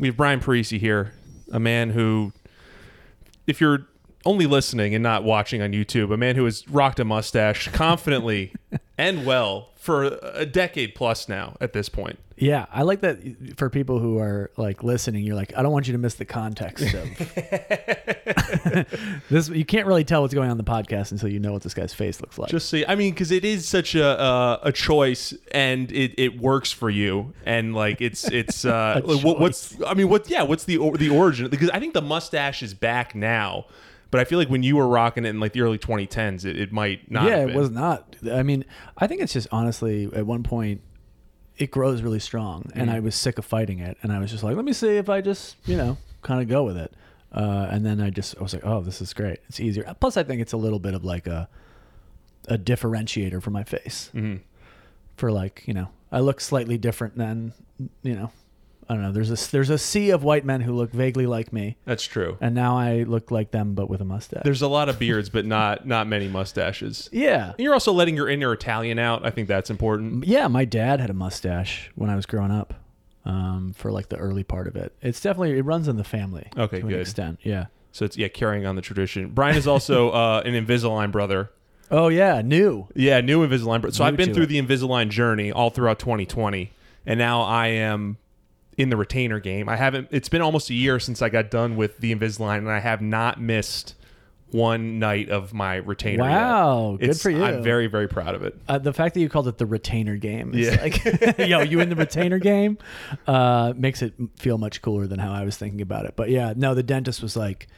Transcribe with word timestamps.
we 0.00 0.08
have 0.08 0.16
Brian 0.16 0.40
Parise 0.40 0.78
here, 0.78 1.12
a 1.52 1.60
man 1.60 1.90
who, 1.90 2.32
if 3.46 3.60
you're 3.60 3.86
only 4.24 4.46
listening 4.46 4.94
and 4.94 5.02
not 5.02 5.24
watching 5.24 5.60
on 5.60 5.72
YouTube, 5.72 6.12
a 6.12 6.16
man 6.16 6.36
who 6.36 6.46
has 6.46 6.66
rocked 6.68 6.98
a 6.98 7.04
mustache 7.04 7.68
confidently 7.68 8.54
and 8.98 9.26
well 9.26 9.68
for 9.76 10.18
a 10.32 10.46
decade 10.46 10.94
plus 10.94 11.28
now 11.28 11.56
at 11.60 11.74
this 11.74 11.88
point. 11.88 12.18
Yeah, 12.40 12.66
I 12.72 12.82
like 12.82 13.02
that 13.02 13.18
for 13.58 13.68
people 13.68 13.98
who 13.98 14.18
are 14.18 14.50
like 14.56 14.82
listening. 14.82 15.24
You're 15.24 15.36
like, 15.36 15.52
I 15.56 15.62
don't 15.62 15.72
want 15.72 15.88
you 15.88 15.92
to 15.92 15.98
miss 15.98 16.14
the 16.14 16.24
context 16.24 16.94
of 16.94 17.18
this. 19.28 19.50
You 19.50 19.66
can't 19.66 19.86
really 19.86 20.04
tell 20.04 20.22
what's 20.22 20.32
going 20.32 20.48
on 20.48 20.52
in 20.52 20.56
the 20.56 20.64
podcast 20.64 21.12
until 21.12 21.28
you 21.28 21.38
know 21.38 21.52
what 21.52 21.62
this 21.62 21.74
guy's 21.74 21.92
face 21.92 22.20
looks 22.22 22.38
like. 22.38 22.50
Just 22.50 22.70
see, 22.70 22.86
I 22.86 22.94
mean, 22.94 23.12
because 23.12 23.30
it 23.30 23.44
is 23.44 23.68
such 23.68 23.94
a 23.94 24.18
uh, 24.18 24.58
a 24.62 24.72
choice, 24.72 25.34
and 25.52 25.92
it, 25.92 26.14
it 26.16 26.40
works 26.40 26.72
for 26.72 26.88
you, 26.88 27.34
and 27.44 27.74
like 27.74 28.00
it's 28.00 28.24
it's 28.30 28.64
uh, 28.64 29.02
what, 29.04 29.38
what's 29.38 29.76
I 29.86 29.92
mean, 29.92 30.08
what 30.08 30.30
yeah, 30.30 30.42
what's 30.42 30.64
the 30.64 30.78
or, 30.78 30.96
the 30.96 31.10
origin? 31.10 31.48
Because 31.48 31.68
I 31.70 31.78
think 31.78 31.92
the 31.92 32.02
mustache 32.02 32.62
is 32.62 32.72
back 32.72 33.14
now, 33.14 33.66
but 34.10 34.20
I 34.20 34.24
feel 34.24 34.38
like 34.38 34.48
when 34.48 34.62
you 34.62 34.76
were 34.76 34.88
rocking 34.88 35.26
it 35.26 35.28
in 35.28 35.40
like 35.40 35.52
the 35.52 35.60
early 35.60 35.78
2010s, 35.78 36.46
it, 36.46 36.58
it 36.58 36.72
might 36.72 37.10
not. 37.10 37.24
yeah, 37.24 37.46
it 37.46 37.54
was 37.54 37.70
not. 37.70 38.16
I 38.32 38.42
mean, 38.42 38.64
I 38.96 39.06
think 39.06 39.20
it's 39.20 39.34
just 39.34 39.48
honestly 39.52 40.08
at 40.14 40.24
one 40.24 40.42
point 40.42 40.80
it 41.60 41.70
grows 41.70 42.02
really 42.02 42.18
strong, 42.18 42.68
and 42.74 42.88
Mhm. 42.90 42.94
I 42.94 43.00
was 43.00 43.14
sick 43.14 43.38
of 43.38 43.44
fighting 43.44 43.78
it, 43.78 43.96
and 44.02 44.10
I 44.12 44.18
was 44.18 44.30
just 44.32 44.42
like, 44.42 44.56
let 44.56 44.64
me 44.64 44.72
see 44.72 44.96
if 44.96 45.08
I 45.08 45.20
just 45.20 45.56
you 45.66 45.76
know 45.76 45.96
kind 46.22 46.42
of 46.42 46.48
go 46.48 46.64
with 46.64 46.76
it. 46.76 46.92
Uh, 47.32 47.68
and 47.70 47.86
then 47.86 48.00
I 48.00 48.10
just 48.10 48.36
I 48.38 48.42
was 48.42 48.52
like, 48.52 48.64
oh, 48.66 48.80
this 48.80 49.00
is 49.00 49.12
great. 49.14 49.38
It's 49.48 49.60
easier. 49.60 49.84
Plus, 50.00 50.16
I 50.16 50.24
think 50.24 50.40
it's 50.42 50.52
a 50.52 50.56
little 50.56 50.80
bit 50.80 50.94
of 50.94 51.04
like 51.04 51.26
a 51.28 51.48
a 52.48 52.58
differentiator 52.58 53.40
for 53.42 53.50
my 53.50 53.62
face. 53.62 54.10
Mhm. 54.14 54.40
For 55.16 55.30
like 55.30 55.62
you 55.66 55.74
know, 55.74 55.88
I 56.10 56.20
look 56.20 56.40
slightly 56.40 56.78
different 56.78 57.16
than 57.16 57.52
you 58.02 58.14
know. 58.16 58.32
I 58.90 58.94
don't 58.94 59.02
know. 59.02 59.12
There's 59.12 59.30
a 59.30 59.50
there's 59.52 59.70
a 59.70 59.78
sea 59.78 60.10
of 60.10 60.24
white 60.24 60.44
men 60.44 60.62
who 60.62 60.72
look 60.74 60.90
vaguely 60.90 61.24
like 61.26 61.52
me, 61.52 61.76
That's 61.84 62.02
true. 62.04 62.36
and 62.40 62.56
now 62.56 62.76
I 62.76 63.04
look 63.04 63.30
like 63.30 63.52
them 63.52 63.74
but 63.74 63.88
with 63.88 64.00
a 64.00 64.04
mustache. 64.04 64.42
There's 64.42 64.62
a 64.62 64.66
lot 64.68 64.88
of 64.88 64.98
beards, 65.04 65.30
but 65.30 65.46
not 65.46 65.86
not 65.86 66.08
many 66.08 66.26
mustaches. 66.26 67.08
yeah, 67.12 67.50
And 67.52 67.60
you're 67.60 67.72
also 67.72 67.92
letting 67.92 68.16
your 68.16 68.28
inner 68.28 68.52
Italian 68.52 68.98
out. 68.98 69.24
I 69.24 69.30
think 69.30 69.46
that's 69.46 69.70
important. 69.70 70.24
Yeah, 70.26 70.48
my 70.48 70.64
dad 70.64 70.98
had 70.98 71.08
a 71.08 71.14
mustache 71.14 71.90
when 71.94 72.10
I 72.10 72.16
was 72.16 72.26
growing 72.26 72.50
up. 72.50 72.74
Um, 73.24 73.74
for 73.76 73.92
like 73.92 74.08
the 74.08 74.16
early 74.16 74.42
part 74.44 74.66
of 74.66 74.76
it, 74.76 74.92
it's 75.02 75.20
definitely 75.20 75.56
it 75.58 75.62
runs 75.64 75.88
in 75.88 75.96
the 75.96 76.04
family. 76.04 76.48
Okay, 76.56 76.80
to 76.80 76.86
good. 76.86 76.94
an 76.94 77.00
extent. 77.00 77.38
Yeah. 77.44 77.66
So 77.92 78.04
it's 78.06 78.16
yeah, 78.16 78.28
carrying 78.28 78.64
on 78.66 78.76
the 78.76 78.82
tradition. 78.82 79.28
Brian 79.30 79.56
is 79.56 79.66
also 79.68 80.10
uh, 80.22 80.42
an 80.44 80.54
Invisalign 80.54 81.12
brother. 81.12 81.50
Oh 81.90 82.08
yeah, 82.08 82.40
new. 82.40 82.88
Yeah, 82.94 83.20
new 83.20 83.46
Invisalign. 83.46 83.82
brother. 83.82 83.92
So 83.94 84.02
New 84.04 84.08
I've 84.08 84.16
been 84.16 84.28
to 84.28 84.34
through 84.34 84.44
it. 84.44 84.46
the 84.46 84.60
Invisalign 84.62 85.10
journey 85.10 85.52
all 85.52 85.68
throughout 85.70 85.98
2020, 85.98 86.72
and 87.04 87.18
now 87.18 87.42
I 87.42 87.66
am 87.68 88.16
in 88.80 88.90
the 88.90 88.96
retainer 88.96 89.38
game. 89.40 89.68
I 89.68 89.76
haven't. 89.76 90.08
It's 90.10 90.28
been 90.28 90.42
almost 90.42 90.70
a 90.70 90.74
year 90.74 90.98
since 90.98 91.22
I 91.22 91.28
got 91.28 91.50
done 91.50 91.76
with 91.76 91.98
the 91.98 92.14
Invisalign, 92.14 92.58
and 92.58 92.70
I 92.70 92.78
have 92.80 93.00
not 93.02 93.40
missed 93.40 93.94
one 94.50 94.98
night 94.98 95.28
of 95.28 95.54
my 95.54 95.76
retainer. 95.76 96.24
yet. 96.24 96.30
Wow, 96.30 96.96
good 96.98 97.04
It's- 97.10 97.22
for 97.22 97.30
you. 97.30 97.44
I'm 97.44 97.62
very 97.62 97.86
very 97.86 98.08
proud 98.08 98.34
of 98.34 98.42
it. 98.42 98.58
Uh, 98.68 98.78
the 98.78 98.92
fact 98.92 99.14
that 99.14 99.20
you 99.20 99.28
called 99.28 99.46
it 99.46 99.58
the 99.58 99.66
retainer 99.66 100.16
game, 100.16 100.52
is 100.54 100.66
Yeah. 100.66 100.80
like, 100.82 101.38
yo, 101.38 101.60
you 101.60 101.78
in 101.80 101.88
the 101.88 101.94
retainer 101.96 102.38
game, 102.52 102.76
uh, 103.28 103.72
makes 103.76 104.02
it 104.02 104.14
feel 104.36 104.58
much 104.58 104.82
cooler 104.82 105.06
than 105.06 105.20
how 105.20 105.32
I 105.32 105.44
was 105.44 105.56
thinking 105.56 105.80
about 105.80 106.04
it. 106.04 106.14
But 106.16 106.30
yeah, 106.30 106.52
no, 106.56 106.74
the 106.74 106.82
dentist 106.82 107.22
was 107.22 107.36
like, 107.36 107.68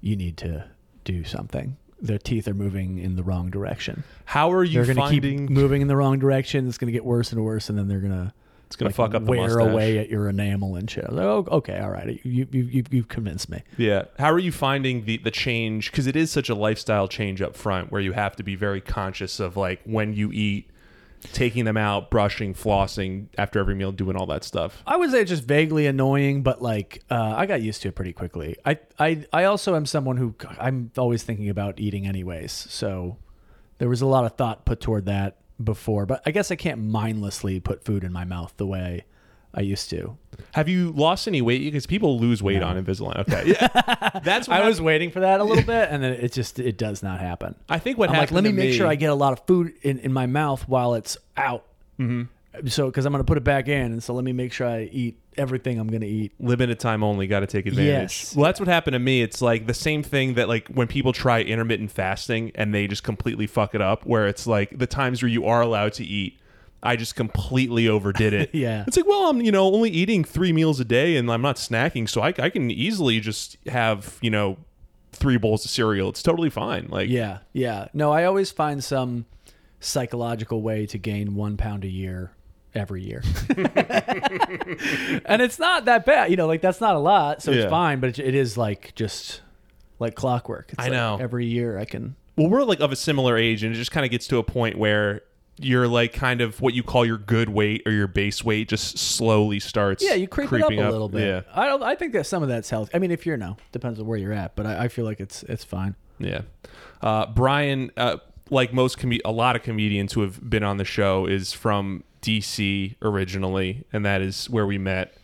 you 0.00 0.14
need 0.14 0.36
to 0.38 0.66
do 1.04 1.24
something. 1.24 1.76
Their 2.00 2.18
teeth 2.18 2.46
are 2.48 2.54
moving 2.54 2.98
in 2.98 3.16
the 3.16 3.22
wrong 3.24 3.50
direction. 3.50 4.04
How 4.24 4.52
are 4.52 4.62
you 4.64 4.82
They're 4.84 4.94
going 4.94 5.20
to 5.20 5.20
keep 5.20 5.50
moving 5.50 5.82
in 5.82 5.88
the 5.88 5.96
wrong 5.96 6.18
direction. 6.18 6.66
It's 6.68 6.78
going 6.78 6.86
to 6.86 6.92
get 6.92 7.04
worse 7.04 7.32
and 7.32 7.44
worse, 7.44 7.68
and 7.68 7.76
then 7.76 7.88
they're 7.88 7.98
going 8.00 8.12
to 8.12 8.32
it's 8.70 8.76
gonna 8.76 8.92
fuck 8.92 9.16
up 9.16 9.24
the 9.24 9.30
wear 9.32 9.58
away 9.58 9.98
at 9.98 10.08
your 10.10 10.28
enamel 10.28 10.76
and 10.76 10.88
shit. 10.88 11.12
Like, 11.12 11.24
oh, 11.24 11.44
okay, 11.50 11.80
all 11.80 11.90
right, 11.90 12.20
you 12.24 12.46
you 12.52 12.62
you 12.62 12.84
you've 12.88 13.08
convinced 13.08 13.50
me. 13.50 13.64
Yeah. 13.76 14.04
How 14.16 14.30
are 14.30 14.38
you 14.38 14.52
finding 14.52 15.06
the 15.06 15.16
the 15.16 15.32
change? 15.32 15.90
Because 15.90 16.06
it 16.06 16.14
is 16.14 16.30
such 16.30 16.48
a 16.48 16.54
lifestyle 16.54 17.08
change 17.08 17.42
up 17.42 17.56
front, 17.56 17.90
where 17.90 18.00
you 18.00 18.12
have 18.12 18.36
to 18.36 18.44
be 18.44 18.54
very 18.54 18.80
conscious 18.80 19.40
of 19.40 19.56
like 19.56 19.80
when 19.82 20.14
you 20.14 20.30
eat, 20.30 20.70
taking 21.32 21.64
them 21.64 21.76
out, 21.76 22.12
brushing, 22.12 22.54
flossing 22.54 23.26
after 23.36 23.58
every 23.58 23.74
meal, 23.74 23.90
doing 23.90 24.14
all 24.14 24.26
that 24.26 24.44
stuff. 24.44 24.84
I 24.86 24.96
would 24.96 25.10
say 25.10 25.22
it's 25.22 25.30
just 25.30 25.42
vaguely 25.42 25.88
annoying, 25.88 26.44
but 26.44 26.62
like 26.62 27.02
uh, 27.10 27.34
I 27.36 27.46
got 27.46 27.62
used 27.62 27.82
to 27.82 27.88
it 27.88 27.96
pretty 27.96 28.12
quickly. 28.12 28.54
I, 28.64 28.78
I 29.00 29.26
I 29.32 29.44
also 29.46 29.74
am 29.74 29.84
someone 29.84 30.16
who 30.16 30.36
I'm 30.60 30.92
always 30.96 31.24
thinking 31.24 31.48
about 31.48 31.80
eating 31.80 32.06
anyways, 32.06 32.52
so 32.52 33.16
there 33.78 33.88
was 33.88 34.00
a 34.00 34.06
lot 34.06 34.24
of 34.24 34.36
thought 34.36 34.64
put 34.64 34.80
toward 34.80 35.06
that 35.06 35.38
before. 35.62 36.06
But 36.06 36.22
I 36.26 36.30
guess 36.30 36.50
I 36.50 36.56
can't 36.56 36.80
mindlessly 36.80 37.60
put 37.60 37.84
food 37.84 38.04
in 38.04 38.12
my 38.12 38.24
mouth 38.24 38.52
the 38.56 38.66
way 38.66 39.04
I 39.52 39.60
used 39.62 39.90
to. 39.90 40.16
Have 40.52 40.68
you 40.68 40.92
lost 40.92 41.26
any 41.28 41.42
weight? 41.42 41.62
Because 41.64 41.86
people 41.86 42.18
lose 42.18 42.42
weight 42.42 42.60
No. 42.60 42.68
on 42.68 42.82
Invisalign. 42.82 43.16
Okay, 43.28 43.50
yeah. 43.50 44.20
that's 44.22 44.48
what 44.48 44.60
I 44.62 44.66
was 44.68 44.80
waiting 44.80 45.10
for 45.10 45.20
that 45.20 45.40
a 45.40 45.44
little 45.44 45.64
bit, 45.64 45.88
and 45.90 46.02
then 46.02 46.12
it 46.12 46.32
just 46.32 46.58
it 46.58 46.78
does 46.78 47.02
not 47.02 47.20
happen. 47.20 47.54
I 47.68 47.78
think 47.78 47.98
what 47.98 48.10
I'm 48.10 48.16
like, 48.16 48.30
let 48.30 48.44
me 48.44 48.52
make 48.52 48.74
sure 48.74 48.86
I 48.86 48.94
get 48.94 49.10
a 49.10 49.14
lot 49.14 49.32
of 49.32 49.46
food 49.46 49.72
in, 49.82 49.98
in 49.98 50.12
my 50.12 50.26
mouth 50.26 50.68
while 50.68 50.94
it's 50.94 51.16
out. 51.36 51.66
Mm-hmm. 51.98 52.66
So, 52.66 52.86
because 52.86 53.06
I'm 53.06 53.12
going 53.12 53.22
to 53.22 53.26
put 53.26 53.36
it 53.38 53.44
back 53.44 53.68
in, 53.68 53.92
and 53.92 54.02
so 54.02 54.12
let 54.14 54.24
me 54.24 54.32
make 54.32 54.52
sure 54.52 54.66
I 54.66 54.82
eat 54.90 55.19
everything 55.36 55.78
I'm 55.78 55.88
going 55.88 56.00
to 56.00 56.06
eat. 56.06 56.32
limited 56.38 56.78
time 56.80 57.02
only. 57.02 57.26
Got 57.26 57.40
to 57.40 57.46
take 57.46 57.66
advantage. 57.66 57.88
Yes. 58.22 58.36
Well, 58.36 58.44
that's 58.46 58.60
what 58.60 58.68
happened 58.68 58.94
to 58.94 58.98
me. 58.98 59.22
It's 59.22 59.40
like 59.40 59.66
the 59.66 59.74
same 59.74 60.02
thing 60.02 60.34
that 60.34 60.48
like 60.48 60.68
when 60.68 60.86
people 60.86 61.12
try 61.12 61.40
intermittent 61.42 61.90
fasting 61.92 62.52
and 62.54 62.74
they 62.74 62.86
just 62.86 63.02
completely 63.02 63.46
fuck 63.46 63.74
it 63.74 63.80
up. 63.80 64.04
Where 64.06 64.26
it's 64.26 64.46
like 64.46 64.78
the 64.78 64.86
times 64.86 65.22
where 65.22 65.28
you 65.28 65.46
are 65.46 65.60
allowed 65.60 65.92
to 65.94 66.04
eat. 66.04 66.36
I 66.82 66.96
just 66.96 67.14
completely 67.14 67.88
overdid 67.88 68.32
it. 68.32 68.50
Yeah. 68.54 68.84
It's 68.86 68.96
like, 68.96 69.06
well, 69.06 69.28
I'm, 69.28 69.42
you 69.42 69.52
know, 69.52 69.66
only 69.66 69.90
eating 69.90 70.24
three 70.24 70.50
meals 70.50 70.80
a 70.80 70.84
day 70.84 71.16
and 71.16 71.30
I'm 71.30 71.42
not 71.42 71.56
snacking. 71.56 72.08
So 72.08 72.22
I, 72.22 72.28
I 72.38 72.48
can 72.48 72.70
easily 72.70 73.20
just 73.20 73.58
have, 73.68 74.18
you 74.22 74.30
know, 74.30 74.56
three 75.12 75.36
bowls 75.36 75.64
of 75.66 75.70
cereal. 75.70 76.08
It's 76.08 76.22
totally 76.22 76.48
fine. 76.48 76.86
Like, 76.88 77.10
Yeah, 77.10 77.40
yeah. 77.52 77.88
No, 77.92 78.12
I 78.12 78.24
always 78.24 78.50
find 78.50 78.82
some 78.82 79.26
psychological 79.80 80.62
way 80.62 80.86
to 80.86 80.98
gain 80.98 81.34
one 81.34 81.56
pound 81.56 81.84
a 81.84 81.88
year 81.88 82.32
every 82.74 83.02
year. 83.02 83.22
and 85.24 85.42
it's 85.42 85.58
not 85.58 85.84
that 85.86 86.04
bad. 86.06 86.30
You 86.30 86.36
know, 86.36 86.46
like 86.46 86.60
that's 86.60 86.80
not 86.80 86.94
a 86.96 86.98
lot, 86.98 87.42
so 87.42 87.50
Yeah. 87.50 87.62
it's 87.62 87.70
fine, 87.70 88.00
but 88.00 88.10
it, 88.10 88.18
it 88.20 88.34
is 88.34 88.56
like 88.56 88.94
just 88.94 89.42
like 89.98 90.14
clockwork. 90.14 90.70
It's 90.72 90.78
I 90.78 90.84
like 90.84 90.92
know. 90.92 91.18
Every 91.20 91.46
year 91.46 91.78
I 91.78 91.84
can. 91.84 92.16
well, 92.36 92.48
we're 92.48 92.62
like 92.64 92.80
of 92.80 92.92
a 92.92 92.96
similar 92.96 93.36
age 93.36 93.62
and 93.62 93.74
it 93.74 93.78
just 93.78 93.90
kind 93.90 94.04
of 94.04 94.10
gets 94.10 94.26
to 94.28 94.38
a 94.38 94.42
point 94.42 94.78
where 94.78 95.22
you're 95.62 95.88
like 95.88 96.14
kind 96.14 96.40
of 96.40 96.58
what 96.62 96.72
you 96.72 96.82
call 96.82 97.04
your 97.04 97.18
good 97.18 97.50
weight 97.50 97.82
or 97.84 97.92
your 97.92 98.06
base 98.06 98.42
weight 98.42 98.66
just 98.66 98.96
slowly 98.96 99.60
starts 99.60 100.02
Yeah, 100.02 100.14
you 100.14 100.26
creep 100.26 100.50
it 100.52 100.56
up 100.62 100.62
a 100.62 100.66
creeping 100.68 100.88
little 100.90 101.08
bit. 101.10 101.26
Yeah. 101.26 101.42
I 101.54 101.66
don't. 101.66 101.82
I 101.82 101.94
think 101.96 102.12
that 102.14 102.24
some 102.26 102.42
of 102.42 102.48
that's 102.48 102.70
healthy. 102.70 102.92
I 102.94 102.98
mean, 102.98 103.10
if 103.10 103.26
you're 103.26 103.36
no, 103.36 103.56
depends 103.72 104.00
on 104.00 104.06
where 104.06 104.16
you're 104.18 104.32
at, 104.32 104.56
but 104.56 104.64
I, 104.66 104.84
I 104.84 104.88
feel 104.88 105.04
like 105.04 105.20
it's 105.20 105.42
it's 105.44 105.64
fine. 105.64 105.96
Yeah. 106.18 106.42
Uh, 107.02 107.26
Brian, 107.26 107.90
uh, 107.96 108.18
like 108.50 108.72
most 108.74 108.98
com- 108.98 109.12
a 109.24 109.32
lot 109.32 109.54
of 109.56 109.62
comedians 109.62 110.12
who 110.14 110.20
have 110.22 110.48
been 110.48 110.62
on 110.62 110.76
the 110.76 110.84
show, 110.84 111.24
is 111.26 111.52
from 111.52 112.04
DC 112.22 112.96
originally, 113.02 113.84
and 113.92 114.04
that 114.04 114.20
is 114.20 114.48
where 114.50 114.66
we 114.66 114.78
met. 114.78 115.14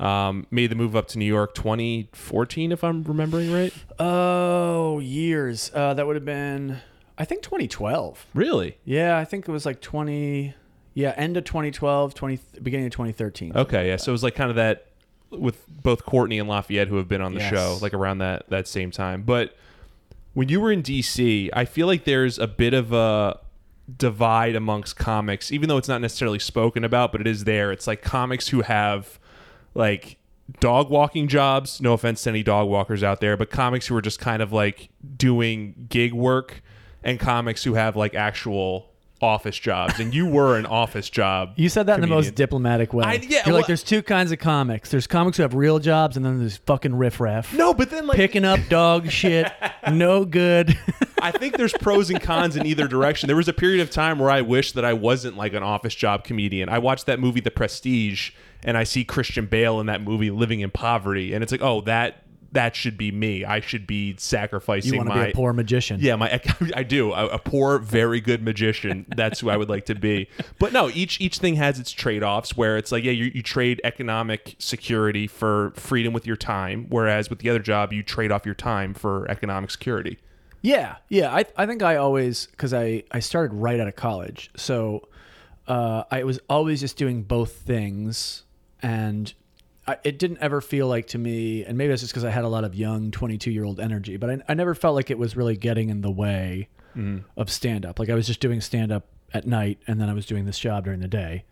Um, 0.00 0.46
made 0.50 0.70
the 0.70 0.76
move 0.76 0.94
up 0.94 1.08
to 1.08 1.18
New 1.18 1.24
York 1.24 1.54
2014, 1.56 2.70
if 2.72 2.84
I'm 2.84 3.02
remembering 3.02 3.52
right. 3.52 3.74
Oh, 3.98 5.00
years. 5.00 5.70
Uh, 5.74 5.94
that 5.94 6.06
would 6.06 6.14
have 6.16 6.24
been, 6.24 6.78
I 7.18 7.24
think, 7.24 7.42
2012. 7.42 8.26
Really? 8.32 8.78
Yeah, 8.84 9.18
I 9.18 9.24
think 9.24 9.48
it 9.48 9.52
was 9.52 9.66
like 9.66 9.80
20. 9.80 10.54
Yeah, 10.94 11.14
end 11.16 11.36
of 11.36 11.44
2012, 11.44 12.14
20 12.14 12.38
beginning 12.62 12.86
of 12.86 12.92
2013. 12.92 13.56
Okay, 13.56 13.88
yeah. 13.88 13.96
So 13.96 14.10
it 14.10 14.14
was 14.14 14.22
like 14.22 14.34
kind 14.34 14.50
of 14.50 14.56
that 14.56 14.86
with 15.30 15.64
both 15.82 16.04
Courtney 16.04 16.38
and 16.38 16.48
Lafayette 16.48 16.88
who 16.88 16.96
have 16.96 17.06
been 17.08 17.20
on 17.20 17.34
the 17.34 17.40
Yes. 17.40 17.50
show, 17.52 17.78
like 17.82 17.92
around 17.94 18.18
that 18.18 18.48
that 18.48 18.66
same 18.66 18.90
time. 18.90 19.22
But 19.22 19.56
when 20.34 20.48
you 20.48 20.60
were 20.60 20.72
in 20.72 20.82
DC, 20.82 21.50
I 21.52 21.64
feel 21.66 21.86
like 21.86 22.04
there's 22.04 22.38
a 22.38 22.46
bit 22.48 22.72
of 22.74 22.92
a 22.92 23.38
divide 23.96 24.54
amongst 24.54 24.96
comics, 24.96 25.50
even 25.50 25.68
though 25.68 25.78
it's 25.78 25.88
not 25.88 26.00
necessarily 26.00 26.38
spoken 26.38 26.84
about, 26.84 27.12
but 27.12 27.20
it 27.20 27.26
is 27.26 27.44
there. 27.44 27.72
It's 27.72 27.86
like 27.86 28.02
comics 28.02 28.48
who 28.48 28.62
have 28.62 29.18
like 29.74 30.18
dog 30.60 30.90
walking 30.90 31.28
jobs. 31.28 31.80
No 31.80 31.92
offense 31.94 32.22
to 32.24 32.30
any 32.30 32.42
dog 32.42 32.68
walkers 32.68 33.02
out 33.02 33.20
there, 33.20 33.36
but 33.36 33.50
comics 33.50 33.86
who 33.86 33.96
are 33.96 34.02
just 34.02 34.18
kind 34.20 34.42
of 34.42 34.52
like 34.52 34.90
doing 35.16 35.86
gig 35.88 36.12
work, 36.12 36.62
and 37.02 37.18
comics 37.18 37.64
who 37.64 37.74
have 37.74 37.96
like 37.96 38.14
actual 38.14 38.87
office 39.20 39.58
jobs. 39.58 39.98
And 40.00 40.14
you 40.14 40.26
were 40.26 40.56
an 40.56 40.66
office 40.66 41.10
job. 41.10 41.54
You 41.58 41.68
said 41.68 41.86
that 41.86 41.96
in 41.96 42.00
the 42.02 42.06
most 42.06 42.34
diplomatic 42.34 42.92
way. 42.94 43.04
I- 43.04 43.12
yeah, 43.14 43.42
You're 43.44 43.46
well- 43.46 43.54
like, 43.56 43.66
there's 43.66 43.82
two 43.82 44.02
kinds 44.02 44.32
of 44.32 44.38
comics. 44.38 44.90
There's 44.90 45.06
comics 45.06 45.36
who 45.36 45.42
have 45.42 45.54
real 45.54 45.78
jobs, 45.78 46.16
and 46.16 46.24
then 46.24 46.38
there's 46.38 46.56
fucking 46.58 46.94
riffraff. 46.94 47.52
No, 47.52 47.74
but 47.74 47.90
then 47.90 48.06
like 48.06 48.16
Picking 48.16 48.44
up 48.44 48.60
dog 48.68 49.10
shit, 49.10 49.50
no 49.90 50.24
good. 50.24 50.78
I 51.20 51.32
think 51.32 51.56
there's 51.56 51.72
pros 51.72 52.10
and 52.10 52.20
cons 52.20 52.56
in 52.56 52.64
either 52.64 52.86
direction. 52.86 53.26
There 53.26 53.36
was 53.36 53.48
a 53.48 53.52
period 53.52 53.80
of 53.80 53.90
time 53.90 54.18
where 54.20 54.30
I 54.30 54.40
wished 54.40 54.74
that 54.76 54.84
I 54.84 54.92
wasn't 54.92 55.36
like 55.36 55.52
an 55.52 55.62
office 55.64 55.94
job 55.94 56.22
comedian. 56.24 56.68
I 56.68 56.78
watched 56.78 57.06
that 57.06 57.18
movie 57.18 57.40
The 57.40 57.50
Prestige 57.50 58.30
and 58.62 58.76
I 58.78 58.84
see 58.84 59.04
Christian 59.04 59.46
Bale 59.46 59.80
in 59.80 59.86
that 59.86 60.00
movie 60.00 60.30
living 60.30 60.60
in 60.60 60.70
poverty 60.70 61.34
and 61.34 61.42
it's 61.42 61.50
like, 61.52 61.62
"Oh, 61.62 61.80
that 61.82 62.22
that 62.52 62.74
should 62.74 62.96
be 62.96 63.12
me. 63.12 63.44
I 63.44 63.60
should 63.60 63.86
be 63.86 64.14
sacrificing 64.18 64.92
You 64.92 64.98
want 64.98 65.10
to 65.10 65.14
my 65.14 65.24
be 65.26 65.30
a 65.32 65.34
poor 65.34 65.52
magician. 65.52 66.00
yeah, 66.00 66.16
my 66.16 66.40
I 66.74 66.82
do 66.82 67.12
a, 67.12 67.26
a 67.28 67.38
poor, 67.38 67.78
very 67.78 68.20
good 68.20 68.42
magician. 68.42 69.06
That's 69.14 69.40
who 69.40 69.50
I 69.50 69.56
would 69.56 69.68
like 69.68 69.86
to 69.86 69.94
be. 69.94 70.28
But 70.58 70.72
no, 70.72 70.88
each 70.90 71.20
each 71.20 71.38
thing 71.38 71.56
has 71.56 71.78
its 71.78 71.90
trade 71.90 72.22
offs. 72.22 72.56
Where 72.56 72.76
it's 72.78 72.90
like, 72.90 73.04
yeah, 73.04 73.12
you, 73.12 73.30
you 73.34 73.42
trade 73.42 73.80
economic 73.84 74.56
security 74.58 75.26
for 75.26 75.72
freedom 75.76 76.12
with 76.12 76.26
your 76.26 76.36
time, 76.36 76.86
whereas 76.88 77.28
with 77.28 77.40
the 77.40 77.50
other 77.50 77.58
job, 77.58 77.92
you 77.92 78.02
trade 78.02 78.32
off 78.32 78.46
your 78.46 78.54
time 78.54 78.94
for 78.94 79.30
economic 79.30 79.70
security. 79.70 80.18
Yeah, 80.62 80.96
yeah. 81.08 81.34
I 81.34 81.44
I 81.56 81.66
think 81.66 81.82
I 81.82 81.96
always 81.96 82.46
because 82.46 82.72
I 82.72 83.04
I 83.12 83.20
started 83.20 83.54
right 83.54 83.78
out 83.78 83.88
of 83.88 83.96
college, 83.96 84.50
so 84.56 85.08
uh, 85.66 86.04
I 86.10 86.24
was 86.24 86.40
always 86.48 86.80
just 86.80 86.96
doing 86.96 87.22
both 87.22 87.52
things, 87.52 88.44
and 88.82 89.32
I, 89.88 89.96
it 90.04 90.18
didn't 90.18 90.38
ever 90.40 90.60
feel 90.60 90.86
like 90.86 91.06
to 91.08 91.18
me, 91.18 91.64
and 91.64 91.78
maybe 91.78 91.92
it's 91.92 92.02
just 92.02 92.12
because 92.12 92.24
I 92.24 92.30
had 92.30 92.44
a 92.44 92.48
lot 92.48 92.64
of 92.64 92.74
young 92.74 93.10
twenty 93.10 93.38
two 93.38 93.50
year 93.50 93.64
old 93.64 93.80
energy, 93.80 94.16
but 94.18 94.30
I 94.30 94.38
I 94.48 94.54
never 94.54 94.74
felt 94.74 94.94
like 94.94 95.10
it 95.10 95.18
was 95.18 95.36
really 95.36 95.56
getting 95.56 95.88
in 95.88 96.02
the 96.02 96.10
way 96.10 96.68
of 97.36 97.48
stand 97.50 97.86
up. 97.86 97.98
Like 97.98 98.10
I 98.10 98.14
was 98.14 98.26
just 98.26 98.40
doing 98.40 98.60
stand 98.60 98.92
up 98.92 99.06
at 99.32 99.46
night, 99.46 99.78
and 99.86 100.00
then 100.00 100.08
I 100.08 100.14
was 100.14 100.26
doing 100.26 100.44
this 100.46 100.58
job 100.58 100.84
during 100.84 101.00
the 101.00 101.08
day. 101.08 101.44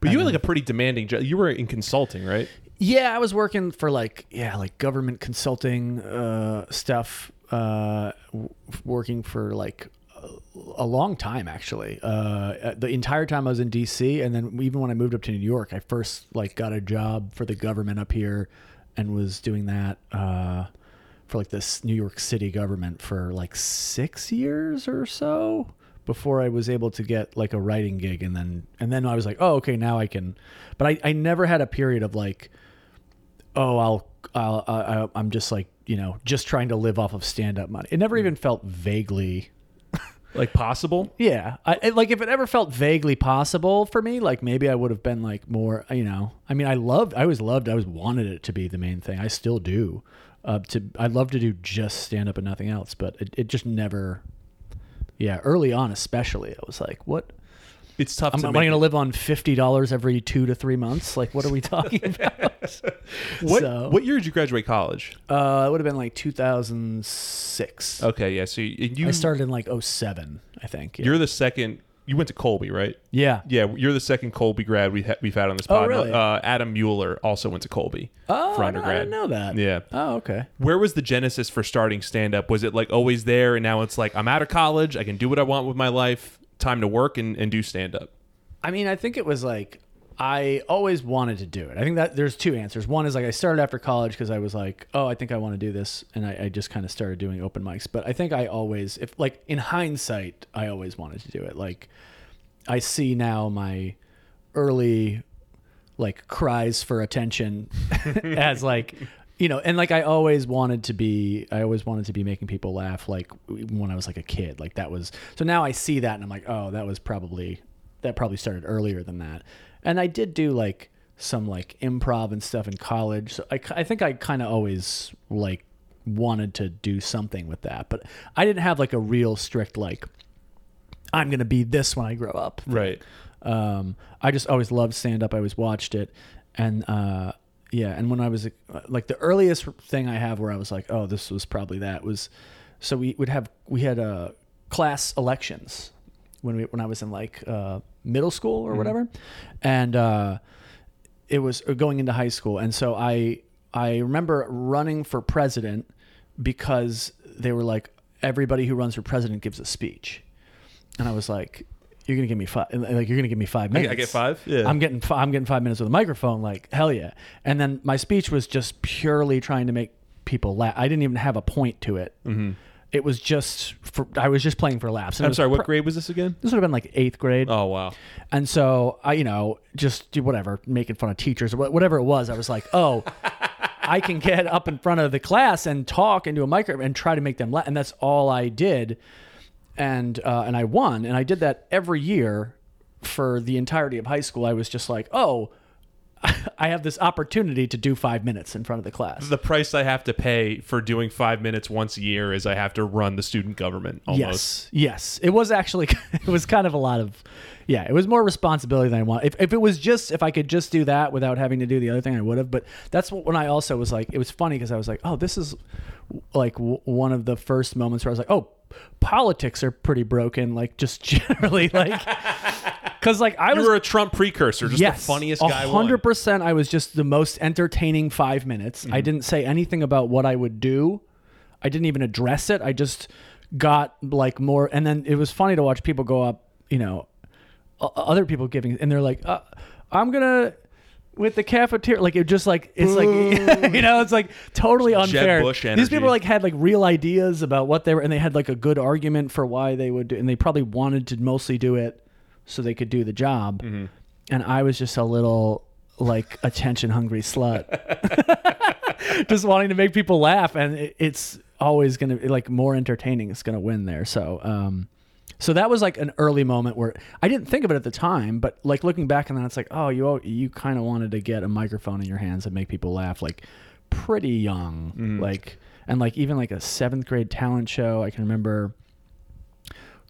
But 0.00 0.12
you 0.12 0.18
had 0.18 0.26
like 0.26 0.34
a 0.34 0.40
pretty 0.40 0.60
demanding 0.60 1.08
job. 1.08 1.22
You 1.22 1.36
were 1.36 1.48
in 1.48 1.66
consulting, 1.66 2.24
right? 2.26 2.48
Yeah, 2.78 3.14
I 3.14 3.18
was 3.18 3.32
working 3.32 3.70
for 3.70 3.90
like 3.90 4.26
yeah, 4.30 4.56
like 4.56 4.76
government 4.78 5.20
consulting 5.20 6.00
uh, 6.00 6.66
stuff. 6.70 7.30
Uh, 7.50 8.12
w- 8.32 8.52
working 8.84 9.22
for 9.22 9.54
like 9.54 9.88
a, 10.76 10.86
long 10.86 11.16
time 11.16 11.48
actually. 11.48 11.98
Uh, 12.02 12.74
the 12.76 12.88
entire 12.88 13.26
time 13.26 13.46
I 13.46 13.50
was 13.50 13.60
in 13.60 13.70
DC, 13.70 14.24
and 14.24 14.34
then 14.34 14.58
even 14.60 14.80
when 14.80 14.90
I 14.90 14.94
moved 14.94 15.14
up 15.14 15.22
to 15.22 15.32
New 15.32 15.38
York, 15.38 15.72
I 15.72 15.80
first 15.80 16.26
like 16.34 16.54
got 16.54 16.72
a 16.72 16.80
job 16.80 17.34
for 17.34 17.44
the 17.44 17.54
government 17.54 17.98
up 17.98 18.12
here, 18.12 18.48
and 18.96 19.14
was 19.14 19.40
doing 19.40 19.66
that 19.66 19.98
uh, 20.12 20.66
for 21.26 21.38
like 21.38 21.48
this 21.48 21.84
New 21.84 21.94
York 21.94 22.18
City 22.18 22.50
government 22.50 23.02
for 23.02 23.32
like 23.32 23.56
six 23.56 24.30
years 24.30 24.88
or 24.88 25.06
so 25.06 25.68
before 26.06 26.42
I 26.42 26.48
was 26.48 26.68
able 26.68 26.90
to 26.92 27.02
get 27.02 27.36
like 27.36 27.52
a 27.52 27.60
writing 27.60 27.98
gig, 27.98 28.22
and 28.22 28.36
then 28.36 28.66
and 28.80 28.92
then 28.92 29.06
I 29.06 29.14
was 29.14 29.26
like, 29.26 29.38
oh 29.40 29.54
okay, 29.54 29.76
now 29.76 29.98
I 29.98 30.06
can. 30.06 30.36
But 30.78 30.88
I, 30.88 30.98
I 31.04 31.12
never 31.12 31.46
had 31.46 31.60
a 31.60 31.66
period 31.66 32.02
of 32.02 32.14
like 32.14 32.50
oh 33.56 33.78
i'll 33.78 34.08
I'll, 34.34 34.64
I, 34.66 35.08
i'm 35.18 35.30
just 35.30 35.52
like 35.52 35.68
you 35.86 35.96
know 35.96 36.18
just 36.24 36.46
trying 36.46 36.68
to 36.68 36.76
live 36.76 36.98
off 36.98 37.12
of 37.12 37.24
stand-up 37.24 37.70
money 37.70 37.88
it 37.90 37.98
never 37.98 38.16
even 38.16 38.36
felt 38.36 38.64
vaguely 38.64 39.50
Like 40.34 40.52
possible. 40.52 41.12
yeah. 41.18 41.56
I, 41.64 41.78
it- 41.82 41.94
like 41.94 42.10
if 42.10 42.20
it 42.20 42.28
ever 42.28 42.46
felt 42.46 42.72
vaguely 42.72 43.14
possible 43.16 43.86
for 43.86 44.02
me 44.02 44.18
like 44.20 44.42
maybe 44.42 44.68
i 44.68 44.74
would 44.74 44.90
have 44.90 45.02
been 45.02 45.22
like 45.22 45.48
more 45.48 45.84
you 45.90 46.02
know 46.04 46.32
i 46.48 46.54
mean 46.54 46.66
i 46.66 46.74
loved 46.74 47.14
i 47.14 47.22
always 47.22 47.40
loved 47.40 47.68
i 47.68 47.72
always 47.72 47.86
wanted 47.86 48.26
it 48.26 48.42
to 48.44 48.52
be 48.52 48.66
the 48.68 48.78
main 48.78 49.00
thing. 49.00 49.18
I 49.20 49.28
still 49.28 49.58
do. 49.58 50.02
Uh, 50.44 50.58
to 50.58 50.82
i'd 50.98 51.12
love 51.12 51.30
to 51.30 51.38
do 51.38 51.52
just 51.62 52.00
stand-up 52.02 52.36
and 52.36 52.44
nothing 52.44 52.68
else 52.68 52.92
but 52.94 53.16
it, 53.20 53.32
it 53.38 53.46
just 53.46 53.64
never 53.64 54.20
yeah 55.18 55.38
early 55.38 55.72
on 55.72 55.90
especially 55.90 56.50
i 56.52 56.58
was 56.66 56.80
like 56.82 56.98
what 57.06 57.30
It's 57.98 58.16
tough 58.16 58.34
i'm, 58.34 58.40
to 58.40 58.48
am 58.48 58.56
I 58.56 58.60
going 58.60 58.70
to 58.72 58.76
live 58.76 58.94
on 58.94 59.12
$50 59.12 59.92
every 59.92 60.20
two 60.20 60.46
to 60.46 60.54
three 60.54 60.76
months 60.76 61.16
like 61.16 61.32
what 61.34 61.44
are 61.44 61.50
we 61.50 61.60
talking 61.60 62.04
about 62.14 62.40
What 63.42 63.60
So- 63.62 63.88
what 63.90 64.04
year 64.04 64.16
did 64.16 64.26
you 64.26 64.32
graduate 64.32 64.66
college? 64.66 65.16
Uh, 65.28 65.64
it 65.66 65.70
would 65.70 65.80
have 65.80 65.84
been 65.84 65.96
like 65.96 66.14
2006. 66.14 68.02
Okay, 68.02 68.34
yeah. 68.34 68.44
So 68.44 68.60
you, 68.60 68.90
you 68.94 69.08
I 69.08 69.10
started 69.10 69.42
in 69.42 69.48
like 69.48 69.68
07, 69.80 70.40
I 70.62 70.66
think. 70.66 70.98
Yeah. 70.98 71.04
You're 71.06 71.18
the 71.18 71.26
second. 71.26 71.78
You 72.06 72.18
went 72.18 72.28
to 72.28 72.34
Colby, 72.34 72.70
right? 72.70 72.96
yeah. 73.12 73.40
Yeah, 73.48 73.66
you're 73.76 73.94
the 73.94 74.00
second 74.00 74.32
Colby 74.34 74.62
grad 74.62 74.92
we 74.92 75.02
ha- 75.02 75.14
we've 75.22 75.34
had 75.34 75.48
on 75.48 75.56
this 75.56 75.64
Oh, 75.70 75.78
pod. 75.78 75.88
really? 75.88 76.12
Uh, 76.12 76.38
Adam 76.42 76.74
Mueller 76.74 77.18
also 77.22 77.48
went 77.48 77.62
to 77.62 77.68
Colby 77.70 78.10
Oh, 78.28 78.54
for 78.56 78.64
undergrad. 78.64 78.94
I 78.94 78.98
didn't 78.98 79.10
know 79.10 79.26
that. 79.28 79.54
Yeah. 79.56 79.80
Oh, 79.90 80.16
okay. 80.16 80.44
Where 80.58 80.76
was 80.78 80.92
the 80.92 81.00
genesis 81.02 81.48
for 81.48 81.62
starting 81.62 82.02
stand 82.02 82.34
up? 82.34 82.50
Was 82.50 82.62
it 82.62 82.74
like 82.74 82.90
always 82.90 83.24
there 83.24 83.56
and 83.56 83.62
now 83.62 83.80
it's 83.80 83.96
like 83.96 84.14
I'm 84.14 84.28
out 84.28 84.42
of 84.42 84.48
college, 84.48 84.98
I 84.98 85.04
can 85.04 85.16
do 85.16 85.30
what 85.30 85.38
I 85.38 85.44
want 85.44 85.66
with 85.66 85.76
my 85.78 85.88
life, 85.88 86.38
time 86.58 86.80
to 86.80 86.88
work 86.88 87.18
and, 87.18 87.36
and 87.36 87.50
do 87.50 87.62
stand 87.62 87.94
up? 87.94 88.10
I 88.62 88.70
mean, 88.70 88.86
I 88.86 88.96
think 88.96 89.16
it 89.16 89.26
was 89.26 89.44
like 89.44 89.80
I 90.18 90.62
always 90.68 91.02
wanted 91.02 91.38
to 91.38 91.46
do 91.46 91.68
it. 91.68 91.76
I 91.76 91.82
think 91.82 91.96
that 91.96 92.14
there's 92.14 92.36
two 92.36 92.54
answers. 92.54 92.86
One 92.86 93.04
is 93.04 93.14
like 93.14 93.24
I 93.24 93.30
started 93.30 93.60
after 93.60 93.78
college 93.78 94.12
because 94.12 94.30
I 94.30 94.38
was 94.38 94.54
like, 94.54 94.86
oh, 94.94 95.06
I 95.06 95.14
think 95.14 95.32
I 95.32 95.38
want 95.38 95.54
to 95.54 95.58
do 95.58 95.72
this, 95.72 96.04
and 96.14 96.24
I, 96.24 96.44
I 96.44 96.48
just 96.48 96.70
kind 96.70 96.84
of 96.84 96.90
started 96.90 97.18
doing 97.18 97.42
open 97.42 97.64
mics. 97.64 97.88
But 97.90 98.06
I 98.06 98.12
think 98.12 98.32
I 98.32 98.46
always, 98.46 98.96
if 98.98 99.18
like 99.18 99.42
in 99.48 99.58
hindsight, 99.58 100.46
I 100.54 100.68
always 100.68 100.96
wanted 100.96 101.20
to 101.22 101.30
do 101.30 101.42
it. 101.42 101.56
Like 101.56 101.88
I 102.68 102.78
see 102.78 103.14
now 103.14 103.48
my 103.48 103.96
early 104.54 105.22
like 105.98 106.28
cries 106.28 106.82
for 106.82 107.02
attention 107.02 107.68
as 108.22 108.62
like 108.62 108.94
you 109.38 109.48
know 109.48 109.58
and 109.58 109.76
like 109.76 109.90
i 109.90 110.02
always 110.02 110.46
wanted 110.46 110.84
to 110.84 110.92
be 110.92 111.46
i 111.50 111.60
always 111.62 111.84
wanted 111.84 112.04
to 112.06 112.12
be 112.12 112.22
making 112.22 112.46
people 112.46 112.72
laugh 112.74 113.08
like 113.08 113.30
when 113.48 113.90
i 113.90 113.94
was 113.96 114.06
like 114.06 114.16
a 114.16 114.22
kid 114.22 114.60
like 114.60 114.74
that 114.74 114.90
was 114.90 115.10
so 115.36 115.44
now 115.44 115.64
i 115.64 115.72
see 115.72 116.00
that 116.00 116.14
and 116.14 116.22
i'm 116.22 116.28
like 116.30 116.44
oh 116.48 116.70
that 116.70 116.86
was 116.86 116.98
probably 116.98 117.60
that 118.02 118.14
probably 118.16 118.36
started 118.36 118.62
earlier 118.66 119.02
than 119.02 119.18
that 119.18 119.42
and 119.82 119.98
i 119.98 120.06
did 120.06 120.34
do 120.34 120.50
like 120.52 120.90
some 121.16 121.46
like 121.46 121.76
improv 121.80 122.32
and 122.32 122.42
stuff 122.42 122.68
in 122.68 122.76
college 122.76 123.32
so 123.34 123.44
i, 123.50 123.58
I 123.70 123.82
think 123.84 124.02
i 124.02 124.12
kind 124.12 124.40
of 124.42 124.50
always 124.52 125.12
like 125.30 125.64
wanted 126.06 126.54
to 126.54 126.68
do 126.68 127.00
something 127.00 127.46
with 127.46 127.62
that 127.62 127.88
but 127.88 128.02
i 128.36 128.44
didn't 128.44 128.62
have 128.62 128.78
like 128.78 128.92
a 128.92 128.98
real 128.98 129.36
strict 129.36 129.76
like 129.76 130.04
i'm 131.12 131.30
gonna 131.30 131.44
be 131.44 131.64
this 131.64 131.96
when 131.96 132.06
i 132.06 132.14
grow 132.14 132.30
up 132.32 132.60
Right. 132.66 133.00
um, 133.42 133.96
I 134.22 134.30
just 134.30 134.46
always 134.48 134.70
loved 134.72 134.94
stand 134.94 135.22
up. 135.22 135.34
I 135.34 135.36
always 135.36 135.56
watched 135.56 135.94
it, 135.94 136.10
and 136.54 136.82
uh, 136.88 137.32
yeah. 137.74 137.88
And 137.88 138.08
when 138.08 138.20
I 138.20 138.28
was 138.28 138.46
uh, 138.46 138.50
like 138.88 139.08
the 139.08 139.16
earliest 139.16 139.64
thing 139.82 140.08
I 140.08 140.14
have 140.14 140.38
where 140.38 140.52
I 140.52 140.56
was 140.56 140.70
like, 140.70 140.86
oh, 140.90 141.06
this 141.06 141.30
was 141.30 141.44
probably 141.44 141.80
that 141.80 142.04
was. 142.04 142.30
So 142.78 142.96
we 142.96 143.16
would 143.18 143.28
have 143.28 143.50
we 143.66 143.80
had 143.80 143.98
uh, 143.98 144.30
class 144.68 145.12
elections 145.16 145.90
when 146.42 146.56
we 146.56 146.62
when 146.64 146.80
I 146.80 146.86
was 146.86 147.02
in 147.02 147.10
like 147.10 147.42
uh, 147.46 147.80
middle 148.04 148.30
school 148.30 148.62
or 148.64 148.74
whatever, 148.74 149.08
and 149.62 149.96
uh, 149.96 150.38
it 151.28 151.40
was 151.40 151.62
uh, 151.66 151.72
going 151.72 151.98
into 151.98 152.12
high 152.12 152.28
school, 152.28 152.58
and 152.58 152.72
so 152.74 152.94
I 152.94 153.40
I 153.72 153.98
remember 153.98 154.46
running 154.48 155.02
for 155.02 155.20
president 155.20 155.92
because 156.40 157.12
they 157.24 157.52
were 157.52 157.64
like 157.64 157.90
everybody 158.22 158.66
who 158.66 158.74
runs 158.74 158.94
for 158.94 159.02
president 159.02 159.42
gives 159.42 159.58
a 159.58 159.64
speech, 159.64 160.22
and 160.98 161.08
I 161.08 161.12
was 161.12 161.28
like, 161.28 161.66
you're 162.06 162.16
gonna 162.16 162.26
give 162.26 162.38
me 162.38 162.46
five, 162.46 162.66
like 162.72 163.08
you're 163.08 163.16
gonna 163.16 163.28
give 163.28 163.38
me 163.38 163.46
five 163.46 163.72
minutes. 163.72 163.90
I 163.90 163.94
get 163.94 164.08
five? 164.08 164.40
Yeah. 164.46 164.68
I'm 164.68 164.78
getting 164.78 165.00
fi- 165.00 165.20
I'm 165.20 165.30
getting 165.30 165.46
five 165.46 165.62
minutes 165.62 165.80
with 165.80 165.88
a 165.88 165.92
microphone. 165.92 166.42
Like 166.42 166.72
hell 166.72 166.92
yeah! 166.92 167.12
And 167.44 167.60
then 167.60 167.80
my 167.82 167.96
speech 167.96 168.30
was 168.30 168.46
just 168.46 168.82
purely 168.82 169.40
trying 169.40 169.66
to 169.68 169.72
make 169.72 169.92
people 170.24 170.56
laugh. 170.56 170.74
I 170.76 170.88
didn't 170.88 171.02
even 171.02 171.16
have 171.16 171.36
a 171.36 171.42
point 171.42 171.80
to 171.82 171.96
it. 171.96 172.14
Mm-hmm. 172.26 172.52
It 172.92 173.02
was 173.02 173.18
just 173.18 173.74
for 173.82 174.06
I 174.16 174.28
was 174.28 174.42
just 174.42 174.58
playing 174.58 174.80
for 174.80 174.90
laughs. 174.90 175.18
And 175.18 175.26
I'm 175.26 175.30
was 175.30 175.36
sorry, 175.36 175.48
what 175.48 175.60
pr- 175.60 175.64
grade 175.64 175.84
was 175.84 175.94
this 175.94 176.10
again? 176.10 176.36
This 176.40 176.52
would 176.52 176.56
have 176.56 176.62
been 176.62 176.72
like 176.72 176.90
eighth 176.94 177.18
grade. 177.18 177.48
Oh 177.50 177.66
wow. 177.66 177.92
And 178.30 178.48
so 178.48 179.00
I, 179.02 179.14
you 179.14 179.24
know, 179.24 179.58
just 179.74 180.10
do 180.12 180.22
whatever, 180.22 180.60
making 180.66 180.96
fun 180.96 181.10
of 181.10 181.16
teachers 181.16 181.54
or 181.54 181.56
whatever 181.56 181.96
it 181.96 182.04
was. 182.04 182.30
I 182.30 182.36
was 182.36 182.48
like, 182.48 182.66
oh, 182.72 183.02
I 183.82 184.00
can 184.00 184.18
get 184.18 184.46
up 184.46 184.68
in 184.68 184.78
front 184.78 185.00
of 185.00 185.10
the 185.10 185.20
class 185.20 185.66
and 185.66 185.86
talk 185.86 186.26
into 186.26 186.42
a 186.42 186.46
microphone 186.46 186.84
and 186.84 186.94
try 186.96 187.14
to 187.14 187.20
make 187.20 187.38
them 187.38 187.50
laugh. 187.50 187.66
And 187.66 187.76
that's 187.76 187.92
all 188.00 188.28
I 188.28 188.48
did. 188.48 188.96
And 189.76 190.20
uh, 190.24 190.44
and 190.46 190.56
I 190.56 190.64
won. 190.64 191.04
And 191.04 191.16
I 191.16 191.22
did 191.22 191.40
that 191.40 191.66
every 191.70 192.00
year 192.00 192.54
for 193.02 193.40
the 193.40 193.56
entirety 193.56 193.98
of 193.98 194.06
high 194.06 194.20
school. 194.20 194.46
I 194.46 194.52
was 194.52 194.68
just 194.68 194.88
like, 194.88 195.08
oh, 195.12 195.50
I 196.58 196.68
have 196.68 196.82
this 196.82 196.98
opportunity 197.00 197.66
to 197.66 197.76
do 197.76 197.94
five 197.94 198.24
minutes 198.24 198.54
in 198.54 198.64
front 198.64 198.78
of 198.78 198.84
the 198.84 198.90
class. 198.90 199.28
The 199.28 199.38
price 199.38 199.74
I 199.74 199.82
have 199.82 200.04
to 200.04 200.14
pay 200.14 200.60
for 200.60 200.80
doing 200.80 201.10
five 201.10 201.42
minutes 201.42 201.68
once 201.68 201.96
a 201.96 202.02
year 202.02 202.32
is 202.32 202.46
I 202.46 202.54
have 202.54 202.74
to 202.74 202.84
run 202.84 203.16
the 203.16 203.22
student 203.22 203.56
government 203.56 204.02
almost. 204.06 204.20
Yes, 204.20 204.68
yes. 204.72 205.20
It 205.22 205.30
was 205.30 205.50
actually 205.50 205.88
it 206.12 206.26
was 206.26 206.46
kind 206.46 206.66
of 206.66 206.74
a 206.74 206.78
lot 206.78 207.00
of 207.00 207.22
yeah, 207.66 207.84
it 207.88 207.92
was 207.92 208.06
more 208.06 208.22
responsibility 208.22 208.90
than 208.90 209.00
I 209.00 209.02
want. 209.02 209.24
If 209.24 209.36
if 209.38 209.52
it 209.52 209.60
was 209.60 209.78
just 209.78 210.12
if 210.12 210.22
I 210.22 210.30
could 210.30 210.48
just 210.48 210.70
do 210.70 210.84
that 210.84 211.12
without 211.12 211.38
having 211.38 211.60
to 211.60 211.66
do 211.66 211.80
the 211.80 211.90
other 211.90 212.00
thing, 212.00 212.16
I 212.16 212.20
would 212.20 212.38
have. 212.38 212.50
But 212.50 212.64
that's 212.90 213.10
what 213.10 213.24
when 213.24 213.36
I 213.36 213.46
also 213.46 213.76
was 213.76 213.92
like, 213.92 214.08
it 214.12 214.18
was 214.18 214.30
funny 214.30 214.56
because 214.56 214.72
I 214.72 214.76
was 214.76 214.88
like, 214.88 215.00
oh, 215.04 215.16
this 215.16 215.38
is 215.38 215.54
like 216.34 216.54
w- 216.54 216.80
one 216.84 217.12
of 217.12 217.24
the 217.24 217.36
first 217.36 217.76
moments 217.76 218.04
where 218.04 218.10
I 218.10 218.12
was 218.12 218.18
like, 218.18 218.30
oh, 218.30 218.48
politics 219.00 219.62
are 219.62 219.70
pretty 219.70 220.02
broken, 220.02 220.54
like 220.54 220.76
just 220.76 221.02
generally, 221.04 221.68
like 221.68 222.00
because 223.00 223.20
like 223.20 223.38
I 223.38 223.52
You 223.52 223.58
was 223.58 223.66
were 223.66 223.74
a 223.74 223.80
Trump 223.80 224.12
precursor, 224.12 224.68
just 224.68 224.80
yes, 224.80 225.00
the 225.00 225.12
funniest 225.12 225.42
guy. 225.42 225.66
Hundred 225.66 225.98
percent, 225.98 226.42
I 226.42 226.54
was 226.54 226.68
just 226.68 226.96
the 226.96 227.04
most 227.04 227.38
entertaining 227.40 228.10
five 228.10 228.46
minutes. 228.46 228.84
Mm-hmm. 228.84 228.94
I 228.94 229.00
didn't 229.02 229.22
say 229.22 229.44
anything 229.44 229.82
about 229.82 230.08
what 230.08 230.24
I 230.24 230.34
would 230.34 230.58
do. 230.60 231.02
I 231.62 231.68
didn't 231.68 231.86
even 231.86 232.02
address 232.02 232.50
it. 232.50 232.62
I 232.62 232.72
just 232.72 233.08
got 233.56 233.96
like 234.02 234.40
more, 234.40 234.68
and 234.72 234.86
then 234.86 235.04
it 235.06 235.16
was 235.16 235.30
funny 235.30 235.56
to 235.56 235.62
watch 235.62 235.82
people 235.82 236.04
go 236.04 236.22
up. 236.22 236.48
You 236.70 236.78
know, 236.78 237.08
other 237.80 238.24
people 238.24 238.48
giving, 238.48 238.78
and 238.80 238.90
they're 238.90 239.02
like, 239.02 239.20
uh, 239.24 239.40
"I'm 239.92 240.10
gonna." 240.10 240.54
With 241.16 241.34
the 241.36 241.42
cafeteria, 241.42 242.02
like 242.02 242.16
it 242.16 242.24
just 242.24 242.46
like 242.46 242.72
it's 242.74 242.92
like 242.92 243.06
you 243.74 243.82
know, 243.82 244.00
it's 244.00 244.12
like 244.12 244.30
totally 244.52 244.94
unfair. 244.94 245.42
Bush 245.42 245.62
These 245.62 245.70
energy. 245.70 245.88
people 245.90 246.08
like 246.08 246.24
had 246.24 246.42
like 246.42 246.54
real 246.56 246.84
ideas 246.84 247.42
about 247.42 247.68
what 247.68 247.84
they 247.84 247.94
were, 247.94 248.00
and 248.00 248.12
they 248.12 248.18
had 248.18 248.34
like 248.34 248.48
a 248.48 248.54
good 248.56 248.78
argument 248.78 249.30
for 249.30 249.46
why 249.46 249.76
they 249.76 249.90
would 249.90 250.08
do, 250.08 250.16
and 250.16 250.28
they 250.28 250.36
probably 250.36 250.62
wanted 250.62 251.06
to 251.08 251.16
mostly 251.16 251.58
do 251.58 251.76
it 251.76 252.04
so 252.46 252.62
they 252.62 252.74
could 252.74 252.90
do 252.90 253.04
the 253.04 253.12
job. 253.12 253.62
And 254.30 254.42
I 254.42 254.62
was 254.62 254.78
just 254.78 254.96
a 254.96 255.04
little 255.04 255.66
like 255.98 256.38
attention 256.42 256.90
hungry 256.90 257.20
slut. 257.22 257.68
just 259.28 259.44
wanting 259.44 259.68
to 259.68 259.74
make 259.74 259.92
people 259.92 260.18
laugh, 260.20 260.56
and 260.56 260.74
it, 260.74 260.96
it's 260.98 261.38
always 261.60 261.96
gonna 261.96 262.18
like 262.24 262.50
more 262.50 262.74
entertaining. 262.74 263.30
It's 263.30 263.42
gonna 263.42 263.60
win 263.60 263.84
there. 263.84 264.04
So, 264.04 264.40
um, 264.42 264.88
so 265.38 265.52
that 265.52 265.68
was 265.70 265.82
like 265.82 265.98
an 265.98 266.12
early 266.18 266.44
moment 266.44 266.76
where 266.76 266.94
I 267.22 267.28
didn't 267.28 267.46
think 267.48 267.64
of 267.64 267.70
it 267.70 267.74
at 267.74 267.82
the 267.84 267.90
time, 267.90 268.38
but 268.38 268.58
like 268.62 268.84
looking 268.84 269.06
back 269.06 269.28
and 269.30 269.36
then 269.38 269.44
it's 269.44 269.56
like, 269.56 269.68
oh, 269.70 269.88
you 269.88 270.20
you 270.22 270.48
kind 270.50 270.78
of 270.78 270.84
wanted 270.84 271.10
to 271.12 271.20
get 271.20 271.42
a 271.42 271.48
microphone 271.48 272.00
in 272.00 272.06
your 272.08 272.18
hands 272.18 272.46
and 272.46 272.54
make 272.54 272.68
people 272.68 272.92
laugh, 272.92 273.20
like 273.22 273.44
pretty 273.90 274.30
young, 274.30 275.18
like 275.20 275.58
and 275.86 275.98
like 276.00 276.16
even 276.16 276.36
like 276.36 276.50
a 276.50 276.60
seventh 276.60 277.06
grade 277.06 277.30
talent 277.30 277.68
show. 277.68 278.02
I 278.02 278.10
can 278.10 278.22
remember 278.24 278.74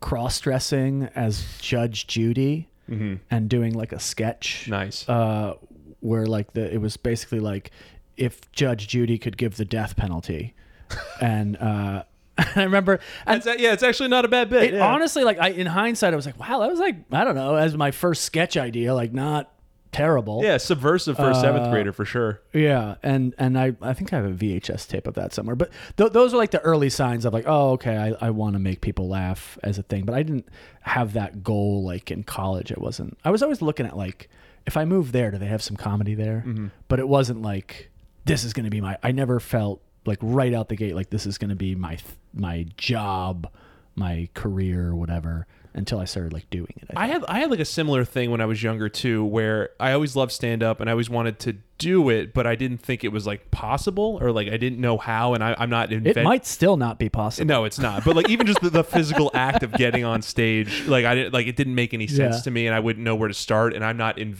cross 0.01 0.39
dressing 0.41 1.09
as 1.15 1.45
Judge 1.61 2.07
Judy 2.07 2.69
and 2.87 3.49
doing 3.49 3.73
like 3.73 3.93
a 3.93 3.99
sketch 3.99 4.69
Nice. 4.69 5.09
uh, 5.09 5.55
where 6.01 6.27
like 6.27 6.53
the 6.53 6.71
it 6.73 6.79
was 6.83 6.99
basically 6.99 7.41
like 7.41 7.71
if 8.19 8.53
Judge 8.53 8.87
Judy 8.89 9.17
could 9.19 9.37
give 9.39 9.57
the 9.57 9.65
death 9.65 9.97
penalty, 9.97 10.55
and 11.21 11.57
uh, 11.57 12.05
I 12.57 12.65
remember 12.65 13.01
and 13.27 13.39
It's 13.39 13.47
a- 13.47 13.61
yeah, 13.61 13.73
it's 13.73 13.83
actually 13.83 14.09
not 14.09 14.25
a 14.25 14.29
bad 14.29 14.51
bit. 14.51 14.63
it, 14.65 14.75
yeah. 14.75 14.87
honestly 14.93 15.25
like 15.25 15.39
I 15.39 15.49
in 15.51 15.67
hindsight 15.67 16.13
I 16.13 16.17
was 16.17 16.27
like 16.27 16.39
wow 16.39 16.61
that 16.61 16.71
was 16.71 16.81
like 16.81 16.97
I 17.13 17.25
don't 17.25 17.35
know 17.37 17.55
as 17.57 17.77
my 17.77 17.91
first 17.91 18.25
sketch 18.25 18.57
idea 18.57 18.95
like 18.95 19.13
not 19.13 19.51
terrible 19.93 20.43
yeah, 20.43 20.57
subversive 20.57 21.15
for 21.15 21.29
a 21.29 21.31
Uh, 21.31 21.41
seventh 21.41 21.71
grader 21.71 21.93
for 21.93 22.05
sure. 22.05 22.43
yeah 22.53 22.97
and 23.05 23.33
and 23.39 23.57
I 23.57 23.77
I 23.81 23.93
think 23.95 24.13
I 24.13 24.17
have 24.17 24.25
a 24.25 24.31
VHS 24.35 24.89
tape 24.89 25.07
of 25.07 25.15
that 25.15 25.33
somewhere 25.33 25.55
but 25.55 25.71
th- 25.97 26.11
those 26.11 26.35
are 26.35 26.37
like 26.37 26.51
the 26.51 26.61
early 26.63 26.91
signs 26.91 27.25
of 27.25 27.33
like 27.33 27.45
oh 27.47 27.71
okay 27.73 27.97
I, 27.97 28.27
I 28.27 28.31
want 28.31 28.55
to 28.55 28.59
make 28.59 28.81
people 28.81 29.07
laugh 29.09 29.57
as 29.63 29.79
a 29.79 29.85
thing 29.85 30.05
but 30.05 30.17
I 30.17 30.25
didn't 30.25 30.49
have 30.81 31.13
that 31.13 31.45
goal 31.45 31.85
like 31.85 32.11
in 32.11 32.25
college 32.25 32.73
it 32.73 32.79
wasn't 32.81 33.17
I 33.25 33.31
was 33.31 33.41
always 33.45 33.63
looking 33.63 33.87
at 33.87 33.97
like 33.97 34.29
if 34.67 34.77
I 34.77 34.85
move 34.85 35.13
there 35.13 35.31
do 35.31 35.39
they 35.39 35.47
have 35.47 35.63
some 35.63 35.77
comedy 35.77 36.17
there 36.17 36.43
Mm-hmm. 36.45 36.67
but 36.89 36.99
it 36.99 37.07
wasn't 37.07 37.43
like 37.43 37.93
this 38.25 38.43
is 38.43 38.53
going 38.53 38.65
to 38.65 38.71
be 38.71 38.81
my 38.81 38.99
I 39.05 39.13
never 39.13 39.39
felt 39.39 39.81
like 40.07 40.19
right 40.23 40.55
out 40.55 40.69
the 40.69 40.77
gate 40.77 40.95
like 40.95 41.11
this 41.11 41.27
is 41.27 41.39
going 41.39 41.51
to 41.51 41.57
be 41.57 41.75
my 41.75 41.99
my 42.33 42.67
job 42.77 43.51
my 43.95 44.29
career 44.35 44.89
or 44.89 44.95
whatever 44.95 45.47
until 45.75 45.99
I 45.99 46.05
started 46.05 46.33
like 46.33 46.49
doing 46.51 46.73
it 46.77 46.91
I 46.97 47.07
had 47.07 47.25
I 47.27 47.41
had 47.41 47.51
like 47.51 47.61
a 47.61 47.65
similar 47.65 48.05
thing 48.05 48.31
when 48.31 48.41
I 48.41 48.47
was 48.47 48.63
younger 48.63 48.89
too, 48.89 49.25
where 49.25 49.71
I 49.81 49.93
always 49.93 50.15
loved 50.15 50.33
stand 50.33 50.63
up 50.63 50.81
and 50.81 50.89
I 50.89 50.93
always 50.93 51.11
wanted 51.11 51.39
to 51.41 51.57
do 51.79 52.09
it, 52.09 52.33
but 52.33 52.47
I 52.47 52.55
didn't 52.55 52.79
think 52.79 53.03
it 53.05 53.09
was 53.09 53.27
like 53.27 53.51
possible 53.51 54.19
or 54.23 54.31
like 54.33 54.49
I 54.49 54.57
didn't 54.57 54.81
know 54.81 54.97
how. 54.97 55.35
And 55.35 55.43
I, 55.43 55.57
I'm 55.59 55.71
not 55.71 55.93
it 55.93 55.97
invent- 56.07 56.23
might 56.25 56.47
still 56.47 56.77
not 56.77 56.99
be 56.99 57.09
possible 57.09 57.47
No, 57.49 57.65
it's 57.65 57.79
not. 57.79 58.05
But 58.05 58.15
like 58.17 58.31
even 58.31 58.47
just 58.47 58.61
the, 58.61 58.71
the 58.71 58.85
physical 58.85 59.31
act 59.35 59.63
of 59.63 59.73
getting 59.73 60.05
on 60.05 60.23
stage, 60.23 60.87
like 60.87 61.05
I 61.05 61.15
didn't 61.15 61.35
like 61.35 61.47
it 61.47 61.57
didn't 61.57 61.75
make 61.75 61.93
any 61.93 62.07
sense 62.07 62.37
Yeah. 62.37 62.43
to 62.43 62.51
me, 62.51 62.67
and 62.67 62.75
I 62.75 62.81
wouldn't 62.81 63.05
know 63.05 63.15
where 63.17 63.29
to 63.29 63.35
start. 63.35 63.75
And 63.75 63.85
I'm 63.85 63.97
not 63.97 64.19
in. 64.19 64.37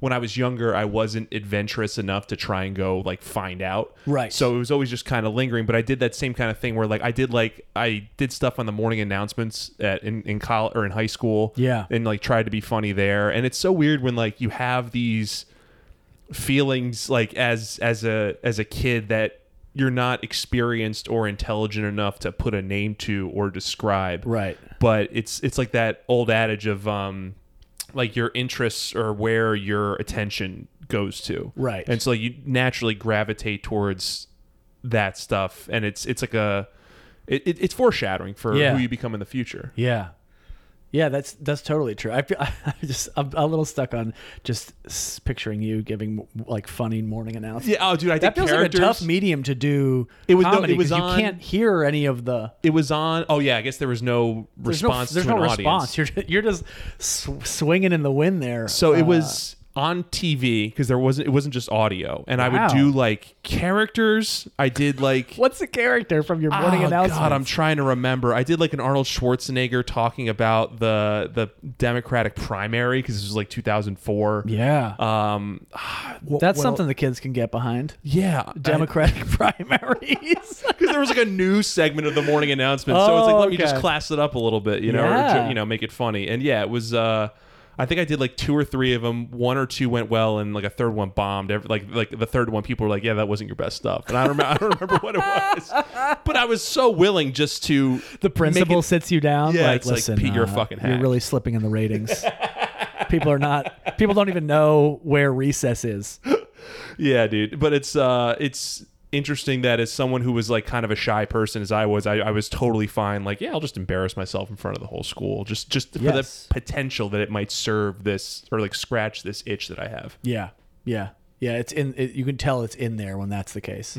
When 0.00 0.12
I 0.12 0.18
was 0.18 0.36
younger, 0.36 0.74
I 0.74 0.84
wasn't 0.84 1.32
adventurous 1.32 1.96
enough 1.98 2.26
to 2.28 2.36
try 2.36 2.64
and 2.64 2.74
go 2.76 3.00
like 3.00 3.22
find 3.22 3.62
out. 3.62 3.94
Right. 4.06 4.32
So 4.32 4.54
it 4.54 4.58
was 4.58 4.70
always 4.70 4.90
just 4.90 5.04
kind 5.04 5.26
of 5.26 5.34
lingering. 5.34 5.66
But 5.66 5.76
I 5.76 5.82
did 5.82 6.00
that 6.00 6.14
same 6.14 6.34
kind 6.34 6.50
of 6.50 6.58
thing 6.58 6.74
where 6.74 6.86
like 6.86 7.02
I 7.02 7.10
did 7.12 7.32
like 7.32 7.66
I 7.76 8.08
did 8.16 8.32
stuff 8.32 8.58
on 8.58 8.66
the 8.66 8.72
morning 8.72 9.00
announcements 9.00 9.70
at 9.80 10.02
in 10.02 10.22
in 10.22 10.38
college 10.40 10.72
or 10.76 10.84
in 10.84 10.90
high 10.92 11.06
school. 11.06 11.52
Yeah. 11.56 11.86
And 11.90 12.04
like 12.04 12.20
tried 12.20 12.44
to 12.44 12.50
be 12.50 12.60
funny 12.60 12.92
there. 12.92 13.30
And 13.30 13.46
it's 13.46 13.58
so 13.58 13.72
weird 13.72 14.02
when 14.02 14.16
like 14.16 14.40
you 14.40 14.48
have 14.50 14.90
these 14.90 15.46
feelings 16.32 17.10
like 17.10 17.34
as 17.34 17.78
as 17.80 18.04
a 18.04 18.36
as 18.42 18.58
a 18.58 18.64
kid 18.64 19.08
that 19.08 19.40
you're 19.74 19.90
not 19.90 20.22
experienced 20.24 21.08
or 21.08 21.26
intelligent 21.28 21.84
enough 21.86 22.18
to 22.20 22.32
put 22.32 22.54
a 22.54 22.62
name 22.62 22.94
to 22.94 23.30
or 23.34 23.50
describe 23.50 24.24
right 24.24 24.56
but 24.80 25.08
it's 25.12 25.40
it's 25.40 25.58
like 25.58 25.72
that 25.72 26.02
old 26.08 26.30
adage 26.30 26.66
of 26.66 26.88
um 26.88 27.34
like 27.92 28.16
your 28.16 28.30
interests 28.34 28.94
or 28.94 29.12
where 29.12 29.54
your 29.54 29.94
attention 29.96 30.66
goes 30.88 31.20
to 31.20 31.52
Right. 31.56 31.88
and 31.88 32.00
so 32.02 32.12
you 32.12 32.34
naturally 32.44 32.94
gravitate 32.94 33.62
towards 33.62 34.26
that 34.82 35.16
stuff 35.18 35.68
and 35.72 35.84
it's 35.84 36.04
it's 36.06 36.22
like 36.22 36.34
a 36.34 36.68
it, 37.26 37.42
it, 37.46 37.56
it's 37.60 37.72
foreshadowing 37.74 38.34
for 38.34 38.54
Yeah. 38.56 38.74
who 38.74 38.78
you 38.82 38.88
become 38.88 39.14
in 39.14 39.20
the 39.20 39.26
future 39.26 39.72
Yeah. 39.76 40.08
Yeah, 40.94 41.08
that's 41.08 41.32
that's 41.32 41.60
totally 41.60 41.96
true. 41.96 42.12
I 42.12 42.22
feel 42.22 42.36
I 42.40 42.72
just 42.82 43.08
I'm 43.16 43.30
a 43.34 43.44
little 43.46 43.64
stuck 43.64 43.94
on 43.94 44.14
just 44.44 44.72
picturing 45.24 45.60
you 45.60 45.82
giving 45.82 46.28
like 46.46 46.68
funny 46.68 47.02
morning 47.02 47.34
announcements. 47.34 47.66
yeah 47.68 47.90
oh 47.90 47.96
dude 47.96 48.10
i 48.12 48.18
that 48.18 48.36
think 48.36 48.48
feels 48.48 48.56
like 48.62 48.72
a 48.72 48.78
tough 48.78 49.02
medium 49.02 49.42
to 49.42 49.56
do. 49.56 50.06
It 50.28 50.36
was- 50.36 50.44
no, 50.46 50.62
it 50.62 50.76
was 50.76 50.92
on- 50.92 51.18
you 51.18 51.24
can't 51.24 51.40
hear 51.42 51.82
any 51.82 52.06
of 52.06 52.24
the 52.24 52.52
it 52.62 52.70
was 52.70 52.92
on 52.92 53.24
oh 53.28 53.40
yeah 53.40 53.56
i 53.56 53.62
guess 53.62 53.78
there 53.78 53.88
was 53.88 54.02
no 54.02 54.46
there's 54.56 54.82
response 54.84 55.10
no, 55.10 55.14
there's 55.14 55.26
no 55.26 55.36
an 55.38 55.42
response. 55.42 55.98
audience 55.98 56.16
You're 56.16 56.24
you're 56.28 56.42
just 56.42 56.62
sw- 56.98 57.44
swinging 57.44 57.90
in 57.92 58.02
the 58.04 58.12
wind 58.12 58.40
there. 58.40 58.68
So 58.68 58.92
it 58.94 59.02
Uh, 59.02 59.06
was 59.06 59.56
on 59.76 60.04
TV 60.04 60.70
because 60.70 60.86
there 60.86 60.98
wasn't 60.98 61.26
it 61.26 61.30
wasn't 61.30 61.52
just 61.52 61.68
audio, 61.72 62.24
and 62.28 62.40
I 62.40 62.48
Wow. 62.48 62.68
would 62.68 62.76
do 62.76 62.90
like 62.92 63.34
characters. 63.42 64.46
I 64.56 64.68
did 64.68 65.00
like 65.00 65.34
What's 65.36 65.58
the 65.58 65.66
character 65.66 66.22
from 66.22 66.40
your 66.40 66.52
morning 66.52 66.84
oh, 66.84 66.86
announcement? 66.86 67.18
God, 67.18 67.32
I'm 67.32 67.44
trying 67.44 67.78
to 67.78 67.82
remember. 67.82 68.32
I 68.34 68.44
did 68.44 68.60
like 68.60 68.72
an 68.72 68.78
Arnold 68.80 69.06
Schwarzenegger 69.06 69.84
talking 69.84 70.28
about 70.28 70.78
the 70.78 71.28
the 71.34 71.48
Democratic 71.78 72.36
primary 72.36 73.02
because 73.02 73.16
this 73.16 73.24
was 73.24 73.34
like 73.34 73.50
2004. 73.50 74.44
yeah, 74.46 74.94
Um, 75.00 75.66
that's 76.22 76.62
something 76.62 76.86
the 76.86 76.94
kids 76.94 77.18
can 77.18 77.32
get 77.32 77.50
behind. 77.50 77.94
Yeah, 78.02 78.52
Democratic 78.60 79.26
primaries. 79.28 80.62
because 80.68 80.88
there 80.90 81.00
was 81.00 81.08
like 81.08 81.18
a 81.18 81.24
new 81.24 81.62
segment 81.62 82.06
of 82.06 82.14
the 82.14 82.22
morning 82.22 82.50
announcement, 82.52 82.96
so 82.98 83.18
it's 83.18 83.26
like 83.26 83.34
Oh, 83.34 83.40
let 83.40 83.50
me 83.50 83.56
just 83.56 83.74
okay. 83.74 83.80
class 83.80 84.10
it 84.12 84.18
up 84.20 84.36
a 84.36 84.38
little 84.38 84.60
bit, 84.60 84.82
you 84.84 84.92
know, 84.92 85.02
or 85.04 85.08
Yeah. 85.08 85.48
you 85.48 85.54
know, 85.54 85.64
make 85.64 85.82
it 85.82 85.90
funny. 85.90 86.28
And 86.28 86.42
yeah, 86.42 86.62
it 86.62 86.70
was. 86.70 86.94
uh 86.94 87.30
I 87.78 87.86
think 87.86 88.00
I 88.00 88.04
did 88.04 88.20
like 88.20 88.36
two 88.36 88.56
or 88.56 88.64
three 88.64 88.94
of 88.94 89.02
them. 89.02 89.30
One 89.30 89.56
or 89.56 89.66
two 89.66 89.88
went 89.88 90.08
well, 90.10 90.38
and 90.38 90.54
like 90.54 90.64
a 90.64 90.70
third 90.70 90.90
one 90.90 91.10
bombed. 91.10 91.50
Every, 91.50 91.68
like 91.68 91.86
like 91.90 92.16
the 92.16 92.26
third 92.26 92.50
one, 92.50 92.62
people 92.62 92.84
were 92.84 92.90
like, 92.90 93.02
"Yeah, 93.02 93.14
that 93.14 93.28
wasn't 93.28 93.48
your 93.48 93.56
best 93.56 93.76
stuff." 93.76 94.08
And 94.08 94.16
I 94.16 94.26
don't 94.26 94.36
remember. 94.36 94.44
I 94.54 94.56
don't 94.58 94.80
remember 94.80 94.98
what 95.04 95.14
it 95.16 95.18
was, 95.18 96.18
but 96.24 96.36
I 96.36 96.44
was 96.44 96.62
so 96.62 96.90
willing 96.90 97.32
just 97.32 97.64
to 97.64 98.00
the 98.20 98.30
principal 98.30 98.78
it- 98.78 98.84
sits 98.84 99.10
you 99.10 99.20
down. 99.20 99.54
Yeah, 99.54 99.66
like, 99.66 99.76
it's 99.76 99.86
like, 99.86 99.94
listen, 99.96 100.16
Pete, 100.18 100.34
you're 100.34 100.44
a 100.44 100.48
uh, 100.48 100.54
fucking 100.54 100.78
You're 100.84 101.00
really 101.00 101.20
slipping 101.20 101.54
in 101.54 101.62
the 101.62 101.68
ratings. 101.68 102.24
people 103.08 103.30
are 103.30 103.38
not. 103.38 103.96
People 103.98 104.14
don't 104.14 104.28
even 104.28 104.46
know 104.46 105.00
where 105.02 105.32
recess 105.32 105.84
is. 105.84 106.20
Yeah, 106.96 107.26
dude. 107.26 107.58
But 107.58 107.72
it's 107.72 107.96
uh 107.96 108.36
it's 108.40 108.84
interesting 109.14 109.62
that 109.62 109.80
as 109.80 109.92
someone 109.92 110.20
who 110.20 110.32
was 110.32 110.50
like 110.50 110.66
kind 110.66 110.84
of 110.84 110.90
a 110.90 110.96
shy 110.96 111.24
person 111.24 111.62
as 111.62 111.70
I 111.72 111.86
was, 111.86 112.06
I, 112.06 112.16
I 112.16 112.30
was 112.30 112.48
totally 112.48 112.86
fine. 112.86 113.24
Like, 113.24 113.40
yeah, 113.40 113.52
I'll 113.52 113.60
just 113.60 113.76
embarrass 113.76 114.16
myself 114.16 114.50
in 114.50 114.56
front 114.56 114.76
of 114.76 114.82
the 114.82 114.88
whole 114.88 115.02
school, 115.04 115.44
just 115.44 115.70
just 115.70 115.92
for 115.92 115.98
the 116.00 116.28
potential 116.50 117.08
that 117.10 117.20
it 117.20 117.30
might 117.30 117.50
serve 117.50 118.04
this 118.04 118.44
or 118.50 118.60
like 118.60 118.74
scratch 118.74 119.22
this 119.22 119.42
itch 119.46 119.68
that 119.68 119.78
I 119.78 119.88
have. 119.88 120.18
Yeah, 120.22 120.50
yeah, 120.84 121.10
yeah. 121.40 121.52
It's 121.56 121.72
in. 121.72 121.94
It, 121.96 122.12
you 122.12 122.24
can 122.24 122.36
tell 122.36 122.62
it's 122.62 122.74
in 122.74 122.96
there 122.96 123.16
when 123.16 123.28
that's 123.28 123.52
the 123.52 123.60
case. 123.60 123.96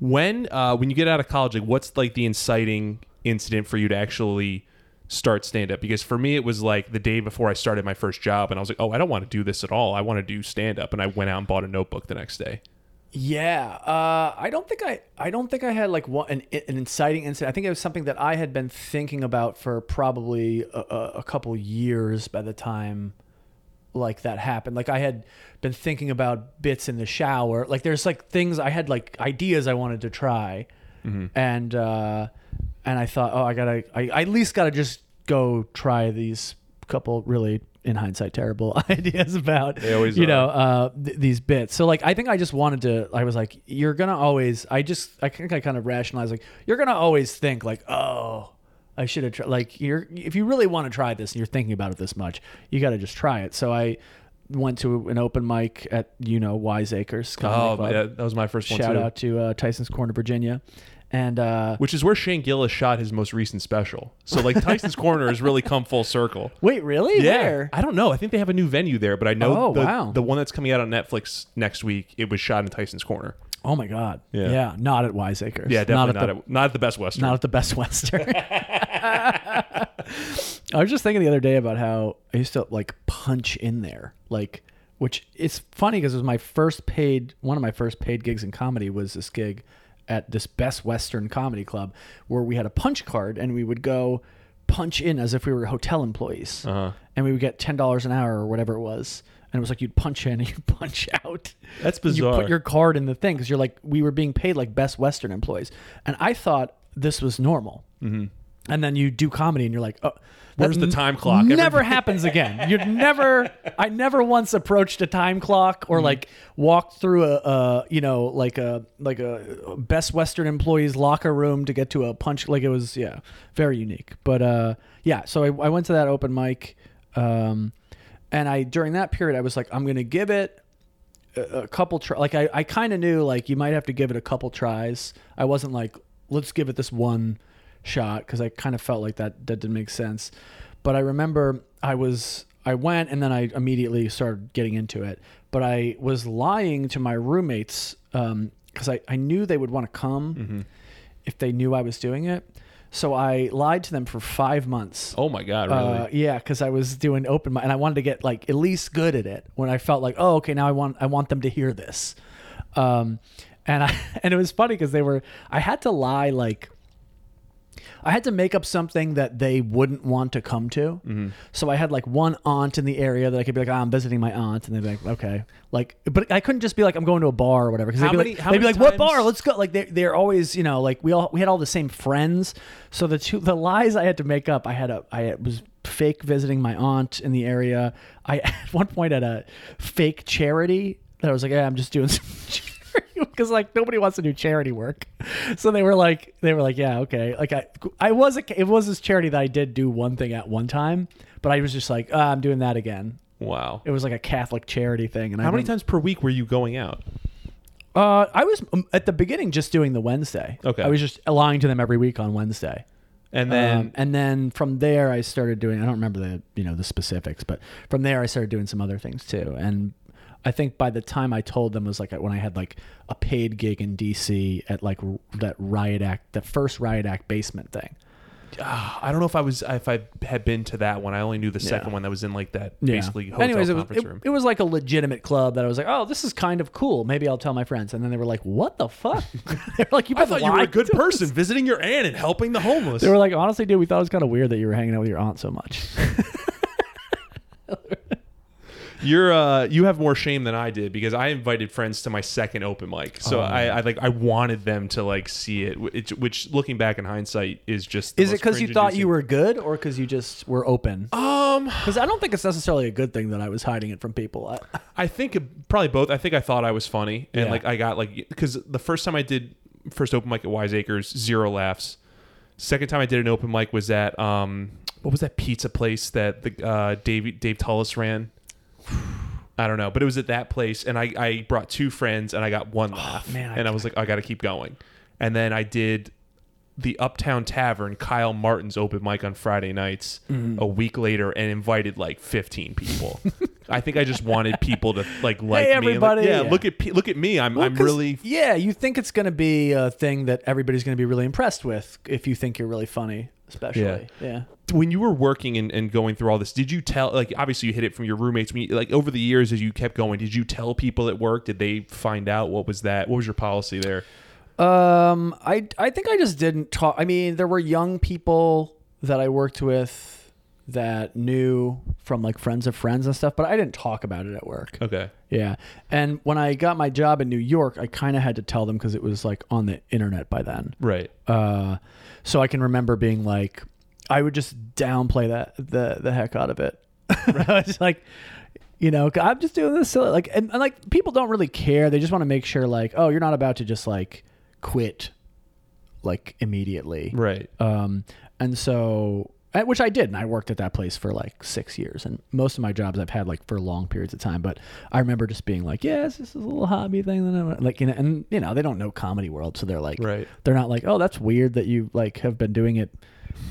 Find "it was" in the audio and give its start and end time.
6.36-6.62, 17.66-17.80, 72.16-72.40, 86.14-86.24, 98.74-99.22, 99.58-99.68, 122.62-122.94, 164.34-164.50, 198.60-198.86, 203.84-204.04, 221.84-222.00, 233.68-233.90, 234.24-234.44, 243.98-244.08, 280.02-280.18, 328.94-329.24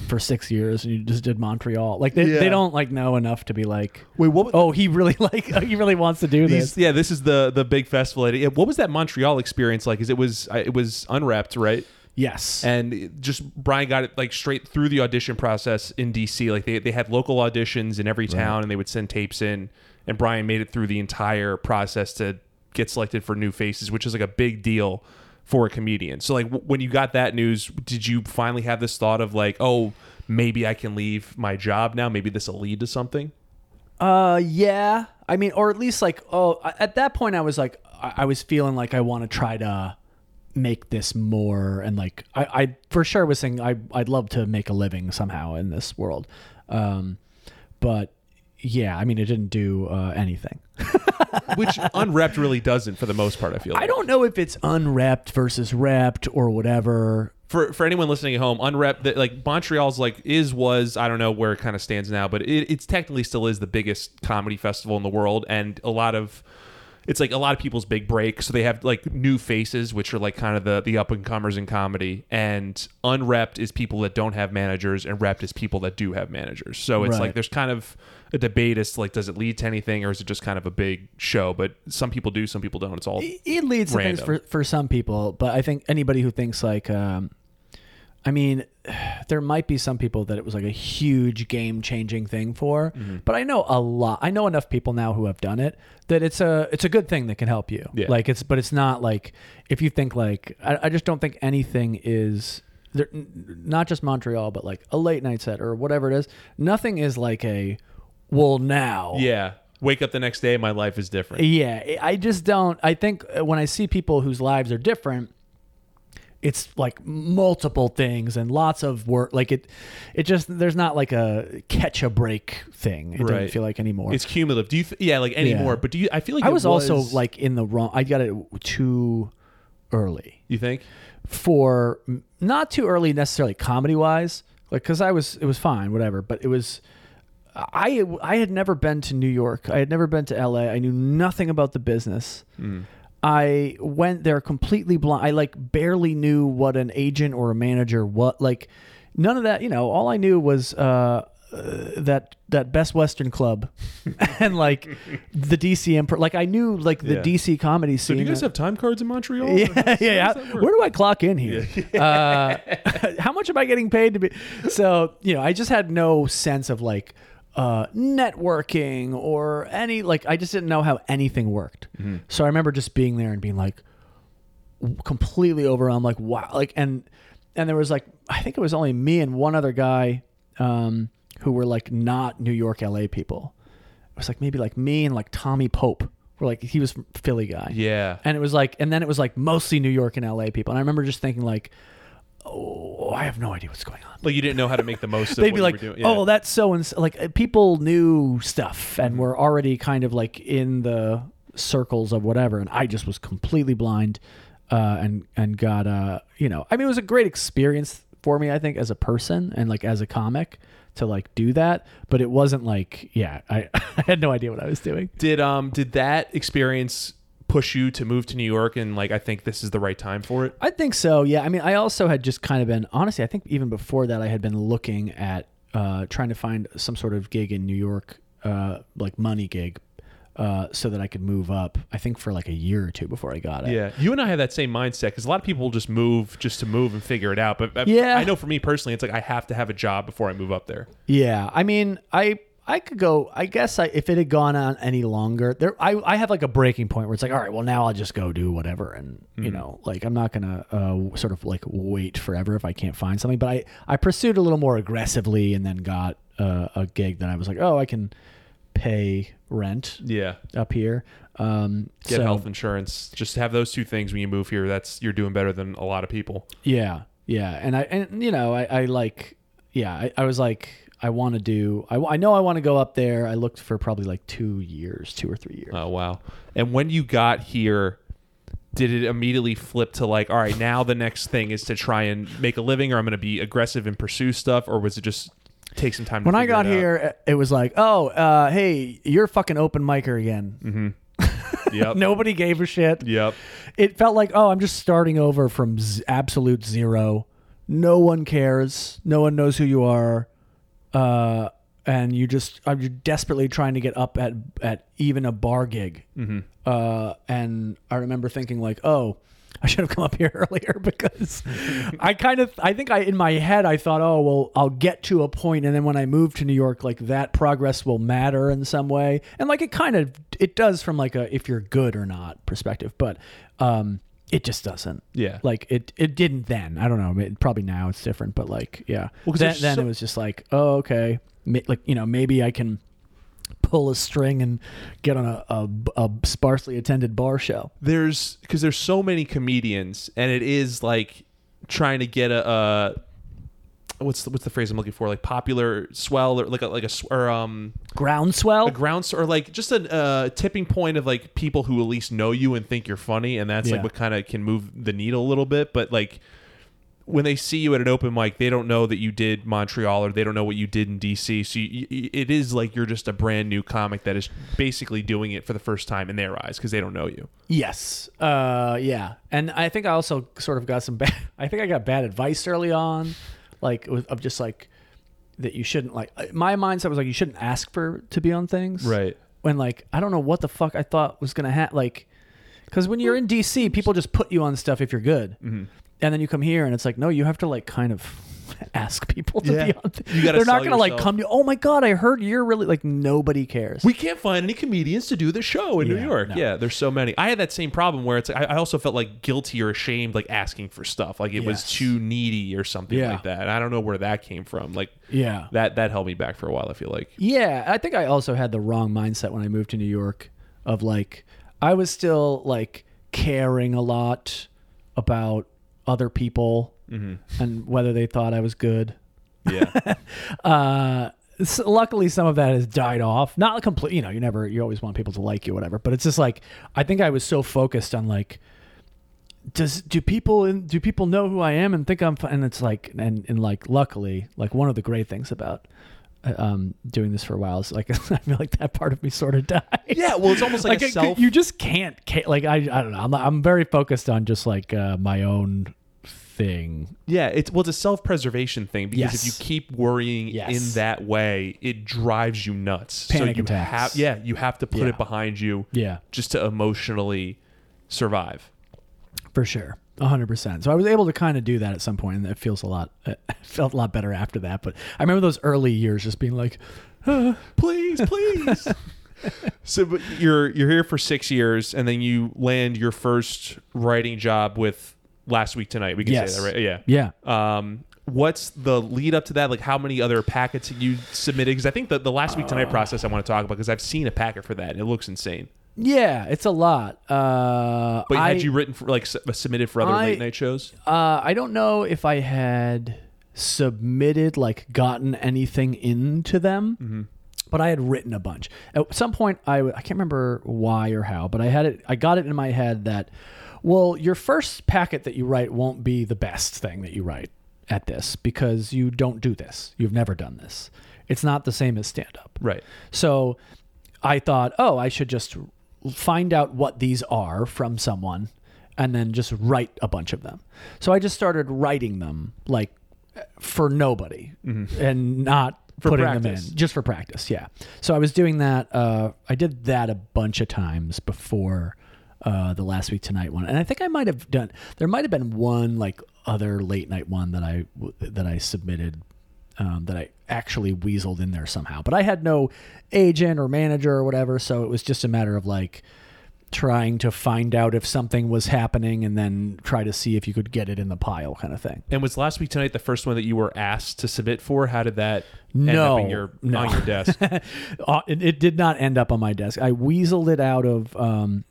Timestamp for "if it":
243.85-244.17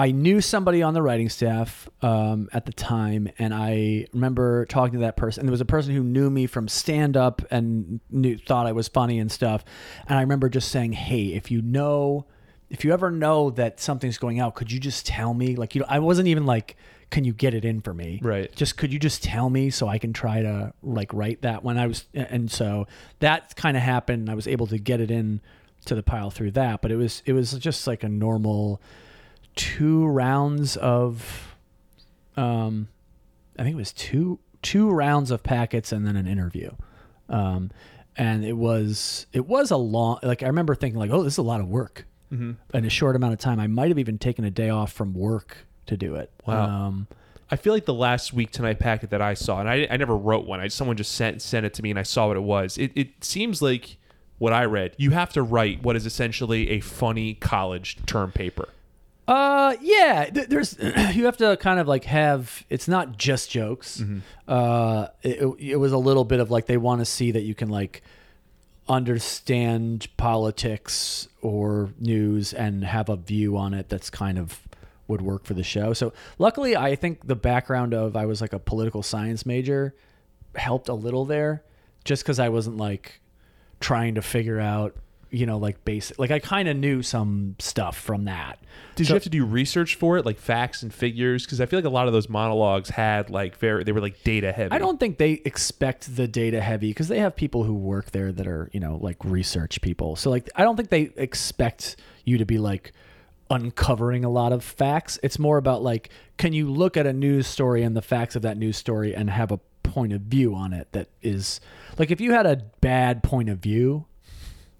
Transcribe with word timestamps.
I 0.00 0.12
knew 0.12 0.40
somebody 0.40 0.80
on 0.80 0.94
the 0.94 1.02
writing 1.02 1.28
staff 1.28 1.88
um, 2.02 2.48
at 2.52 2.66
the 2.66 2.72
time, 2.72 3.28
and 3.36 3.52
I 3.52 4.06
remember 4.12 4.64
talking 4.66 4.92
to 4.92 4.98
that 5.00 5.16
person. 5.16 5.40
And 5.40 5.48
there 5.48 5.52
was 5.52 5.60
a 5.60 5.64
person 5.64 5.92
who 5.92 6.04
knew 6.04 6.30
me 6.30 6.46
from 6.46 6.68
stand 6.68 7.16
up 7.16 7.42
and 7.50 7.98
knew 8.08 8.38
thought 8.38 8.66
I 8.66 8.72
was 8.72 8.86
funny 8.86 9.18
and 9.18 9.30
stuff. 9.30 9.64
And 10.06 10.16
I 10.16 10.20
remember 10.20 10.48
just 10.48 10.68
saying, 10.68 10.92
"Hey, 10.92 11.34
if 11.34 11.50
you 11.50 11.60
know, 11.62 12.26
if 12.70 12.84
you 12.84 12.92
ever 12.92 13.10
know 13.10 13.50
that 13.50 13.80
something's 13.80 14.18
going 14.18 14.38
out, 14.38 14.54
could 14.54 14.70
you 14.70 14.78
just 14.78 15.04
tell 15.04 15.34
me?" 15.34 15.56
Like, 15.56 15.74
you 15.74 15.80
know, 15.80 15.86
I 15.88 15.98
wasn't 15.98 16.28
even 16.28 16.46
like, 16.46 16.76
"Can 17.10 17.24
you 17.24 17.32
get 17.32 17.52
it 17.52 17.64
in 17.64 17.80
for 17.80 17.92
me?" 17.92 18.20
Right. 18.22 18.54
Just 18.54 18.76
could 18.76 18.92
you 18.92 19.00
just 19.00 19.24
tell 19.24 19.50
me 19.50 19.68
so 19.68 19.88
I 19.88 19.98
can 19.98 20.12
try 20.12 20.42
to 20.42 20.72
like 20.80 21.12
write 21.12 21.42
that 21.42 21.64
when 21.64 21.76
I 21.76 21.88
was, 21.88 22.06
and 22.14 22.48
so 22.48 22.86
that 23.18 23.56
kind 23.56 23.76
of 23.76 23.82
happened. 23.82 24.30
I 24.30 24.34
was 24.34 24.46
able 24.46 24.68
to 24.68 24.78
get 24.78 25.00
it 25.00 25.10
in 25.10 25.40
to 25.86 25.96
the 25.96 26.04
pile 26.04 26.30
through 26.30 26.52
that, 26.52 26.82
but 26.82 26.92
it 26.92 26.96
was 26.96 27.20
it 27.26 27.32
was 27.32 27.50
just 27.54 27.88
like 27.88 28.04
a 28.04 28.08
normal 28.08 28.80
two 29.58 30.06
rounds 30.06 30.76
of 30.76 31.56
um 32.36 32.88
I 33.58 33.64
think 33.64 33.74
it 33.74 33.76
was 33.76 33.92
two 33.92 34.38
two 34.62 34.88
rounds 34.90 35.30
of 35.30 35.42
packets 35.42 35.92
and 35.92 36.06
then 36.06 36.16
an 36.16 36.26
interview. 36.26 36.70
Um 37.28 37.70
and 38.16 38.44
it 38.44 38.54
was 38.54 39.26
it 39.32 39.46
was 39.46 39.70
a 39.70 39.76
long 39.76 40.18
like 40.22 40.42
I 40.42 40.46
remember 40.46 40.74
thinking 40.74 40.98
like, 40.98 41.10
oh, 41.10 41.22
this 41.24 41.34
is 41.34 41.38
a 41.38 41.42
lot 41.42 41.60
of 41.60 41.68
work 41.68 42.06
Mm-hmm. 42.30 42.76
in 42.76 42.84
a 42.84 42.90
short 42.90 43.16
amount 43.16 43.32
of 43.32 43.38
time. 43.38 43.58
I 43.58 43.68
might 43.68 43.88
have 43.88 43.98
even 43.98 44.18
taken 44.18 44.44
a 44.44 44.50
day 44.50 44.68
off 44.68 44.92
from 44.92 45.14
work 45.14 45.56
to 45.86 45.96
do 45.96 46.14
it. 46.16 46.30
Wow. 46.46 46.64
Um 46.86 47.08
I 47.50 47.56
feel 47.56 47.72
like 47.72 47.86
the 47.86 47.94
last 47.94 48.34
week 48.34 48.50
tonight 48.52 48.78
packet 48.78 49.08
that 49.10 49.22
I 49.22 49.32
saw, 49.32 49.58
and 49.58 49.68
I, 49.70 49.86
I 49.90 49.96
never 49.96 50.14
wrote 50.14 50.46
one. 50.46 50.60
I 50.60 50.68
someone 50.68 50.96
just 50.98 51.12
sent 51.12 51.40
sent 51.42 51.64
it 51.64 51.72
to 51.74 51.82
me, 51.82 51.88
and 51.88 51.98
I 51.98 52.02
saw 52.02 52.28
what 52.28 52.36
it 52.36 52.42
was. 52.42 52.76
It, 52.76 52.92
it 52.94 53.24
seems 53.24 53.62
like 53.62 53.96
what 54.36 54.52
I 54.52 54.66
read. 54.66 54.94
You 54.98 55.12
have 55.12 55.32
to 55.32 55.42
write 55.42 55.82
what 55.82 55.96
is 55.96 56.04
essentially 56.04 56.68
a 56.68 56.80
funny 56.80 57.32
college 57.32 57.96
term 58.04 58.30
paper. 58.32 58.68
Uh, 59.28 59.76
yeah. 59.82 60.24
th- 60.24 60.48
There's 60.48 60.76
you 61.14 61.26
have 61.26 61.36
to 61.36 61.56
kind 61.58 61.78
of 61.78 61.86
like 61.86 62.04
have. 62.04 62.64
It's 62.70 62.88
not 62.88 63.16
just 63.18 63.50
jokes. 63.50 64.02
Uh, 64.48 65.08
it, 65.22 65.42
it 65.58 65.76
was 65.76 65.92
a 65.92 65.98
little 65.98 66.24
bit 66.24 66.40
of 66.40 66.50
like 66.50 66.66
they 66.66 66.78
want 66.78 67.00
to 67.02 67.04
see 67.04 67.30
that 67.32 67.42
you 67.42 67.54
can 67.54 67.68
like 67.68 68.02
understand 68.88 70.08
politics 70.16 71.28
or 71.42 71.90
news 72.00 72.52
and 72.54 72.82
have 72.84 73.08
a 73.08 73.16
view 73.16 73.56
on 73.56 73.74
it 73.74 73.88
that's 73.88 74.10
kind 74.10 74.38
of 74.38 74.62
would 75.06 75.20
work 75.22 75.44
for 75.44 75.54
the 75.54 75.62
show. 75.62 75.92
So 75.92 76.12
luckily, 76.38 76.76
I 76.76 76.94
think 76.96 77.26
the 77.26 77.36
background 77.36 77.94
of 77.94 78.16
I 78.16 78.26
was 78.26 78.40
like 78.40 78.52
a 78.52 78.58
political 78.58 79.02
science 79.02 79.46
major 79.46 79.94
helped 80.54 80.88
a 80.88 80.94
little 80.94 81.24
there, 81.24 81.62
just 82.04 82.22
because 82.24 82.38
I 82.38 82.48
wasn't 82.48 82.76
like 82.78 83.20
trying 83.80 84.14
to 84.16 84.22
figure 84.22 84.58
out 84.60 84.96
you 85.30 85.46
know 85.46 85.58
like 85.58 85.84
basic 85.84 86.18
like 86.18 86.30
I 86.30 86.38
kind 86.38 86.68
of 86.68 86.76
knew 86.76 87.02
some 87.02 87.56
stuff 87.58 87.98
from 87.98 88.24
that. 88.24 88.58
Did 88.96 89.06
So- 89.06 89.12
you 89.12 89.14
have 89.16 89.22
to 89.24 89.30
do 89.30 89.44
research 89.44 89.94
for 89.96 90.16
it, 90.18 90.24
like 90.26 90.38
facts 90.38 90.82
and 90.82 90.92
figures? 90.92 91.44
Because 91.44 91.60
I 91.60 91.66
feel 91.66 91.78
like 91.78 91.84
a 91.86 91.90
lot 91.90 92.06
of 92.06 92.12
those 92.12 92.28
monologues 92.28 92.90
had 92.90 93.30
like 93.30 93.56
very 93.56 93.84
they 93.84 93.92
were 93.92 94.00
like 94.00 94.22
data 94.24 94.52
heavy. 94.52 94.72
I 94.72 94.78
don't 94.78 94.98
think 94.98 95.18
they 95.18 95.42
expect 95.44 96.16
the 96.16 96.26
data 96.28 96.60
heavy 96.60 96.90
because 96.90 97.08
they 97.08 97.18
have 97.20 97.36
people 97.36 97.64
who 97.64 97.74
work 97.74 98.10
there 98.12 98.32
that 98.32 98.46
are, 98.46 98.70
you 98.72 98.80
know, 98.80 98.98
like 99.00 99.16
research 99.24 99.80
people. 99.80 100.16
So 100.16 100.30
like 100.30 100.48
I 100.56 100.62
don't 100.62 100.76
think 100.76 100.88
they 100.90 101.10
expect 101.16 101.96
you 102.24 102.38
to 102.38 102.44
be 102.44 102.58
like 102.58 102.92
uncovering 103.50 104.24
a 104.24 104.30
lot 104.30 104.52
of 104.52 104.62
facts. 104.62 105.18
It's 105.22 105.38
more 105.38 105.56
about 105.58 105.82
like 105.82 106.10
can 106.36 106.52
you 106.52 106.70
look 106.70 106.96
at 106.96 107.06
a 107.06 107.12
news 107.12 107.46
story 107.46 107.82
and 107.82 107.96
the 107.96 108.02
facts 108.02 108.36
of 108.36 108.42
that 108.42 108.56
news 108.56 108.76
story 108.76 109.14
and 109.14 109.30
have 109.30 109.50
a 109.52 109.58
point 109.82 110.12
of 110.12 110.20
view 110.22 110.54
on 110.54 110.72
it 110.74 110.86
that 110.92 111.08
is 111.22 111.60
like 111.98 112.10
if 112.10 112.20
you 112.20 112.32
had 112.32 112.44
a 112.46 112.56
bad 112.80 113.22
point 113.22 113.48
of 113.48 113.58
view, 113.58 114.04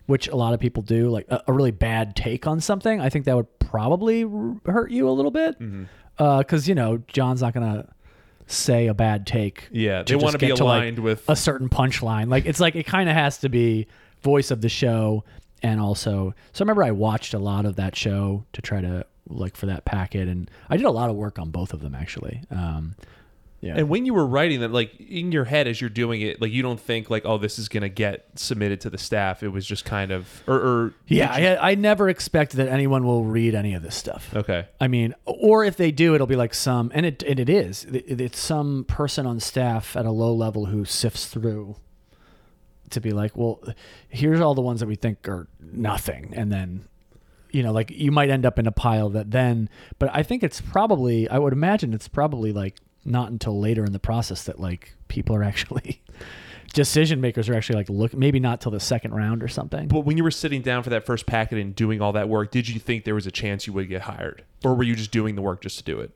which 0.08 0.26
a 0.26 0.34
lot 0.34 0.54
of 0.54 0.60
people 0.60 0.82
do, 0.82 1.10
like 1.10 1.26
a, 1.28 1.42
a 1.46 1.52
really 1.52 1.70
bad 1.70 2.16
take 2.16 2.46
on 2.46 2.60
something, 2.60 2.98
I 2.98 3.10
think 3.10 3.26
that 3.26 3.36
would 3.36 3.58
probably 3.58 4.24
r- 4.24 4.56
hurt 4.64 4.90
you 4.90 5.06
a 5.08 5.12
little 5.12 5.30
bit. 5.30 5.56
Because, 6.16 6.66
you 6.66 6.74
know, 6.74 7.02
John's 7.06 7.42
not 7.42 7.52
going 7.52 7.70
to 7.74 7.86
say 8.46 8.86
a 8.86 8.94
bad 8.94 9.26
take 9.26 9.68
Yeah, 9.70 10.02
they 10.02 10.16
want 10.16 10.32
to 10.32 10.38
be 10.38 10.46
get 10.46 10.56
to, 10.56 10.64
like, 10.64 10.80
aligned 10.82 10.98
with 11.00 11.28
a 11.28 11.36
certain 11.36 11.68
punchline. 11.68 12.30
Like 12.30 12.46
it's 12.46 12.58
like 12.58 12.74
it 12.74 12.86
kind 12.86 13.10
of 13.10 13.14
has 13.14 13.36
to 13.38 13.50
be 13.50 13.86
voice 14.22 14.50
of 14.50 14.62
the 14.62 14.70
show 14.70 15.24
and 15.62 15.78
also 15.78 16.34
so 16.54 16.62
I 16.62 16.64
remember 16.64 16.82
I 16.84 16.90
watched 16.92 17.34
a 17.34 17.38
lot 17.38 17.66
of 17.66 17.76
that 17.76 17.94
show 17.94 18.44
to 18.54 18.62
try 18.62 18.80
to 18.80 19.04
like 19.28 19.56
for 19.56 19.66
that 19.66 19.84
packet 19.84 20.26
and 20.26 20.50
I 20.70 20.78
did 20.78 20.86
a 20.86 20.90
lot 20.90 21.10
of 21.10 21.16
work 21.16 21.38
on 21.38 21.50
both 21.50 21.74
of 21.74 21.80
them 21.82 21.94
actually. 21.94 22.40
Um 22.50 22.94
yeah. 23.60 23.74
And 23.76 23.88
when 23.88 24.06
you 24.06 24.14
were 24.14 24.26
writing 24.26 24.60
them, 24.60 24.72
like 24.72 24.94
in 25.00 25.32
your 25.32 25.44
head 25.44 25.66
as 25.66 25.80
you're 25.80 25.90
doing 25.90 26.20
it, 26.20 26.40
like 26.40 26.52
you 26.52 26.62
don't 26.62 26.78
think 26.78 27.10
like, 27.10 27.24
oh, 27.24 27.38
this 27.38 27.58
is 27.58 27.68
gonna 27.68 27.88
get 27.88 28.26
submitted 28.36 28.80
to 28.82 28.90
the 28.90 28.98
staff. 28.98 29.42
It 29.42 29.48
was 29.48 29.66
just 29.66 29.84
kind 29.84 30.12
of, 30.12 30.44
or, 30.46 30.54
or 30.54 30.94
yeah, 31.08 31.58
I, 31.60 31.72
I 31.72 31.74
never 31.74 32.08
expect 32.08 32.52
that 32.52 32.68
anyone 32.68 33.04
will 33.04 33.24
read 33.24 33.56
any 33.56 33.74
of 33.74 33.82
this 33.82 33.96
stuff. 33.96 34.32
okay, 34.34 34.66
I 34.80 34.86
mean, 34.86 35.14
or 35.24 35.64
if 35.64 35.76
they 35.76 35.90
do, 35.90 36.14
it'll 36.14 36.28
be 36.28 36.36
like 36.36 36.54
some, 36.54 36.92
and 36.94 37.04
it 37.04 37.22
and 37.24 37.40
it 37.40 37.48
is. 37.48 37.84
It, 37.84 38.20
it's 38.20 38.38
some 38.38 38.84
person 38.84 39.26
on 39.26 39.40
staff 39.40 39.96
at 39.96 40.06
a 40.06 40.12
low 40.12 40.32
level 40.32 40.66
who 40.66 40.84
sifts 40.84 41.26
through 41.26 41.76
to 42.90 43.00
be 43.00 43.10
like, 43.10 43.36
well, 43.36 43.60
here's 44.08 44.40
all 44.40 44.54
the 44.54 44.62
ones 44.62 44.80
that 44.80 44.86
we 44.86 44.94
think 44.94 45.28
are 45.28 45.48
nothing, 45.60 46.32
and 46.36 46.52
then, 46.52 46.86
you 47.50 47.64
know, 47.64 47.72
like 47.72 47.90
you 47.90 48.12
might 48.12 48.30
end 48.30 48.46
up 48.46 48.56
in 48.58 48.68
a 48.68 48.72
pile 48.72 49.08
that 49.10 49.32
then. 49.32 49.68
But 49.98 50.10
I 50.14 50.22
think 50.22 50.44
it's 50.44 50.60
probably, 50.60 51.28
I 51.28 51.38
would 51.38 51.52
imagine 51.52 51.92
it's 51.92 52.08
probably 52.08 52.52
like 52.52 52.76
not 53.08 53.30
until 53.30 53.58
later 53.58 53.84
in 53.84 53.92
the 53.92 53.98
process 53.98 54.44
that 54.44 54.60
like 54.60 54.94
people 55.08 55.34
are 55.34 55.42
actually. 55.42 56.02
Decision 56.74 57.22
makers 57.22 57.48
are 57.48 57.54
actually 57.54 57.76
like 57.76 57.88
look 57.88 58.12
maybe 58.12 58.38
not 58.38 58.60
till 58.60 58.70
the 58.70 58.78
second 58.78 59.14
round 59.14 59.42
or 59.42 59.48
something. 59.48 59.88
But 59.88 60.00
when 60.00 60.18
you 60.18 60.22
were 60.22 60.30
sitting 60.30 60.60
down 60.60 60.82
for 60.82 60.90
that 60.90 61.06
first 61.06 61.24
packet 61.24 61.58
and 61.58 61.74
doing 61.74 62.02
all 62.02 62.12
that 62.12 62.28
work, 62.28 62.50
did 62.50 62.68
you 62.68 62.78
think 62.78 63.04
there 63.04 63.14
was 63.14 63.26
a 63.26 63.30
chance 63.30 63.66
you 63.66 63.72
would 63.72 63.88
get 63.88 64.02
hired, 64.02 64.44
or 64.62 64.74
were 64.74 64.82
you 64.82 64.94
just 64.94 65.10
doing 65.10 65.34
the 65.34 65.40
work 65.40 65.62
just 65.62 65.78
to 65.78 65.84
do 65.84 65.98
it? 66.00 66.10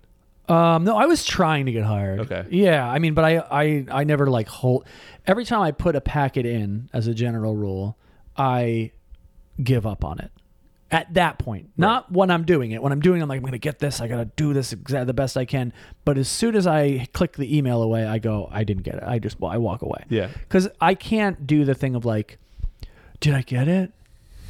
Um, 0.48 0.84
no, 0.84 0.96
I 0.96 1.06
was 1.06 1.24
trying 1.24 1.66
to 1.66 1.72
get 1.72 1.84
hired. 1.84 2.20
Okay. 2.20 2.44
Yeah, 2.50 2.86
I 2.86 2.98
mean, 2.98 3.14
but 3.14 3.24
I, 3.24 3.38
I, 3.38 3.86
I 3.90 4.04
never 4.04 4.26
like 4.26 4.48
hold. 4.48 4.86
Every 5.26 5.44
time 5.46 5.62
I 5.62 5.70
put 5.70 5.96
a 5.96 6.00
packet 6.00 6.44
in, 6.44 6.90
as 6.92 7.06
a 7.06 7.14
general 7.14 7.56
rule, 7.56 7.96
I 8.36 8.90
give 9.62 9.86
up 9.86 10.04
on 10.04 10.18
it. 10.18 10.30
At 10.92 11.14
that 11.14 11.38
point, 11.38 11.70
not 11.78 12.12
when 12.12 12.30
I'm 12.30 12.44
doing 12.44 12.72
it. 12.72 12.82
When 12.82 12.92
I'm 12.92 13.00
doing, 13.00 13.20
it, 13.20 13.22
I'm 13.22 13.28
like, 13.28 13.38
I'm 13.38 13.44
gonna 13.44 13.56
get 13.56 13.78
this. 13.78 14.02
I 14.02 14.08
gotta 14.08 14.26
do 14.26 14.52
this 14.52 14.74
exactly 14.74 15.06
the 15.06 15.14
best 15.14 15.38
I 15.38 15.46
can. 15.46 15.72
But 16.04 16.18
as 16.18 16.28
soon 16.28 16.54
as 16.54 16.66
I 16.66 17.08
click 17.14 17.32
the 17.32 17.56
email 17.56 17.82
away, 17.82 18.04
I 18.04 18.18
go, 18.18 18.46
I 18.52 18.62
didn't 18.62 18.82
get 18.82 18.96
it. 18.96 19.02
I 19.02 19.18
just, 19.18 19.40
well, 19.40 19.50
I 19.50 19.56
walk 19.56 19.80
away. 19.80 20.04
Yeah. 20.10 20.28
Because 20.28 20.68
I 20.82 20.94
can't 20.94 21.46
do 21.46 21.64
the 21.64 21.74
thing 21.74 21.94
of 21.94 22.04
like, 22.04 22.38
did 23.20 23.32
I 23.32 23.40
get 23.40 23.68
it? 23.68 23.90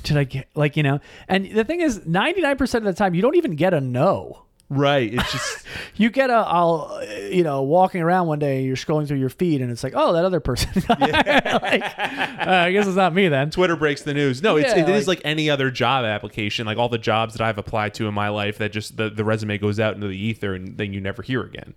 Did 0.02 0.16
I 0.16 0.24
get 0.24 0.48
like 0.56 0.76
you 0.76 0.82
know? 0.82 0.98
And 1.28 1.46
the 1.52 1.62
thing 1.62 1.80
is, 1.80 2.00
99% 2.00 2.74
of 2.74 2.84
the 2.84 2.92
time, 2.92 3.14
you 3.14 3.22
don't 3.22 3.36
even 3.36 3.54
get 3.54 3.72
a 3.72 3.80
no 3.80 4.42
Right. 4.74 5.12
It's 5.12 5.30
just 5.32 5.66
you 5.96 6.08
get 6.08 6.30
a 6.30 6.34
I'll 6.34 7.00
you 7.30 7.42
know 7.44 7.62
walking 7.62 8.00
around 8.00 8.26
one 8.26 8.38
day 8.38 8.62
you're 8.62 8.76
scrolling 8.76 9.06
through 9.06 9.18
your 9.18 9.28
feed 9.28 9.60
and 9.60 9.70
it's 9.70 9.84
like 9.84 9.92
oh 9.94 10.14
that 10.14 10.24
other 10.24 10.40
person 10.40 10.70
like 10.88 11.12
uh, 11.14 12.46
I 12.46 12.72
guess 12.72 12.86
it's 12.86 12.96
not 12.96 13.12
me 13.14 13.28
then 13.28 13.50
Twitter 13.50 13.76
breaks 13.76 14.02
the 14.02 14.14
news. 14.14 14.42
No, 14.42 14.56
it's 14.56 14.74
Yeah, 14.74 14.82
it 14.82 14.88
is 14.88 15.06
like- 15.06 15.18
like 15.18 15.26
any 15.26 15.50
other 15.50 15.70
job 15.70 16.06
application. 16.06 16.64
Like 16.64 16.78
all 16.78 16.88
the 16.88 16.96
jobs 16.96 17.34
that 17.34 17.42
I've 17.42 17.58
applied 17.58 17.92
to 17.94 18.08
in 18.08 18.14
my 18.14 18.30
life, 18.30 18.56
that 18.58 18.72
just 18.72 18.96
the, 18.96 19.10
the 19.10 19.24
resume 19.24 19.58
goes 19.58 19.78
out 19.78 19.94
into 19.94 20.08
the 20.08 20.16
ether 20.16 20.54
and 20.54 20.78
then 20.78 20.94
you 20.94 21.00
never 21.02 21.20
hear 21.22 21.42
again. 21.42 21.74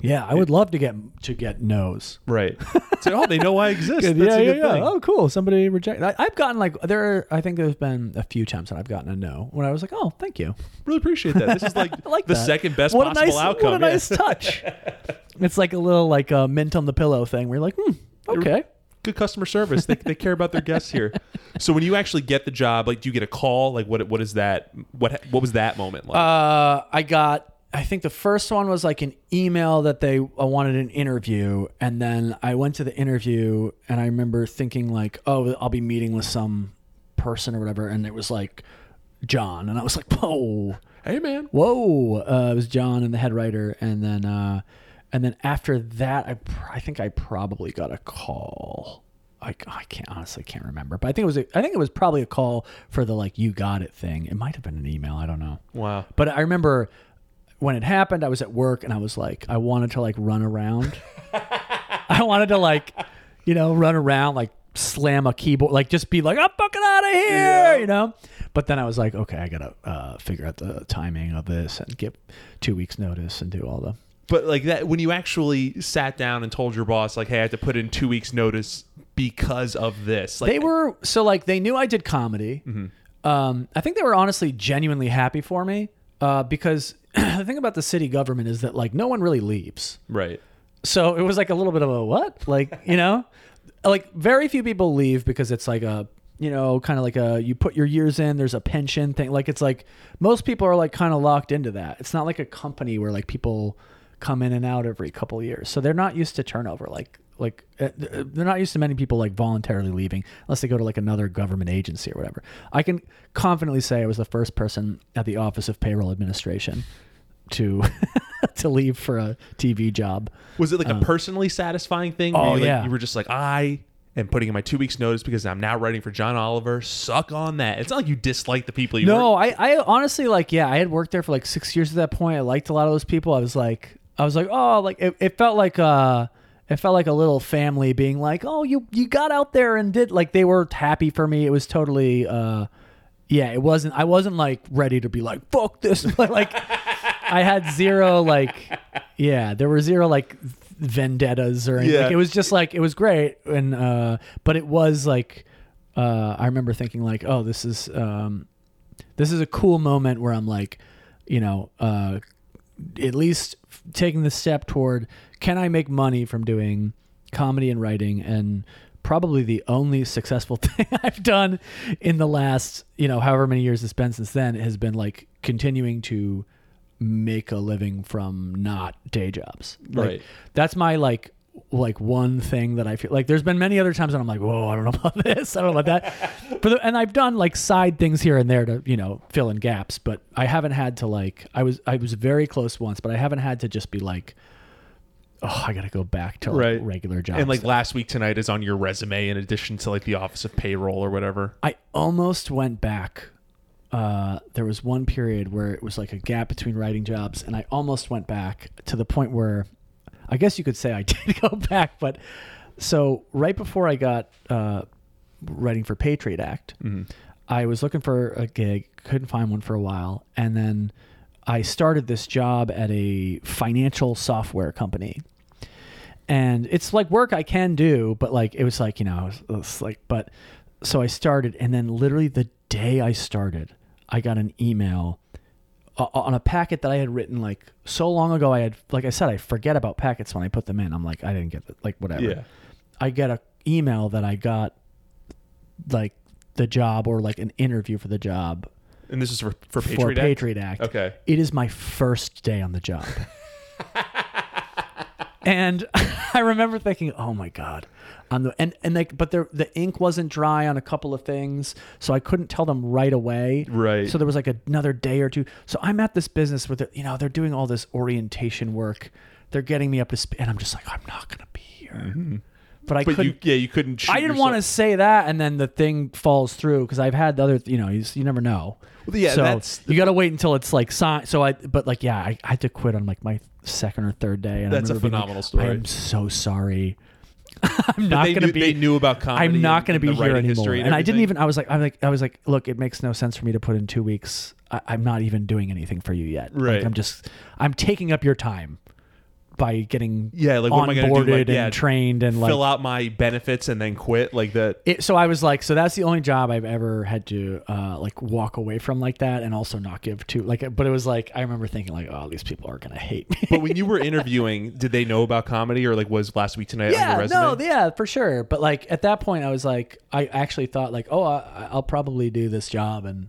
Yeah 0.00 0.24
I 0.24 0.34
would 0.34 0.50
love 0.50 0.70
to 0.72 0.78
get 0.78 0.94
to 1.22 1.34
get 1.34 1.60
no's 1.62 2.18
Right. 2.26 2.56
so 3.00 3.22
oh, 3.22 3.26
they 3.26 3.38
know 3.38 3.56
I 3.58 3.70
exist. 3.70 4.02
That's 4.02 4.16
yeah 4.18 4.24
a 4.36 4.40
yeah 4.40 4.44
good 4.52 4.56
yeah 4.58 4.72
thing. 4.72 4.82
oh 4.82 5.00
cool 5.00 5.28
somebody 5.28 5.68
reject 5.68 6.02
I, 6.02 6.14
I've 6.18 6.34
gotten 6.34 6.58
like 6.58 6.80
there 6.82 7.04
are, 7.04 7.26
I 7.30 7.40
think 7.40 7.56
there's 7.56 7.74
been 7.74 8.12
a 8.16 8.22
few 8.22 8.44
times 8.44 8.70
that 8.70 8.78
I've 8.78 8.88
gotten 8.88 9.10
a 9.10 9.16
no 9.16 9.48
when 9.52 9.66
I 9.66 9.72
was 9.72 9.82
like 9.82 9.92
oh 9.94 10.12
thank 10.18 10.38
you 10.38 10.54
Really 10.84 10.98
appreciate 10.98 11.34
that. 11.36 11.58
This 11.58 11.62
is 11.64 11.76
like, 11.82 11.92
I 12.06 12.08
like 12.08 12.26
the 12.26 12.34
that. 12.34 12.46
second 12.46 12.76
best 12.76 12.94
what 12.94 13.06
possible 13.06 13.22
a 13.22 13.26
nice, 13.26 13.36
outcome. 13.36 13.72
what 13.72 13.82
a 13.82 13.86
yeah. 13.86 13.92
nice 13.92 14.08
touch 14.08 14.62
it's 15.40 15.58
like 15.58 15.72
a 15.72 15.78
little 15.78 16.08
like 16.08 16.30
a 16.30 16.46
mint 16.48 16.76
on 16.76 16.84
the 16.86 16.92
pillow 16.92 17.24
thing 17.24 17.48
where 17.48 17.56
you're 17.56 17.62
like 17.62 17.76
hmm 17.76 17.92
okay 18.28 18.64
Good 19.02 19.14
customer 19.14 19.46
service. 19.46 19.86
They, 19.86 19.94
they 19.94 20.16
care 20.16 20.32
about 20.32 20.50
their 20.50 20.60
guests 20.60 20.90
here. 20.90 21.12
So 21.60 21.72
when 21.72 21.84
you 21.84 21.94
actually 21.94 22.22
get 22.22 22.44
the 22.44 22.50
job, 22.50 22.88
like, 22.88 23.00
do 23.00 23.08
you 23.08 23.12
get 23.12 23.22
a 23.22 23.26
call? 23.28 23.72
Like, 23.72 23.86
what 23.86 24.08
what 24.08 24.20
is 24.20 24.34
that? 24.34 24.72
What 24.90 25.22
what 25.30 25.42
was 25.42 25.52
that 25.52 25.78
moment 25.78 26.08
like? 26.08 26.16
Uh, 26.18 26.82
I 26.92 27.02
got. 27.02 27.54
I 27.72 27.82
think 27.82 28.02
the 28.02 28.10
first 28.10 28.50
one 28.50 28.68
was 28.68 28.84
like 28.84 29.02
an 29.02 29.14
email 29.32 29.82
that 29.82 30.00
they 30.00 30.18
uh, 30.18 30.46
wanted 30.46 30.76
an 30.76 30.88
interview, 30.90 31.66
and 31.80 32.00
then 32.00 32.36
I 32.42 32.54
went 32.54 32.76
to 32.76 32.84
the 32.84 32.96
interview, 32.96 33.70
and 33.88 34.00
I 34.00 34.06
remember 34.06 34.46
thinking 34.46 34.88
like, 34.88 35.18
"Oh, 35.26 35.54
I'll 35.60 35.68
be 35.68 35.80
meeting 35.80 36.12
with 36.12 36.24
some 36.24 36.72
person 37.16 37.54
or 37.54 37.58
whatever," 37.58 37.88
and 37.88 38.06
it 38.06 38.14
was 38.14 38.30
like 38.30 38.62
John, 39.26 39.68
and 39.68 39.78
I 39.78 39.82
was 39.82 39.96
like, 39.96 40.10
"Whoa, 40.12 40.76
hey 41.04 41.18
man. 41.18 41.48
whoa!" 41.50 42.22
Uh, 42.22 42.52
it 42.52 42.54
was 42.54 42.68
John 42.68 43.02
and 43.02 43.12
the 43.12 43.18
head 43.18 43.34
writer, 43.34 43.76
and 43.80 44.02
then 44.02 44.24
uh, 44.24 44.62
and 45.12 45.24
then 45.24 45.36
after 45.42 45.78
that, 45.78 46.26
I 46.26 46.34
pr- 46.34 46.70
I 46.72 46.80
think 46.80 47.00
I 47.00 47.08
probably 47.08 47.72
got 47.72 47.92
a 47.92 47.98
call. 47.98 49.02
I, 49.42 49.54
I 49.66 49.84
can't 49.84 50.08
honestly 50.08 50.42
can't 50.42 50.64
remember, 50.64 50.96
but 50.96 51.08
I 51.08 51.12
think 51.12 51.24
it 51.24 51.26
was 51.26 51.36
a, 51.36 51.58
I 51.58 51.60
think 51.62 51.74
it 51.74 51.78
was 51.78 51.90
probably 51.90 52.22
a 52.22 52.26
call 52.26 52.64
for 52.88 53.04
the 53.04 53.12
like 53.14 53.38
you 53.38 53.52
got 53.52 53.82
it 53.82 53.92
thing. 53.92 54.26
It 54.26 54.34
might 54.34 54.54
have 54.54 54.64
been 54.64 54.78
an 54.78 54.86
email. 54.86 55.14
I 55.14 55.26
don't 55.26 55.38
know. 55.38 55.58
Wow. 55.74 56.06
But 56.16 56.28
I 56.28 56.40
remember 56.40 56.88
when 57.58 57.76
it 57.76 57.82
happened, 57.82 58.22
I 58.24 58.28
was 58.28 58.42
at 58.42 58.52
work 58.52 58.84
and 58.84 58.92
I 58.92 58.98
was 58.98 59.16
like, 59.16 59.46
I 59.48 59.56
wanted 59.56 59.92
to 59.92 60.00
like 60.00 60.14
run 60.18 60.42
around. 60.42 60.92
I 61.32 62.22
wanted 62.22 62.48
to 62.48 62.58
like, 62.58 62.92
you 63.44 63.54
know, 63.54 63.74
run 63.74 63.94
around, 63.94 64.34
like 64.34 64.50
slam 64.74 65.26
a 65.26 65.32
keyboard, 65.34 65.72
like 65.72 65.88
just 65.88 66.10
be 66.10 66.20
like, 66.22 66.38
I'm 66.38 66.50
fucking 66.56 66.82
out 66.84 67.04
of 67.04 67.12
here, 67.12 67.28
Yeah. 67.30 67.76
you 67.76 67.86
know? 67.86 68.14
But 68.52 68.66
then 68.66 68.78
I 68.78 68.84
was 68.84 68.96
like, 68.98 69.14
okay, 69.14 69.36
I 69.38 69.48
got 69.48 69.58
to 69.58 69.74
uh, 69.88 70.18
figure 70.18 70.46
out 70.46 70.56
the 70.56 70.84
timing 70.86 71.32
of 71.32 71.44
this 71.46 71.80
and 71.80 71.96
give 71.96 72.14
two 72.60 72.74
weeks 72.74 72.98
notice 72.98 73.42
and 73.42 73.50
do 73.50 73.62
all 73.62 73.80
the. 73.80 73.94
But 74.28 74.44
like 74.44 74.64
that, 74.64 74.88
when 74.88 74.98
you 74.98 75.12
actually 75.12 75.80
sat 75.80 76.16
down 76.16 76.42
and 76.42 76.50
told 76.50 76.74
your 76.74 76.84
boss, 76.84 77.16
like, 77.16 77.28
"Hey, 77.28 77.38
I 77.38 77.42
have 77.42 77.50
to 77.52 77.58
put 77.58 77.76
in 77.76 77.88
two 77.90 78.08
weeks' 78.08 78.32
notice 78.32 78.84
because 79.14 79.76
of 79.76 80.04
this," 80.04 80.40
like, 80.40 80.50
They 80.50 80.58
were, 80.58 80.96
so 81.02 81.22
like 81.22 81.44
they 81.44 81.60
knew 81.60 81.76
I 81.76 81.86
did 81.86 82.04
comedy. 82.04 82.62
Um, 83.22 83.68
I 83.76 83.80
think 83.82 83.96
they 83.96 84.02
were 84.02 84.14
honestly 84.16 84.50
genuinely 84.50 85.06
happy 85.08 85.42
for 85.42 85.64
me 85.64 85.90
uh, 86.20 86.42
because 86.42 86.94
the 87.38 87.44
thing 87.44 87.58
about 87.58 87.74
the 87.74 87.82
city 87.82 88.08
government 88.08 88.48
is 88.48 88.60
that 88.60 88.74
like 88.74 88.92
no 88.94 89.08
one 89.08 89.20
really 89.20 89.40
leaves. 89.40 89.98
right. 90.08 90.40
So 90.84 91.16
it 91.16 91.22
was 91.22 91.36
like 91.36 91.50
a 91.50 91.54
little 91.54 91.72
bit 91.72 91.82
of 91.82 91.90
a 91.90 92.04
what? 92.04 92.46
Like, 92.46 92.82
you 92.84 92.96
know, 92.96 93.24
like 93.84 94.12
very 94.12 94.46
few 94.46 94.62
people 94.62 94.94
leave 94.94 95.24
because 95.24 95.50
it's 95.50 95.66
like 95.66 95.82
a, 95.82 96.06
you 96.38 96.50
know, 96.50 96.78
kind 96.78 96.98
of 96.98 97.02
like 97.02 97.16
a, 97.16 97.42
you 97.42 97.56
put 97.56 97.74
your 97.74 97.86
years 97.86 98.20
in, 98.20 98.36
there's 98.36 98.54
a 98.54 98.60
pension 98.60 99.12
thing. 99.12 99.32
Like, 99.32 99.48
it's 99.48 99.62
like 99.62 99.84
most 100.20 100.44
people 100.44 100.68
are 100.68 100.76
like 100.76 100.92
kind 100.92 101.12
of 101.12 101.22
locked 101.22 101.50
into 101.50 101.72
that. 101.72 101.98
It's 101.98 102.14
not 102.14 102.24
like 102.24 102.38
a 102.38 102.44
company 102.44 102.98
where 102.98 103.10
like 103.10 103.26
people 103.26 103.76
come 104.20 104.42
in 104.42 104.52
and 104.52 104.64
out 104.64 104.86
every 104.86 105.10
couple 105.10 105.42
years. 105.42 105.68
So 105.68 105.80
they're 105.80 105.94
not 105.94 106.14
used 106.14 106.36
to 106.36 106.44
turnover. 106.44 106.86
Like, 106.88 107.18
like 107.38 107.64
uh, 107.80 107.88
they're 107.96 108.44
not 108.44 108.58
used 108.58 108.72
to 108.72 108.78
many 108.78 108.94
people 108.94 109.18
like 109.18 109.32
voluntarily 109.32 109.90
leaving 109.90 110.24
unless 110.46 110.60
they 110.60 110.68
go 110.68 110.78
to 110.78 110.84
like 110.84 110.96
another 110.96 111.28
government 111.28 111.70
agency 111.70 112.12
or 112.12 112.20
whatever. 112.20 112.42
I 112.72 112.82
can 112.82 113.02
confidently 113.34 113.80
say 113.80 114.02
I 114.02 114.06
was 114.06 114.16
the 114.16 114.24
first 114.24 114.54
person 114.54 115.00
at 115.14 115.26
the 115.26 115.36
Office 115.36 115.68
of 115.68 115.80
Payroll 115.80 116.10
Administration 116.10 116.84
to 117.50 117.82
to 118.56 118.68
leave 118.68 118.98
for 118.98 119.18
a 119.18 119.36
TV 119.56 119.92
job. 119.92 120.30
Was 120.58 120.72
it 120.72 120.78
like 120.78 120.88
a 120.88 121.00
personally 121.00 121.48
satisfying 121.48 122.12
thing? 122.12 122.34
Uh, 122.34 122.38
oh, 122.38 122.44
you, 122.44 122.52
like, 122.52 122.64
yeah. 122.64 122.84
You 122.84 122.90
were 122.90 122.98
just 122.98 123.16
like, 123.16 123.28
I 123.30 123.80
am 124.16 124.28
putting 124.28 124.48
in 124.48 124.54
my 124.54 124.60
two 124.60 124.78
weeks 124.78 124.98
notice 124.98 125.22
because 125.22 125.44
I'm 125.46 125.60
now 125.60 125.76
writing 125.76 126.00
for 126.00 126.10
John 126.10 126.36
Oliver. 126.36 126.80
Suck 126.80 127.32
on 127.32 127.58
that. 127.58 127.78
It's 127.78 127.90
not 127.90 127.96
like 127.96 128.08
you 128.08 128.16
dislike 128.16 128.66
the 128.66 128.72
people 128.72 128.98
you 128.98 129.06
No. 129.06 129.34
I, 129.34 129.54
I 129.58 129.78
honestly 129.78 130.26
like 130.26 130.52
yeah, 130.52 130.68
I 130.68 130.78
had 130.78 130.90
worked 130.90 131.10
there 131.10 131.22
for 131.22 131.32
like 131.32 131.46
six 131.46 131.76
years 131.76 131.90
at 131.90 131.96
that 131.96 132.10
point. 132.10 132.36
I 132.38 132.40
liked 132.40 132.68
a 132.68 132.72
lot 132.72 132.86
of 132.86 132.92
those 132.92 133.04
people. 133.04 133.34
I 133.34 133.40
was 133.40 133.54
like 133.54 133.96
I 134.18 134.24
was 134.24 134.34
like, 134.34 134.48
oh 134.50 134.80
like 134.80 134.96
it, 135.00 135.16
it 135.20 135.38
felt 135.38 135.56
like 135.56 135.78
uh 135.78 136.26
it 136.68 136.76
felt 136.76 136.94
like 136.94 137.06
a 137.06 137.12
little 137.12 137.40
family 137.40 137.92
being 137.92 138.18
like, 138.20 138.44
Oh, 138.44 138.62
you 138.62 138.86
you 138.90 139.08
got 139.08 139.32
out 139.32 139.52
there 139.52 139.76
and 139.76 139.92
did 139.92 140.10
like 140.10 140.32
they 140.32 140.44
were 140.44 140.68
happy 140.70 141.10
for 141.10 141.26
me. 141.26 141.46
It 141.46 141.50
was 141.50 141.66
totally 141.66 142.26
uh 142.26 142.66
yeah, 143.28 143.52
it 143.52 143.62
wasn't 143.62 143.94
I 143.94 144.04
wasn't 144.04 144.36
like 144.36 144.60
ready 144.70 145.00
to 145.00 145.08
be 145.08 145.20
like, 145.20 145.48
fuck 145.50 145.80
this 145.80 146.04
but 146.16 146.30
like 146.30 146.52
I 147.28 147.42
had 147.42 147.70
zero 147.72 148.22
like 148.22 148.54
yeah, 149.16 149.54
there 149.54 149.68
were 149.68 149.80
zero 149.80 150.08
like 150.08 150.36
vendettas 150.40 151.68
or 151.68 151.78
anything. 151.78 151.94
Yeah. 151.94 152.02
Like, 152.02 152.12
it 152.12 152.16
was 152.16 152.30
just 152.30 152.52
like 152.52 152.74
it 152.74 152.80
was 152.80 152.94
great 152.94 153.38
and 153.46 153.74
uh 153.74 154.18
but 154.44 154.56
it 154.56 154.66
was 154.66 155.06
like 155.06 155.44
uh 155.96 156.36
I 156.38 156.46
remember 156.46 156.72
thinking 156.72 157.02
like, 157.02 157.24
oh, 157.24 157.42
this 157.42 157.64
is 157.64 157.88
um 157.94 158.48
this 159.16 159.32
is 159.32 159.40
a 159.40 159.46
cool 159.46 159.78
moment 159.78 160.20
where 160.20 160.32
I'm 160.32 160.46
like, 160.46 160.78
you 161.26 161.40
know, 161.40 161.70
uh, 161.80 162.20
at 163.02 163.14
least 163.14 163.56
f- 163.70 163.82
taking 163.92 164.22
the 164.22 164.30
step 164.30 164.66
toward 164.66 165.08
can 165.40 165.58
I 165.58 165.68
make 165.68 165.88
money 165.88 166.24
from 166.24 166.44
doing 166.44 166.92
comedy 167.32 167.70
and 167.70 167.80
writing 167.80 168.20
and 168.22 168.64
probably 169.02 169.42
the 169.42 169.62
only 169.68 170.04
successful 170.04 170.56
thing 170.60 170.86
I've 171.02 171.22
done 171.22 171.60
in 172.00 172.18
the 172.18 172.26
last, 172.26 172.84
you 172.96 173.08
know, 173.08 173.20
however 173.20 173.46
many 173.46 173.62
years 173.62 173.84
it's 173.84 173.92
been 173.92 174.12
since 174.12 174.32
then 174.32 174.54
has 174.56 174.76
been 174.76 174.94
like 174.94 175.28
continuing 175.42 176.02
to 176.02 176.44
make 176.98 177.52
a 177.52 177.56
living 177.56 178.02
from 178.02 178.54
not 178.56 178.96
day 179.10 179.30
jobs. 179.30 179.78
Like, 179.90 180.08
Right. 180.08 180.22
That's 180.54 180.76
my 180.76 180.96
like 180.96 181.30
like 181.70 181.98
one 182.00 182.38
thing 182.38 182.76
that 182.76 182.86
I 182.86 182.96
feel 182.96 183.10
like 183.10 183.26
there's 183.26 183.42
been 183.42 183.58
many 183.58 183.80
other 183.80 183.94
times 183.94 184.12
when 184.12 184.20
I'm 184.20 184.26
like, 184.26 184.40
whoa, 184.40 184.68
I 184.68 184.74
don't 184.74 184.84
know 184.84 184.90
about 184.94 185.14
this, 185.24 185.56
I 185.56 185.62
don't 185.62 185.72
know 185.72 185.78
about 185.78 186.02
that. 186.02 186.60
but 186.60 186.84
and 186.84 186.98
I've 186.98 187.12
done 187.12 187.36
like 187.36 187.56
side 187.56 187.98
things 187.98 188.20
here 188.22 188.36
and 188.36 188.50
there 188.50 188.64
to 188.66 188.82
you 188.84 188.96
know 188.96 189.22
fill 189.30 189.50
in 189.50 189.56
gaps, 189.56 189.98
but 189.98 190.20
I 190.34 190.46
haven't 190.46 190.72
had 190.72 190.98
to 190.98 191.06
like 191.06 191.46
I 191.54 191.62
was 191.62 191.80
I 191.86 191.96
was 191.96 192.12
very 192.14 192.46
close 192.46 192.80
once, 192.80 193.00
but 193.00 193.12
I 193.12 193.16
haven't 193.16 193.38
had 193.38 193.60
to 193.60 193.68
just 193.68 193.90
be 193.90 193.98
like, 194.00 194.34
oh, 195.42 195.64
I 195.66 195.72
got 195.72 195.82
to 195.82 195.90
go 195.90 196.04
back 196.04 196.40
to 196.40 196.50
like, 196.52 196.60
Right. 196.64 196.82
regular 196.82 197.22
jobs. 197.22 197.40
And 197.40 197.48
like 197.48 197.62
last 197.62 197.94
week 197.94 198.08
tonight 198.08 198.38
is 198.38 198.48
on 198.48 198.62
your 198.62 198.76
resume 198.76 199.28
in 199.28 199.36
addition 199.36 199.76
to 199.78 199.90
like 199.90 200.04
the 200.04 200.14
Office 200.14 200.44
of 200.44 200.54
Payroll 200.56 200.98
or 201.04 201.10
whatever. 201.10 201.54
I 201.62 201.76
almost 201.94 202.50
went 202.50 202.80
back. 202.80 203.30
Uh, 203.92 204.40
there 204.54 204.64
was 204.64 204.82
one 204.82 205.06
period 205.06 205.52
where 205.52 205.72
it 205.72 205.82
was 205.82 205.96
like 205.96 206.12
a 206.12 206.18
gap 206.18 206.48
between 206.48 206.74
writing 206.76 207.04
jobs, 207.04 207.42
and 207.42 207.54
I 207.54 207.64
almost 207.70 208.10
went 208.10 208.26
back 208.26 208.70
to 208.86 208.96
the 208.96 209.04
point 209.04 209.30
where 209.30 209.66
I 210.28 210.36
guess 210.36 210.58
you 210.58 210.64
could 210.64 210.76
say 210.76 210.92
I 210.92 211.02
did 211.26 211.40
go 211.40 211.50
back. 211.50 211.98
But 212.00 212.18
so 212.78 213.24
right 213.32 213.56
before 213.56 213.86
I 213.88 213.96
got 213.96 214.28
uh, 214.50 214.82
writing 215.42 215.84
for 215.84 215.94
Patriot 215.94 216.40
Act, 216.40 216.74
I 217.48 217.66
was 217.66 217.82
looking 217.82 218.00
for 218.00 218.30
a 218.30 218.46
gig, 218.48 218.88
couldn't 219.04 219.28
find 219.28 219.50
one 219.50 219.60
for 219.60 219.74
a 219.74 219.80
while, 219.80 220.26
and 220.36 220.56
then 220.56 220.90
I 221.46 221.62
started 221.62 222.06
this 222.06 222.26
job 222.26 222.70
at 222.70 222.90
a 222.90 223.38
financial 223.40 224.14
software 224.14 224.72
company 224.72 225.20
and 226.28 226.66
it's 226.70 226.92
like 226.92 227.10
work 227.10 227.32
I 227.32 227.42
can 227.42 227.74
do, 227.74 228.16
but 228.18 228.32
like 228.32 228.54
it 228.54 228.64
was 228.64 228.80
like 228.80 228.98
you 228.98 229.04
know, 229.04 229.18
it 229.18 229.24
was, 229.24 229.42
it 229.48 229.52
was 229.52 229.82
like 229.82 230.00
but 230.08 230.30
so 230.82 231.00
I 231.00 231.06
started, 231.06 231.56
and 231.58 231.72
then 231.72 231.88
literally 231.88 232.28
the 232.28 232.48
day 232.68 233.00
I 233.00 233.12
started, 233.12 233.74
I 234.08 234.20
got 234.20 234.38
an 234.38 234.52
email 234.60 235.18
uh, 235.96 236.06
on 236.12 236.34
a 236.34 236.40
packet 236.40 236.82
that 236.82 236.90
I 236.90 236.96
had 236.96 237.14
written 237.14 237.40
like 237.40 237.64
so 237.84 238.10
long 238.10 238.32
ago. 238.32 238.52
I 238.52 238.60
had 238.60 238.76
like 238.90 239.04
I 239.04 239.10
said, 239.10 239.28
I 239.28 239.36
forget 239.36 239.76
about 239.76 239.96
packets 239.96 240.34
when 240.34 240.44
I 240.44 240.48
put 240.48 240.66
them 240.66 240.80
in. 240.80 240.92
I'm 240.92 241.04
like 241.04 241.24
I 241.24 241.32
didn't 241.32 241.50
get 241.50 241.64
it, 241.68 241.76
like 241.82 241.96
whatever. 241.98 242.22
Yeah. 242.22 242.42
I 243.00 243.10
get 243.10 243.30
a 243.30 243.40
email 243.66 244.08
that 244.10 244.24
I 244.24 244.36
got 244.36 244.76
like 245.90 246.14
the 246.54 246.66
job 246.66 247.06
or 247.06 247.20
like 247.20 247.38
an 247.38 247.52
interview 247.58 247.98
for 247.98 248.08
the 248.08 248.18
job 248.18 248.66
And 249.08 249.20
this 249.20 249.30
is 249.30 249.40
for, 249.40 249.54
for 249.68 249.80
for 249.80 249.88
Patriot 249.88 250.18
Act? 250.18 250.26
Patriot 250.26 250.56
Act. 250.58 250.80
Okay. 250.82 251.14
It 251.26 251.38
is 251.38 251.52
my 251.52 251.68
first 251.68 252.42
day 252.42 252.60
on 252.60 252.72
the 252.72 252.80
job. 252.80 253.04
and 255.42 255.86
I 256.34 256.40
remember 256.40 256.78
thinking, 256.78 257.12
"Oh 257.12 257.32
my 257.32 257.48
god." 257.48 257.86
On 258.28 258.42
the 258.42 258.54
and 258.58 258.74
and 258.82 258.94
like 258.94 259.16
but 259.16 259.30
there 259.30 259.48
the 259.52 259.72
ink 259.78 260.00
wasn't 260.00 260.32
dry 260.32 260.66
on 260.66 260.76
a 260.76 260.80
couple 260.80 261.14
of 261.14 261.22
things, 261.22 261.76
so 262.00 262.12
I 262.12 262.18
couldn't 262.18 262.48
tell 262.48 262.64
them 262.64 262.84
right 262.84 263.12
away. 263.12 263.66
Right. 263.68 264.08
So 264.08 264.18
there 264.18 264.26
was 264.26 264.34
like 264.34 264.48
another 264.66 264.92
day 264.92 265.20
or 265.20 265.30
two. 265.30 265.44
So 265.64 265.78
I'm 265.80 266.00
at 266.00 266.14
this 266.14 266.26
business 266.26 266.68
where 266.68 266.76
they're, 266.76 266.90
you 266.92 267.04
know, 267.04 267.16
they're 267.16 267.28
doing 267.28 267.54
all 267.54 267.68
this 267.68 267.86
orientation 267.94 268.74
work. 268.74 269.12
They're 269.52 269.62
getting 269.62 269.92
me 269.92 270.00
up 270.00 270.08
to 270.08 270.16
speed 270.16 270.40
and 270.40 270.50
I'm 270.50 270.58
just 270.58 270.74
like, 270.74 270.88
I'm 270.88 271.02
not 271.06 271.28
going 271.28 271.38
to 271.38 271.46
be 271.52 271.60
here. 271.60 271.92
Mm-hmm. 271.92 272.36
But 272.86 272.98
I 272.98 273.04
But 273.04 273.16
couldn't 273.16 273.44
you, 273.44 273.52
yeah, 273.52 273.58
you 273.58 273.68
couldn't. 273.68 274.00
Shoot 274.00 274.12
I 274.12 274.20
didn't 274.20 274.36
want 274.36 274.56
to 274.56 274.62
say 274.62 274.96
that, 274.96 275.28
and 275.28 275.40
then 275.40 275.56
the 275.56 275.66
thing 275.66 276.10
falls 276.10 276.54
through 276.54 276.84
because 276.86 276.98
I've 276.98 277.14
had 277.14 277.36
the 277.36 277.42
other, 277.42 277.60
you 277.64 277.78
know, 277.78 277.88
you, 277.88 278.04
you 278.14 278.24
never 278.24 278.40
know. 278.40 278.78
Well, 279.06 279.16
yeah, 279.16 279.34
so 279.34 279.42
that's 279.42 279.80
you 279.86 279.96
got 279.96 280.06
to 280.06 280.12
wait 280.12 280.32
until 280.32 280.54
it's 280.54 280.72
like 280.72 280.90
signed. 280.90 281.28
So 281.28 281.42
I, 281.42 281.52
but 281.52 281.86
like, 281.86 282.02
yeah, 282.02 282.16
I, 282.16 282.38
I 282.42 282.48
had 282.48 282.60
to 282.62 282.68
quit 282.68 282.94
on 282.94 283.06
like 283.06 283.22
my 283.22 283.40
second 283.62 284.04
or 284.04 284.12
third 284.12 284.42
day, 284.42 284.64
and 284.64 284.72
That's 284.72 284.90
a 284.90 284.94
being 284.94 285.12
like, 285.12 285.12
phenomenal 285.12 285.42
story. 285.42 285.64
I 285.64 285.70
am 285.70 285.84
so 285.84 286.28
sorry. 286.28 286.96
I'm 287.62 288.08
not 288.08 288.26
going 288.26 288.42
to 288.42 288.52
be. 288.52 288.60
They 288.60 288.74
knew 288.74 288.96
about 288.96 289.20
comedy. 289.20 289.44
I'm 289.44 289.62
not 289.62 289.86
going 289.86 289.98
to 289.98 290.06
be 290.06 290.12
here 290.12 290.36
anymore. 290.36 290.42
history 290.42 290.80
And, 290.82 290.94
I 290.94 291.02
didn't 291.02 291.22
even. 291.22 291.36
I 291.36 291.46
was 291.46 291.56
like, 291.56 291.70
I'm 291.70 291.80
like, 291.80 292.02
I 292.02 292.10
was 292.10 292.20
like, 292.20 292.40
look, 292.46 292.68
it 292.68 292.78
makes 292.78 293.02
no 293.02 293.12
sense 293.12 293.36
for 293.36 293.44
me 293.46 293.52
to 293.52 293.60
put 293.60 293.76
in 293.76 293.86
two 293.86 294.02
weeks. 294.02 294.54
I, 294.70 294.80
I'm 294.88 295.04
not 295.04 295.22
even 295.22 295.46
doing 295.46 295.70
anything 295.70 296.00
for 296.00 296.12
you 296.12 296.26
yet. 296.26 296.54
Like, 296.54 296.62
Right. 296.62 296.84
I'm 296.84 296.94
just. 296.94 297.28
I'm 297.58 297.72
taking 297.74 298.12
up 298.12 298.24
your 298.24 298.34
time 298.34 298.78
by 299.56 299.80
getting 299.80 300.30
Yeah, 300.34 300.58
like, 300.58 300.70
what 300.72 300.82
am 300.84 300.90
I 300.90 300.94
gonna 300.94 301.08
do? 301.08 301.14
onboarded 301.14 301.38
Like, 301.38 301.48
yeah, 301.48 301.64
and 301.66 301.72
trained 301.72 302.22
and 302.22 302.40
like 302.40 302.50
fill 302.50 302.62
out 302.62 302.82
my 302.82 303.08
benefits 303.08 303.68
and 303.68 303.80
then 303.80 303.94
quit 303.94 304.34
like 304.34 304.52
that. 304.52 304.80
it, 304.84 305.02
so 305.02 305.16
I 305.16 305.26
was 305.26 305.42
like, 305.42 305.62
so 305.62 305.74
that's 305.74 305.94
the 305.94 306.04
only 306.04 306.20
job 306.20 306.50
I've 306.50 306.64
ever 306.64 307.04
had 307.04 307.26
to 307.26 307.62
uh, 307.68 307.98
like 307.98 308.20
walk 308.22 308.56
away 308.56 308.78
from 308.78 309.00
like 309.00 309.18
that, 309.18 309.42
and 309.42 309.54
also 309.54 309.78
not 309.78 310.02
give 310.02 310.26
to 310.28 310.42
like. 310.42 310.64
But 310.74 310.86
it 310.86 310.90
was 310.90 311.06
like 311.06 311.30
I 311.34 311.40
remember 311.42 311.66
thinking 311.66 311.92
like, 311.94 312.08
oh, 312.10 312.28
these 312.28 312.42
people 312.42 312.70
are 312.70 312.78
gonna 312.78 312.98
hate 312.98 313.30
me. 313.30 313.38
But 313.50 313.62
when 313.62 313.76
you 313.76 313.86
were 313.86 313.98
interviewing, 314.10 314.72
did 314.72 314.92
they 314.92 315.04
know 315.04 315.22
about 315.22 315.46
comedy 315.46 315.86
or 315.86 315.94
like 315.96 316.10
was 316.10 316.34
last 316.36 316.56
week 316.56 316.68
tonight 316.68 316.86
on 316.86 316.92
your 316.92 317.00
yeah, 317.00 317.18
resume? 317.18 317.40
no, 317.40 317.56
yeah, 317.58 317.90
for 317.90 318.06
sure. 318.06 318.44
But 318.44 318.60
like 318.60 318.86
at 318.90 319.02
that 319.02 319.20
point, 319.20 319.44
I 319.44 319.50
was 319.50 319.64
like, 319.64 319.98
I 320.12 320.26
actually 320.26 320.66
thought 320.66 320.92
like, 320.92 321.06
oh, 321.10 321.22
I, 321.22 321.68
I'll 321.70 321.82
probably 321.82 322.30
do 322.30 322.48
this 322.48 322.68
job, 322.68 323.04
and 323.04 323.28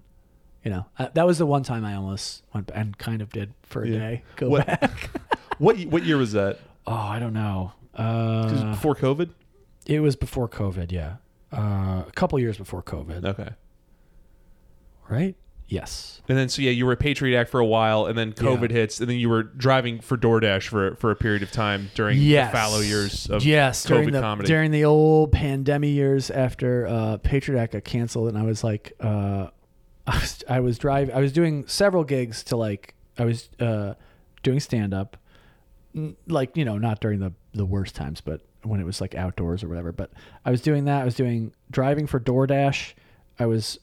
you 0.64 0.72
know, 0.72 0.86
I, 1.00 1.10
that 1.14 1.26
was 1.26 1.38
the 1.38 1.46
one 1.46 1.64
time 1.64 1.86
I 1.86 1.96
almost 1.96 2.44
went 2.54 2.72
and 2.76 2.98
kind 2.98 3.22
of 3.22 3.32
did 3.32 3.54
for 3.64 3.84
a 3.84 3.88
Yeah. 3.88 3.98
day 4.00 4.24
go 4.36 4.50
What- 4.50 4.68
back. 4.68 5.10
what 5.58 5.80
what 5.86 6.04
year 6.04 6.18
was 6.18 6.32
that? 6.34 6.60
oh, 6.86 6.94
I 6.94 7.20
don't 7.20 7.34
know. 7.34 7.74
Uh, 7.94 8.72
before 8.72 8.96
COVID. 8.96 9.30
it 9.86 10.00
was 10.00 10.16
before 10.16 10.48
COVID. 10.48 10.92
Yeah, 10.92 11.16
uh, 11.52 12.04
a 12.08 12.12
couple 12.16 12.38
years 12.40 12.58
before 12.58 12.84
COVID. 12.84 13.26
Okay. 13.26 13.50
Right? 15.10 15.36
Yes. 15.70 16.22
And 16.30 16.38
then 16.38 16.48
so 16.48 16.62
yeah, 16.62 16.72
you 16.72 16.86
were 16.86 16.94
at 16.94 17.00
Patriot 17.00 17.38
Act 17.38 17.50
for 17.50 17.60
a 17.60 17.66
while, 17.66 18.06
and 18.06 18.18
then 18.18 18.32
COVID 18.32 18.70
Yeah. 18.70 18.78
hits, 18.78 19.00
and 19.02 19.10
then 19.10 19.18
you 19.18 19.28
were 19.30 19.44
driving 19.44 20.00
for 20.00 20.16
DoorDash 20.18 20.68
for 20.68 20.96
for 20.96 21.12
a 21.12 21.16
period 21.16 21.44
of 21.44 21.52
time 21.52 21.90
during 21.94 22.20
yes. 22.20 22.52
the 22.52 22.58
fallow 22.58 22.80
years 22.80 23.30
of 23.30 23.44
yes 23.44 23.86
COVID 23.86 23.90
during 23.90 24.12
the 24.12 24.22
comedy. 24.22 24.48
during 24.48 24.72
the 24.72 24.86
old 24.86 25.34
pandemic 25.34 25.90
years 25.90 26.30
after 26.32 26.88
uh, 26.88 27.18
Patriot 27.18 27.60
Act 27.60 27.74
got 27.74 27.84
canceled, 27.84 28.30
and 28.30 28.38
I 28.38 28.44
was 28.44 28.64
like, 28.64 28.94
uh, 29.02 29.48
I 30.08 30.20
was 30.20 30.44
I 30.48 30.60
was 30.62 30.78
driving, 30.78 31.14
I 31.14 31.20
was 31.20 31.34
doing 31.34 31.68
several 31.68 32.06
gigs 32.06 32.44
to 32.46 32.56
like 32.56 32.94
I 33.18 33.26
was 33.26 33.50
uh, 33.60 33.96
doing 34.44 34.62
stand 34.62 34.94
up, 34.94 35.18
like 36.28 36.56
you 36.58 36.66
know 36.66 36.78
not 36.78 37.00
during 37.00 37.20
the 37.20 37.34
the 37.54 37.66
worst 37.66 37.96
times, 37.96 38.22
but 38.22 38.42
when 38.64 38.80
it 38.80 38.86
was 38.86 39.00
like 39.02 39.16
outdoors 39.16 39.64
or 39.64 39.68
whatever. 39.70 39.92
But 39.92 40.12
I 40.46 40.52
was 40.52 40.62
doing 40.62 40.86
that. 40.86 41.02
I 41.02 41.06
was 41.06 41.16
doing 41.16 41.54
driving 41.72 42.08
for 42.08 42.20
DoorDash. 42.20 42.94
I 43.40 43.46
was 43.46 43.80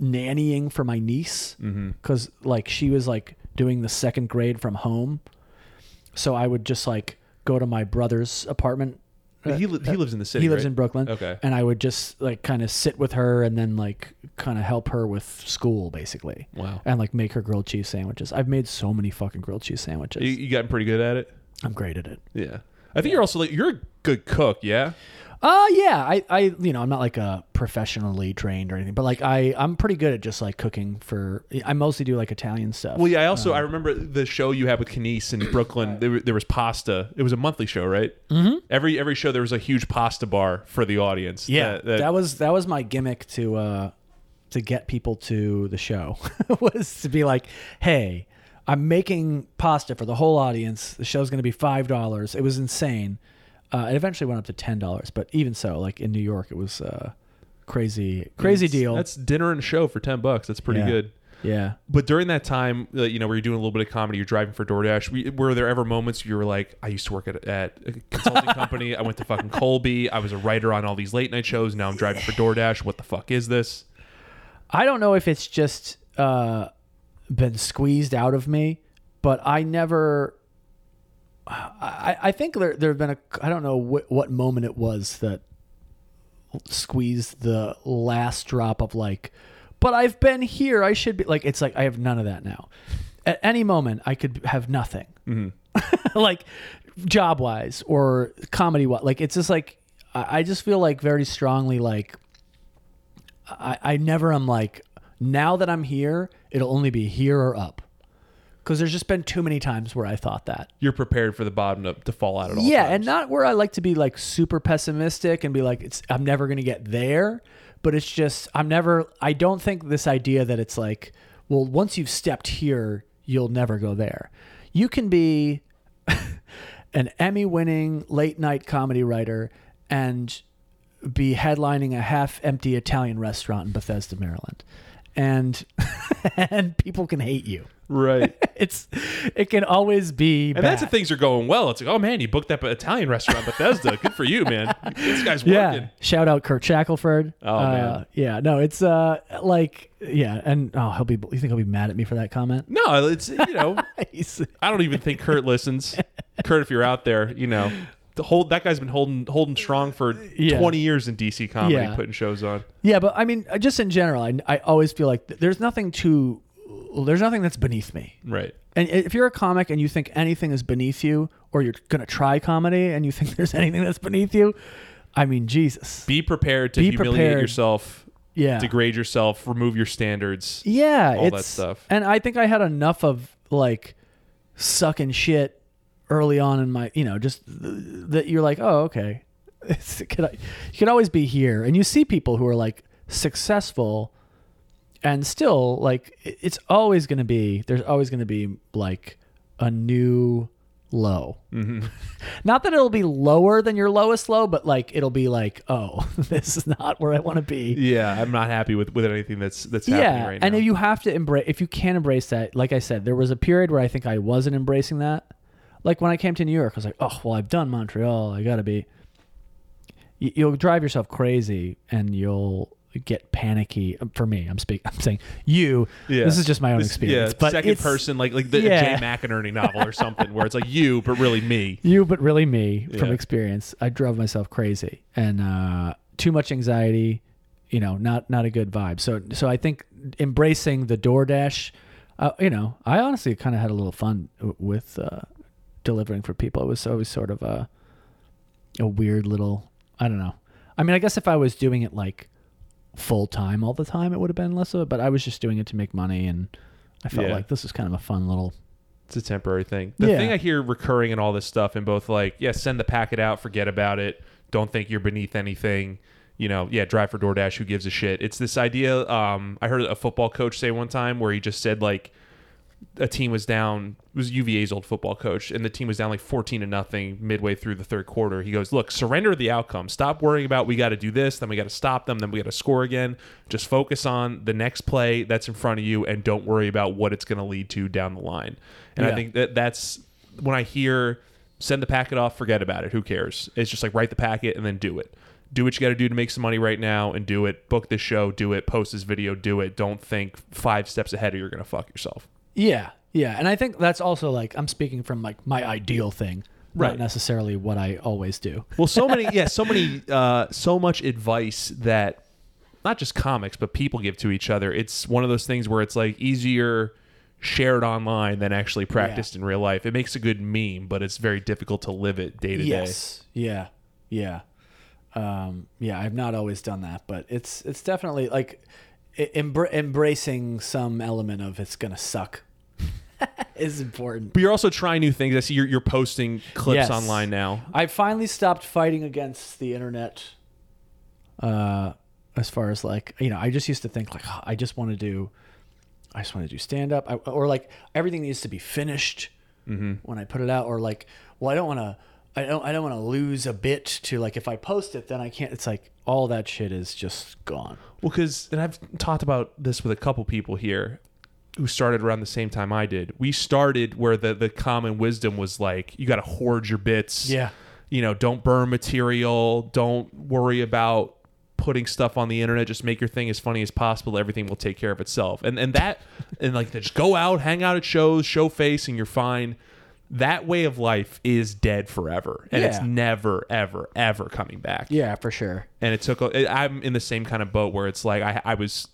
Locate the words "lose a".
353.00-353.52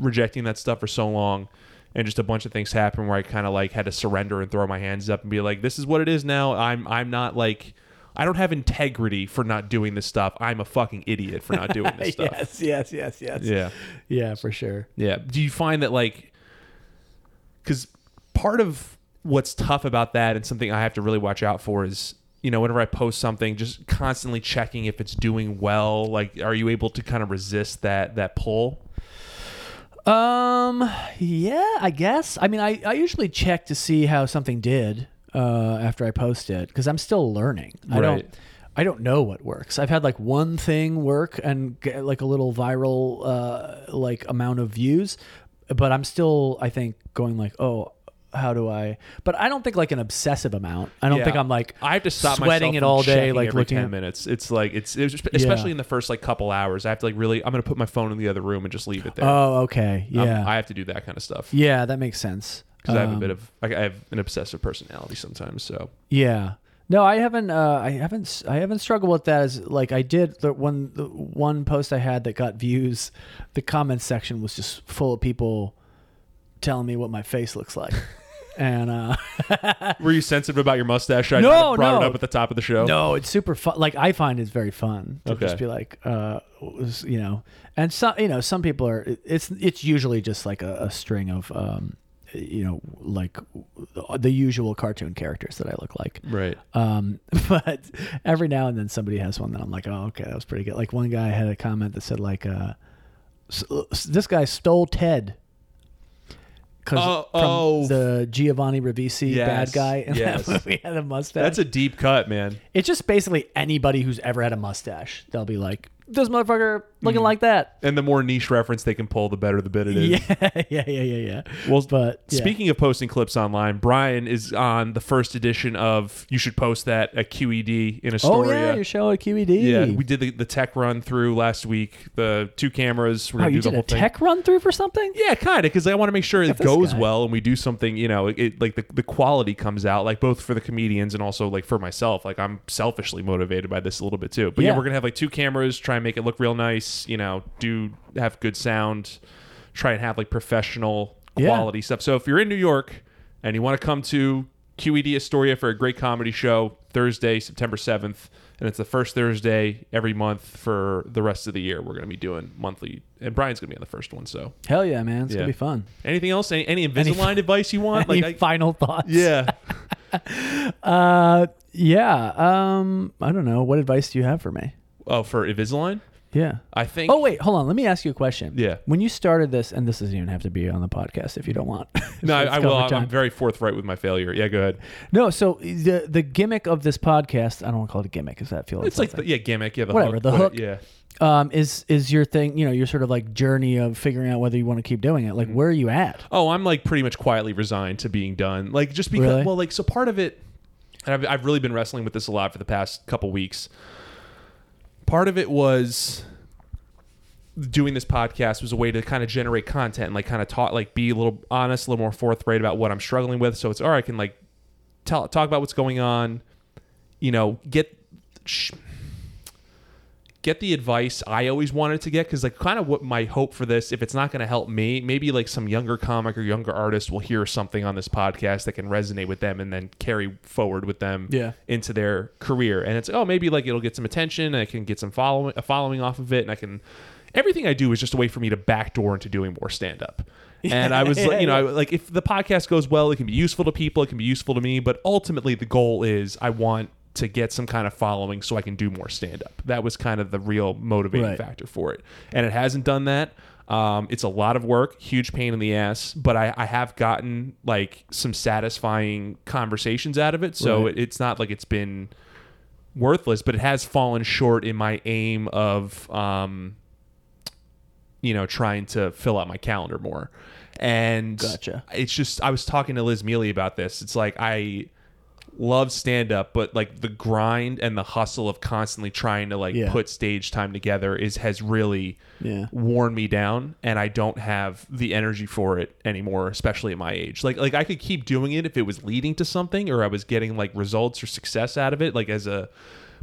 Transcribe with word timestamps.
rejecting 0.00 0.44
that 0.44 0.58
stuff 0.58 0.80
for 0.80 0.86
so 0.86 1.08
long 1.08 1.48
and 1.94 2.04
just 2.06 2.18
a 2.18 2.22
bunch 2.22 2.46
of 2.46 2.52
things 2.52 2.72
happened 2.72 3.08
where 3.08 3.18
i 3.18 3.22
kind 3.22 3.46
of 3.46 3.52
like 3.52 3.72
had 3.72 3.84
to 3.84 3.92
surrender 3.92 4.40
and 4.40 4.50
throw 4.50 4.66
my 4.66 4.78
hands 4.78 5.10
up 5.10 5.22
and 5.22 5.30
be 5.30 5.40
like 5.40 5.62
this 5.62 5.78
is 5.78 5.86
what 5.86 6.00
it 6.00 6.08
is 6.08 6.24
now 6.24 6.54
i'm 6.54 6.86
i'm 6.88 7.10
not 7.10 7.36
like 7.36 7.74
i 8.16 8.24
don't 8.24 8.36
have 8.36 8.52
integrity 8.52 9.26
for 9.26 9.44
not 9.44 9.68
doing 9.68 9.94
this 9.94 10.06
stuff 10.06 10.32
i'm 10.40 10.60
a 10.60 10.64
fucking 10.64 11.04
idiot 11.06 11.42
for 11.42 11.54
not 11.54 11.72
doing 11.72 11.92
this 11.98 12.12
stuff 12.14 12.30
yes, 12.32 12.60
yes, 12.60 12.92
yes, 12.92 13.20
yes. 13.20 13.42
yeah 13.42 13.70
yeah, 14.08 14.34
for 14.34 14.50
sure. 14.50 14.88
yeah. 14.96 15.16
Do 15.16 15.40
you 15.40 15.50
find 15.50 15.82
that 15.82 15.92
like 15.92 16.32
cuz 17.64 17.86
part 18.34 18.60
of 18.60 18.96
what's 19.22 19.54
tough 19.54 19.84
about 19.84 20.12
that 20.14 20.34
and 20.36 20.44
something 20.46 20.72
I 20.72 20.80
have 20.80 20.94
to 20.94 21.02
really 21.02 21.18
watch 21.18 21.42
out 21.42 21.60
for 21.60 21.84
is 21.84 22.14
you 22.42 22.50
know 22.50 22.60
whenever 22.60 22.80
I 22.80 22.86
post 22.86 23.18
something 23.18 23.56
just 23.56 23.86
constantly 23.86 24.40
checking 24.40 24.86
if 24.86 25.00
it's 25.00 25.14
doing 25.14 25.58
well 25.58 26.06
like 26.06 26.40
are 26.42 26.54
you 26.54 26.68
able 26.68 26.90
to 26.90 27.02
kind 27.02 27.22
of 27.22 27.30
resist 27.30 27.82
that 27.82 28.16
that 28.16 28.34
pull? 28.34 28.80
Um, 30.10 30.90
yeah, 31.18 31.76
I 31.80 31.90
guess. 31.90 32.36
I 32.40 32.48
mean, 32.48 32.60
I, 32.60 32.80
I 32.84 32.94
usually 32.94 33.28
check 33.28 33.66
to 33.66 33.74
see 33.74 34.06
how 34.06 34.26
something 34.26 34.60
did 34.60 35.06
uh, 35.34 35.78
after 35.80 36.04
I 36.04 36.10
post 36.10 36.50
it 36.50 36.68
because 36.68 36.88
I'm 36.88 36.98
still 36.98 37.32
learning. 37.32 37.74
Right. 37.86 37.98
I 37.98 38.00
don't 38.00 38.38
I 38.76 38.84
don't 38.84 39.00
know 39.00 39.22
what 39.22 39.44
works. 39.44 39.78
I've 39.78 39.90
had 39.90 40.02
like 40.02 40.18
one 40.18 40.56
thing 40.56 41.02
work 41.02 41.38
and 41.42 41.78
get 41.80 42.04
like 42.04 42.20
a 42.20 42.24
little 42.24 42.52
viral 42.52 43.24
uh, 43.24 43.96
like 43.96 44.24
amount 44.28 44.58
of 44.58 44.70
views, 44.70 45.16
but 45.68 45.92
I'm 45.92 46.04
still 46.04 46.58
I 46.60 46.70
think 46.70 46.96
going 47.14 47.36
like 47.36 47.54
oh. 47.60 47.92
How 48.32 48.54
do 48.54 48.68
I? 48.68 48.98
But 49.24 49.34
I 49.34 49.48
don't 49.48 49.64
think 49.64 49.74
like 49.76 49.90
an 49.92 49.98
obsessive 49.98 50.54
amount. 50.54 50.92
I 51.02 51.08
don't 51.08 51.18
Yeah. 51.18 51.24
think 51.24 51.36
I'm 51.36 51.48
like 51.48 51.74
I 51.82 51.94
have 51.94 52.04
to 52.04 52.10
stop 52.10 52.36
sweating 52.36 52.74
it 52.74 52.82
all 52.84 53.02
day, 53.02 53.32
like 53.32 53.48
every 53.48 53.62
looking 53.62 53.76
10 53.76 53.84
at- 53.86 53.90
minutes. 53.90 54.26
It's 54.28 54.50
like 54.50 54.72
it's, 54.72 54.96
it's 54.96 55.14
especially 55.34 55.72
in 55.72 55.76
the 55.76 55.84
first 55.84 56.08
like 56.08 56.20
couple 56.20 56.50
hours. 56.52 56.86
I 56.86 56.90
have 56.90 57.00
to 57.00 57.06
like 57.06 57.16
really 57.16 57.44
I'm 57.44 57.50
going 57.50 57.62
to 57.62 57.68
put 57.68 57.76
my 57.76 57.86
phone 57.86 58.12
in 58.12 58.18
the 58.18 58.28
other 58.28 58.40
room 58.40 58.64
and 58.64 58.70
just 58.70 58.86
leave 58.86 59.04
it 59.06 59.16
there. 59.16 59.24
Oh, 59.28 59.62
okay, 59.62 60.06
Um, 60.16 60.26
yeah, 60.26 60.44
I 60.46 60.56
have 60.56 60.66
to 60.66 60.74
do 60.74 60.84
that 60.84 61.04
kind 61.04 61.16
of 61.16 61.22
stuff 61.24 61.52
yeah, 61.52 61.84
that 61.86 61.98
makes 61.98 62.20
sense. 62.20 62.62
because 62.78 62.94
I 62.96 63.00
have 63.00 63.10
a 63.10 63.14
Um, 63.14 63.20
bit 63.20 63.30
of 63.30 63.50
like, 63.62 63.72
I 63.74 63.80
have 63.82 63.94
an 64.12 64.18
obsessive 64.20 64.62
personality 64.62 65.14
sometimes, 65.16 65.62
so 65.62 65.90
Yeah. 66.08 66.52
No, 66.88 67.04
I 67.04 67.16
haven't. 67.18 67.50
Uh, 67.50 67.80
I 67.84 67.90
haven't. 67.90 68.42
I 68.48 68.56
haven't 68.56 68.80
struggled 68.80 69.12
with 69.12 69.22
that. 69.26 69.42
As 69.42 69.60
like 69.64 69.92
I 69.92 70.02
did 70.02 70.40
the 70.40 70.52
one 70.52 70.90
the 70.94 71.04
one 71.04 71.64
post 71.64 71.92
I 71.92 71.98
had 71.98 72.24
that 72.24 72.32
got 72.34 72.56
views. 72.56 73.12
The 73.54 73.62
comments 73.62 74.04
section 74.04 74.40
was 74.42 74.56
just 74.56 74.84
full 74.88 75.14
of 75.14 75.20
people 75.20 75.76
telling 76.60 76.86
me 76.86 76.96
what 76.96 77.08
my 77.08 77.22
face 77.22 77.54
looks 77.54 77.76
like, 77.76 77.94
and 78.60 78.90
uh, 78.90 79.94
Were 80.00 80.12
you 80.12 80.20
sensitive 80.20 80.58
about 80.58 80.76
your 80.76 80.84
mustache? 80.84 81.32
I 81.32 81.40
No, 81.40 81.74
brought 81.74 82.02
it 82.02 82.06
up 82.06 82.14
at 82.14 82.20
the 82.20 82.26
top 82.28 82.50
of 82.50 82.56
the 82.56 82.62
show. 82.62 82.84
no, 82.84 83.14
it's 83.14 83.28
super 83.28 83.54
fun. 83.56 83.74
Like 83.78 83.96
I 83.96 84.12
find 84.12 84.38
it's 84.38 84.50
very 84.50 84.70
fun 84.70 85.20
to 85.24 85.32
Okay. 85.32 85.46
just 85.46 85.58
be 85.58 85.66
like, 85.66 85.98
uh, 86.04 86.40
you 87.02 87.18
know, 87.18 87.42
and 87.76 87.92
some 87.92 88.14
you 88.18 88.28
know 88.28 88.40
some 88.40 88.62
people 88.62 88.86
are. 88.86 89.04
It's 89.24 89.50
it's 89.50 89.82
usually 89.82 90.20
just 90.20 90.44
like 90.46 90.62
a, 90.62 90.74
a 90.84 90.90
string 90.90 91.30
of. 91.30 91.50
Um, 91.52 91.96
you 92.32 92.62
know, 92.62 92.80
like 93.00 93.38
the 94.16 94.30
usual 94.30 94.76
cartoon 94.76 95.14
characters 95.14 95.58
that 95.58 95.66
I 95.66 95.74
look 95.80 95.98
like. 95.98 96.20
Right. 96.22 96.56
Um, 96.74 97.18
but 97.48 97.80
every 98.24 98.46
now 98.46 98.68
and 98.68 98.78
then 98.78 98.88
somebody 98.88 99.18
has 99.18 99.40
one 99.40 99.50
that 99.50 99.60
I'm 99.60 99.72
like, 99.72 99.88
oh, 99.88 100.04
okay, 100.10 100.22
that 100.22 100.34
was 100.36 100.44
pretty 100.44 100.62
good. 100.62 100.74
Like 100.76 100.92
one 100.92 101.10
guy 101.10 101.26
had 101.30 101.48
a 101.48 101.56
comment 101.56 101.92
that 101.94 102.02
said 102.02 102.20
like, 102.20 102.46
uh, 102.46 102.74
this 104.06 104.28
guy 104.28 104.44
stole 104.44 104.86
Ted. 104.86 105.34
Cause 106.90 106.98
Oh, 107.06 107.28
oh. 107.34 107.86
the 107.86 108.26
Giovanni 108.30 108.80
Ribisi 108.80 109.34
Yes, 109.34 109.48
bad 109.48 109.72
guy 109.72 109.96
in 110.08 110.14
yes. 110.14 110.46
that 110.46 110.52
movie 110.66 110.80
had 110.82 110.96
a 110.96 111.02
mustache. 111.02 111.42
That's 111.42 111.58
a 111.58 111.64
deep 111.64 111.96
cut, 111.96 112.28
man. 112.28 112.58
it's 112.74 112.86
just 112.88 113.06
basically 113.06 113.46
anybody 113.54 114.02
who's 114.02 114.18
ever 114.20 114.42
had 114.42 114.52
a 114.52 114.56
mustache. 114.56 115.24
They'll 115.30 115.44
be 115.44 115.56
like, 115.56 115.88
this 116.10 116.28
motherfucker 116.28 116.82
looking 117.02 117.20
mm. 117.20 117.24
like 117.24 117.40
that. 117.40 117.78
And 117.82 117.96
the 117.96 118.02
more 118.02 118.22
niche 118.22 118.50
reference 118.50 118.82
they 118.82 118.94
can 118.94 119.06
pull, 119.06 119.28
the 119.28 119.36
better 119.36 119.60
the 119.62 119.70
bit 119.70 119.86
it 119.86 119.96
is. 119.96 120.10
Yeah, 120.30 120.50
yeah, 120.68 120.84
yeah, 120.86 121.02
yeah, 121.02 121.16
yeah. 121.16 121.42
Well, 121.68 121.80
But 121.88 122.22
yeah. 122.28 122.38
speaking 122.38 122.68
of 122.68 122.76
posting 122.76 123.08
clips 123.08 123.36
online, 123.36 123.78
Brian 123.78 124.26
is 124.26 124.52
on 124.52 124.92
the 124.92 125.00
first 125.00 125.34
edition 125.34 125.76
of 125.76 126.26
You 126.28 126.38
Should 126.38 126.56
Post 126.56 126.84
That 126.86 127.14
at 127.16 127.30
QED 127.30 128.00
in 128.00 128.14
Astoria. 128.14 128.50
oh 128.50 128.52
yeah, 128.52 128.74
your 128.74 128.84
show 128.84 129.10
at 129.10 129.20
QED. 129.20 129.62
Yeah, 129.62 129.84
we 129.96 130.04
did 130.04 130.20
the, 130.20 130.30
the 130.30 130.44
tech 130.44 130.74
run 130.76 131.00
through 131.00 131.34
last 131.36 131.64
week. 131.66 132.08
The 132.16 132.50
two 132.56 132.70
cameras. 132.70 133.32
We're 133.32 133.44
Oh, 133.44 133.46
you 133.46 133.60
do 133.60 133.62
the 133.62 133.70
did 133.70 133.74
whole 133.76 133.80
a 133.80 133.86
thing. 133.86 133.98
tech 133.98 134.20
run 134.20 134.42
through 134.42 134.60
for 134.60 134.72
something? 134.72 135.12
Yeah, 135.14 135.34
kind 135.36 135.58
of, 135.58 135.62
because 135.64 135.86
I 135.86 135.94
want 135.94 136.08
to 136.08 136.12
make 136.12 136.24
sure 136.24 136.42
it 136.42 136.58
goes 136.58 136.92
guy. 136.92 136.98
well 136.98 137.22
and 137.22 137.32
we 137.32 137.40
do 137.40 137.56
something, 137.56 137.96
you 137.96 138.08
know, 138.08 138.26
it, 138.28 138.60
like 138.60 138.74
the, 138.74 138.84
the 138.92 139.02
quality 139.02 139.54
comes 139.54 139.86
out, 139.86 140.04
like 140.04 140.20
both 140.20 140.40
for 140.42 140.54
the 140.54 140.60
comedians 140.60 141.14
and 141.14 141.22
also 141.22 141.48
like 141.48 141.64
for 141.64 141.78
myself. 141.78 142.24
Like 142.24 142.38
I'm 142.38 142.60
selfishly 142.66 143.22
motivated 143.22 143.70
by 143.70 143.80
this 143.80 144.00
a 144.00 144.04
little 144.04 144.18
bit 144.18 144.32
too. 144.32 144.50
But 144.50 144.64
yeah, 144.64 144.70
Yeah. 144.72 144.76
we're 144.76 144.82
gonna 144.84 144.94
have 144.94 145.04
like 145.04 145.14
two 145.14 145.30
cameras, 145.30 145.78
try 145.78 145.99
and 146.00 146.04
make 146.04 146.16
it 146.16 146.24
look 146.24 146.40
real 146.40 146.54
nice, 146.54 147.06
you 147.08 147.16
know, 147.16 147.42
do 147.58 147.90
have 148.16 148.38
good 148.40 148.56
sound, 148.56 149.18
try 149.74 149.92
and 149.92 150.00
have 150.00 150.18
like 150.18 150.30
professional 150.30 151.16
Yeah. 151.36 151.46
quality 151.46 151.80
stuff. 151.80 152.00
So 152.02 152.16
if 152.16 152.26
you're 152.26 152.40
in 152.40 152.48
New 152.48 152.54
York 152.56 153.02
and 153.42 153.54
you 153.54 153.62
want 153.62 153.80
to 153.80 153.84
come 153.86 154.02
to 154.02 154.46
QED 154.78 155.14
Astoria 155.14 155.56
for 155.56 155.68
a 155.68 155.74
great 155.76 155.96
comedy 155.96 156.30
show 156.30 156.76
Thursday, 156.92 157.38
September 157.38 157.76
7th, 157.76 158.28
and 158.58 158.68
it's 158.68 158.78
the 158.78 158.84
first 158.84 159.14
Thursday 159.14 159.84
every 159.92 160.12
month 160.14 160.56
for 160.56 161.04
the 161.06 161.22
rest 161.22 161.46
of 161.46 161.54
the 161.54 161.60
year. 161.60 161.80
We're 161.80 161.92
going 161.92 162.02
to 162.02 162.06
be 162.08 162.16
doing 162.16 162.50
monthly, 162.58 163.02
and 163.20 163.34
Brian's 163.34 163.60
going 163.60 163.68
to 163.68 163.74
be 163.74 163.78
on 163.78 163.80
the 163.80 163.86
first 163.86 164.12
one. 164.12 164.26
So 164.26 164.52
Hell 164.66 164.84
yeah, 164.84 165.02
man. 165.02 165.24
It's 165.24 165.32
Yeah. 165.32 165.38
gonna 165.40 165.46
be 165.48 165.52
fun. 165.52 165.84
Anything 166.04 166.30
else? 166.30 166.50
Any, 166.52 166.66
any 166.66 166.86
Invisalign 166.88 167.36
advice 167.38 167.72
you 167.72 167.80
want? 167.80 168.08
Any 168.10 168.20
Like, 168.22 168.34
I, 168.36 168.38
final 168.38 168.72
thoughts? 168.72 169.08
yeah. 169.08 169.50
Uh, 170.82 171.46
yeah. 171.72 172.32
Um, 172.36 173.12
I 173.20 173.32
don't 173.32 173.44
know. 173.44 173.62
What 173.62 173.78
advice 173.78 174.10
do 174.10 174.18
you 174.18 174.24
have 174.24 174.42
for 174.42 174.50
me? 174.50 174.74
Oh, 175.06 175.22
for 175.22 175.46
Invisalign, 175.46 176.00
Yeah. 176.32 176.56
I 176.74 176.84
think. 176.84 177.10
Oh 177.12 177.20
wait, 177.20 177.40
hold 177.40 177.56
on. 177.56 177.66
Let 177.66 177.76
me 177.76 177.86
ask 177.86 178.04
you 178.04 178.10
a 178.10 178.14
question. 178.14 178.54
Yeah. 178.56 178.76
When 178.86 179.00
you 179.00 179.08
started 179.08 179.50
this, 179.50 179.72
and 179.72 179.86
this 179.88 179.98
doesn't 180.00 180.14
even 180.16 180.28
have 180.28 180.42
to 180.42 180.50
be 180.50 180.68
on 180.68 180.80
the 180.80 180.88
podcast 180.88 181.36
if 181.38 181.46
you 181.48 181.54
don't 181.54 181.66
want. 181.66 181.88
no, 182.22 182.34
I, 182.36 182.44
I 182.44 182.58
will. 182.60 182.76
I'm. 182.76 182.92
I'm 182.94 183.08
very 183.08 183.30
forthright 183.30 183.74
with 183.74 183.84
my 183.84 183.96
failure. 183.96 184.32
Yeah, 184.32 184.48
go 184.48 184.58
ahead. 184.58 184.78
No, 185.12 185.30
so 185.30 185.58
the 185.60 186.04
the 186.08 186.22
gimmick 186.22 186.66
of 186.66 186.82
this 186.82 186.98
podcast, 186.98 187.62
I 187.66 187.70
don't 187.70 187.78
want 187.78 187.90
to 187.90 187.92
call 187.92 188.00
it 188.02 188.06
a 188.06 188.10
gimmick, 188.10 188.36
because 188.36 188.50
that 188.50 188.68
feels 188.68 188.86
It's 188.86 188.98
like 188.98 189.10
the, 189.10 189.26
yeah, 189.26 189.38
gimmick. 189.38 189.76
Yeah, 189.76 189.86
the 189.86 189.94
Whatever, 189.94 190.14
hook, 190.14 190.22
the 190.22 190.30
what- 190.30 190.40
hook. 190.40 190.54
Yeah. 190.58 190.78
um 191.20 191.50
is 191.52 191.84
is 191.88 192.12
your 192.12 192.24
thing. 192.24 192.56
You 192.56 192.66
know, 192.66 192.72
your 192.72 192.86
sort 192.86 193.02
of 193.02 193.10
like 193.10 193.34
journey 193.34 193.78
of 193.78 193.98
figuring 193.98 194.30
out 194.30 194.38
whether 194.40 194.56
you 194.56 194.64
want 194.66 194.78
to 194.78 194.82
keep 194.82 195.00
doing 195.00 195.24
it. 195.24 195.30
Mm-hmm. 195.30 195.36
Like, 195.38 195.52
where 195.52 195.68
are 195.68 195.72
you 195.72 195.88
at? 195.88 196.22
Oh, 196.30 196.50
I'm 196.50 196.62
like 196.64 196.84
pretty 196.84 197.02
much 197.02 197.18
quietly 197.18 197.52
resigned 197.52 197.98
to 198.00 198.08
being 198.08 198.34
done. 198.36 198.70
Like 198.72 198.92
just 198.92 199.10
because, 199.10 199.26
Really? 199.26 199.42
well, 199.44 199.56
like 199.56 199.72
so 199.72 199.82
part 199.82 200.06
of 200.08 200.18
it, 200.18 200.40
and 201.06 201.14
I've, 201.14 201.26
I've 201.26 201.44
really 201.44 201.58
been 201.60 201.72
wrestling 201.72 202.04
with 202.04 202.12
this 202.12 202.28
a 202.28 202.32
lot 202.32 202.52
for 202.52 202.58
the 202.58 202.64
past 202.64 203.04
couple 203.06 203.32
weeks. 203.32 203.68
Part 205.10 205.26
of 205.26 205.36
it 205.36 205.50
was 205.50 206.22
doing 207.58 207.94
this 207.94 208.04
podcast 208.04 208.62
was 208.62 208.70
a 208.70 208.76
way 208.76 208.92
to 208.92 209.02
kind 209.02 209.24
of 209.24 209.28
generate 209.28 209.66
content 209.66 210.06
and 210.06 210.14
like 210.14 210.24
kind 210.24 210.40
of 210.40 210.46
talk, 210.46 210.72
like 210.72 210.94
be 210.94 211.10
a 211.10 211.14
little 211.16 211.42
honest, 211.50 211.88
a 211.88 211.90
little 211.90 212.00
more 212.00 212.12
forthright 212.12 212.60
about 212.60 212.78
what 212.78 212.92
I'm 212.92 213.00
struggling 213.00 213.40
with. 213.40 213.56
So 213.56 213.70
it's 213.70 213.80
all 213.80 213.90
right. 213.90 213.96
I 213.98 214.02
can 214.02 214.16
like 214.16 214.40
tell 215.04 215.26
talk 215.26 215.48
about 215.48 215.58
what's 215.58 215.72
going 215.72 215.98
on. 215.98 216.42
You 217.18 217.32
know, 217.32 217.58
get. 217.68 217.98
Sh- 218.44 218.70
get 220.42 220.60
the 220.60 220.72
advice 220.72 221.22
I 221.26 221.48
always 221.48 221.70
wanted 221.72 222.00
to 222.02 222.10
get 222.10 222.26
because 222.26 222.42
like 222.42 222.56
kind 222.58 222.78
of 222.78 222.88
what 222.88 223.02
my 223.02 223.24
hope 223.24 223.52
for 223.52 223.66
this 223.66 223.92
if 223.92 224.02
it's 224.02 224.14
not 224.14 224.30
going 224.30 224.40
to 224.40 224.46
help 224.46 224.68
me 224.70 225.00
maybe 225.02 225.30
like 225.32 225.48
some 225.48 225.68
younger 225.68 225.98
comic 225.98 226.38
or 226.38 226.40
younger 226.40 226.72
artist 226.72 227.10
will 227.10 227.18
hear 227.18 227.44
something 227.44 227.84
on 227.84 227.94
this 227.94 228.08
podcast 228.08 228.64
that 228.64 228.72
can 228.72 228.88
resonate 228.88 229.26
with 229.26 229.40
them 229.40 229.60
and 229.60 229.70
then 229.72 229.90
carry 229.98 230.38
forward 230.42 230.86
with 230.86 230.98
them 230.98 231.28
Yeah. 231.30 231.52
into 231.68 231.92
their 231.92 232.30
career. 232.38 232.82
And 232.82 232.96
it's 232.96 233.10
oh 233.10 233.24
maybe 233.24 233.50
like 233.50 233.66
it'll 233.66 233.80
get 233.82 233.94
some 233.96 234.04
attention 234.06 234.46
and 234.46 234.56
I 234.56 234.64
can 234.64 234.84
get 234.84 234.98
some 234.98 235.10
following 235.10 235.52
a 235.56 235.62
following 235.62 236.00
off 236.00 236.18
of 236.18 236.32
it 236.32 236.40
and 236.42 236.50
I 236.50 236.54
can 236.54 236.80
everything 237.34 237.66
I 237.66 237.74
do 237.74 237.92
is 237.92 238.00
just 238.00 238.14
a 238.14 238.16
way 238.16 238.26
for 238.28 238.40
me 238.40 238.48
to 238.48 238.56
backdoor 238.56 239.14
into 239.14 239.28
doing 239.28 239.56
more 239.60 239.68
stand 239.68 240.02
up 240.02 240.22
and 240.64 240.94
I 240.94 241.02
was 241.04 241.18
like 241.26 241.40
you 241.42 241.46
know 241.46 241.54
I, 241.54 241.60
like 241.70 241.92
if 241.92 242.10
the 242.12 242.22
podcast 242.22 242.68
goes 242.68 242.88
well 242.88 243.10
it 243.12 243.16
can 243.16 243.26
be 243.26 243.32
useful 243.34 243.64
to 243.66 243.72
people 243.72 244.02
it 244.02 244.08
can 244.08 244.18
be 244.18 244.24
useful 244.24 244.54
to 244.54 244.60
me 244.60 244.80
but 244.80 245.00
ultimately 245.04 245.54
the 245.54 245.66
goal 245.66 246.02
is 246.02 246.36
I 246.40 246.50
want 246.50 246.90
to 247.14 247.26
get 247.28 247.52
some 247.52 247.66
kind 247.66 247.86
of 247.86 247.94
following 247.94 248.40
so 248.42 248.56
I 248.56 248.62
can 248.62 248.76
do 248.76 248.90
more 248.90 249.08
stand 249.08 249.42
up. 249.42 249.62
That 249.64 249.82
was 249.82 249.96
kind 249.96 250.20
of 250.20 250.30
the 250.30 250.38
real 250.38 250.74
motivating 250.74 251.26
Right. 251.30 251.38
factor 251.38 251.66
for 251.66 251.92
it. 251.92 252.02
And 252.32 252.46
it 252.46 252.52
hasn't 252.52 252.84
done 252.84 253.04
that. 253.06 253.32
Um, 253.68 254.08
it's 254.10 254.22
a 254.24 254.28
lot 254.28 254.56
of 254.56 254.64
work, 254.64 255.00
huge 255.00 255.32
pain 255.32 255.52
in 255.52 255.58
the 255.60 255.74
ass, 255.74 256.12
but 256.14 256.36
I, 256.36 256.52
I 256.56 256.64
have 256.66 256.96
gotten 256.96 257.54
like 257.64 258.04
some 258.10 258.34
satisfying 258.34 259.38
conversations 259.44 260.18
out 260.18 260.34
of 260.34 260.42
it. 260.42 260.56
So 260.56 260.84
Right. 260.86 260.96
it, 260.96 261.00
it's 261.02 261.20
not 261.20 261.38
like 261.38 261.50
it's 261.50 261.64
been 261.64 262.08
worthless, 262.96 263.42
but 263.42 263.54
it 263.54 263.60
has 263.60 263.84
fallen 263.84 264.22
short 264.24 264.64
in 264.64 264.74
my 264.76 265.00
aim 265.04 265.46
of, 265.48 266.10
um, 266.10 266.74
you 268.20 268.34
know, 268.34 268.46
trying 268.46 268.86
to 268.86 269.10
fill 269.12 269.38
out 269.38 269.48
my 269.48 269.56
calendar 269.56 269.98
more. 269.98 270.30
And 270.78 271.38
Gotcha. 271.38 271.84
it's 271.92 272.12
just, 272.12 272.42
I 272.42 272.50
was 272.50 272.64
talking 272.64 272.96
to 272.96 273.02
Liz 273.02 273.22
Miele 273.22 273.50
about 273.50 273.76
this. 273.76 274.02
It's 274.02 274.16
like, 274.16 274.36
I 274.38 274.86
love 275.62 275.92
stand 275.92 276.32
up, 276.32 276.54
but 276.54 276.74
like 276.74 277.00
the 277.02 277.08
grind 277.08 277.78
and 277.80 277.96
the 277.96 278.02
hustle 278.02 278.48
of 278.48 278.60
constantly 278.60 279.10
trying 279.10 279.50
to 279.50 279.56
like 279.58 279.74
Yeah. 279.74 279.92
put 279.92 280.08
stage 280.08 280.50
time 280.50 280.72
together 280.72 281.14
is, 281.14 281.36
has 281.36 281.60
really, 281.60 282.16
Yeah. 282.40 282.66
worn 282.72 283.14
me 283.14 283.26
down 283.28 283.74
and 283.82 283.98
I 283.98 284.08
don't 284.08 284.38
have 284.38 284.86
the 284.88 285.12
energy 285.14 285.44
for 285.44 285.78
it 285.78 285.94
anymore, 286.04 286.48
especially 286.48 286.92
at 286.92 286.98
my 286.98 287.12
age. 287.12 287.44
Like 287.44 287.58
like 287.58 287.74
I 287.74 287.84
could 287.84 287.98
keep 288.00 288.24
doing 288.24 288.52
it 288.52 288.64
if 288.64 288.78
it 288.78 288.82
was 288.86 289.04
leading 289.04 289.34
to 289.34 289.44
something 289.44 289.90
or 289.90 290.02
I 290.02 290.06
was 290.06 290.24
getting 290.24 290.56
like 290.56 290.70
results 290.74 291.22
or 291.22 291.26
success 291.26 291.76
out 291.76 291.92
of 291.92 292.00
it, 292.00 292.14
like 292.14 292.30
as 292.30 292.46
a 292.46 292.70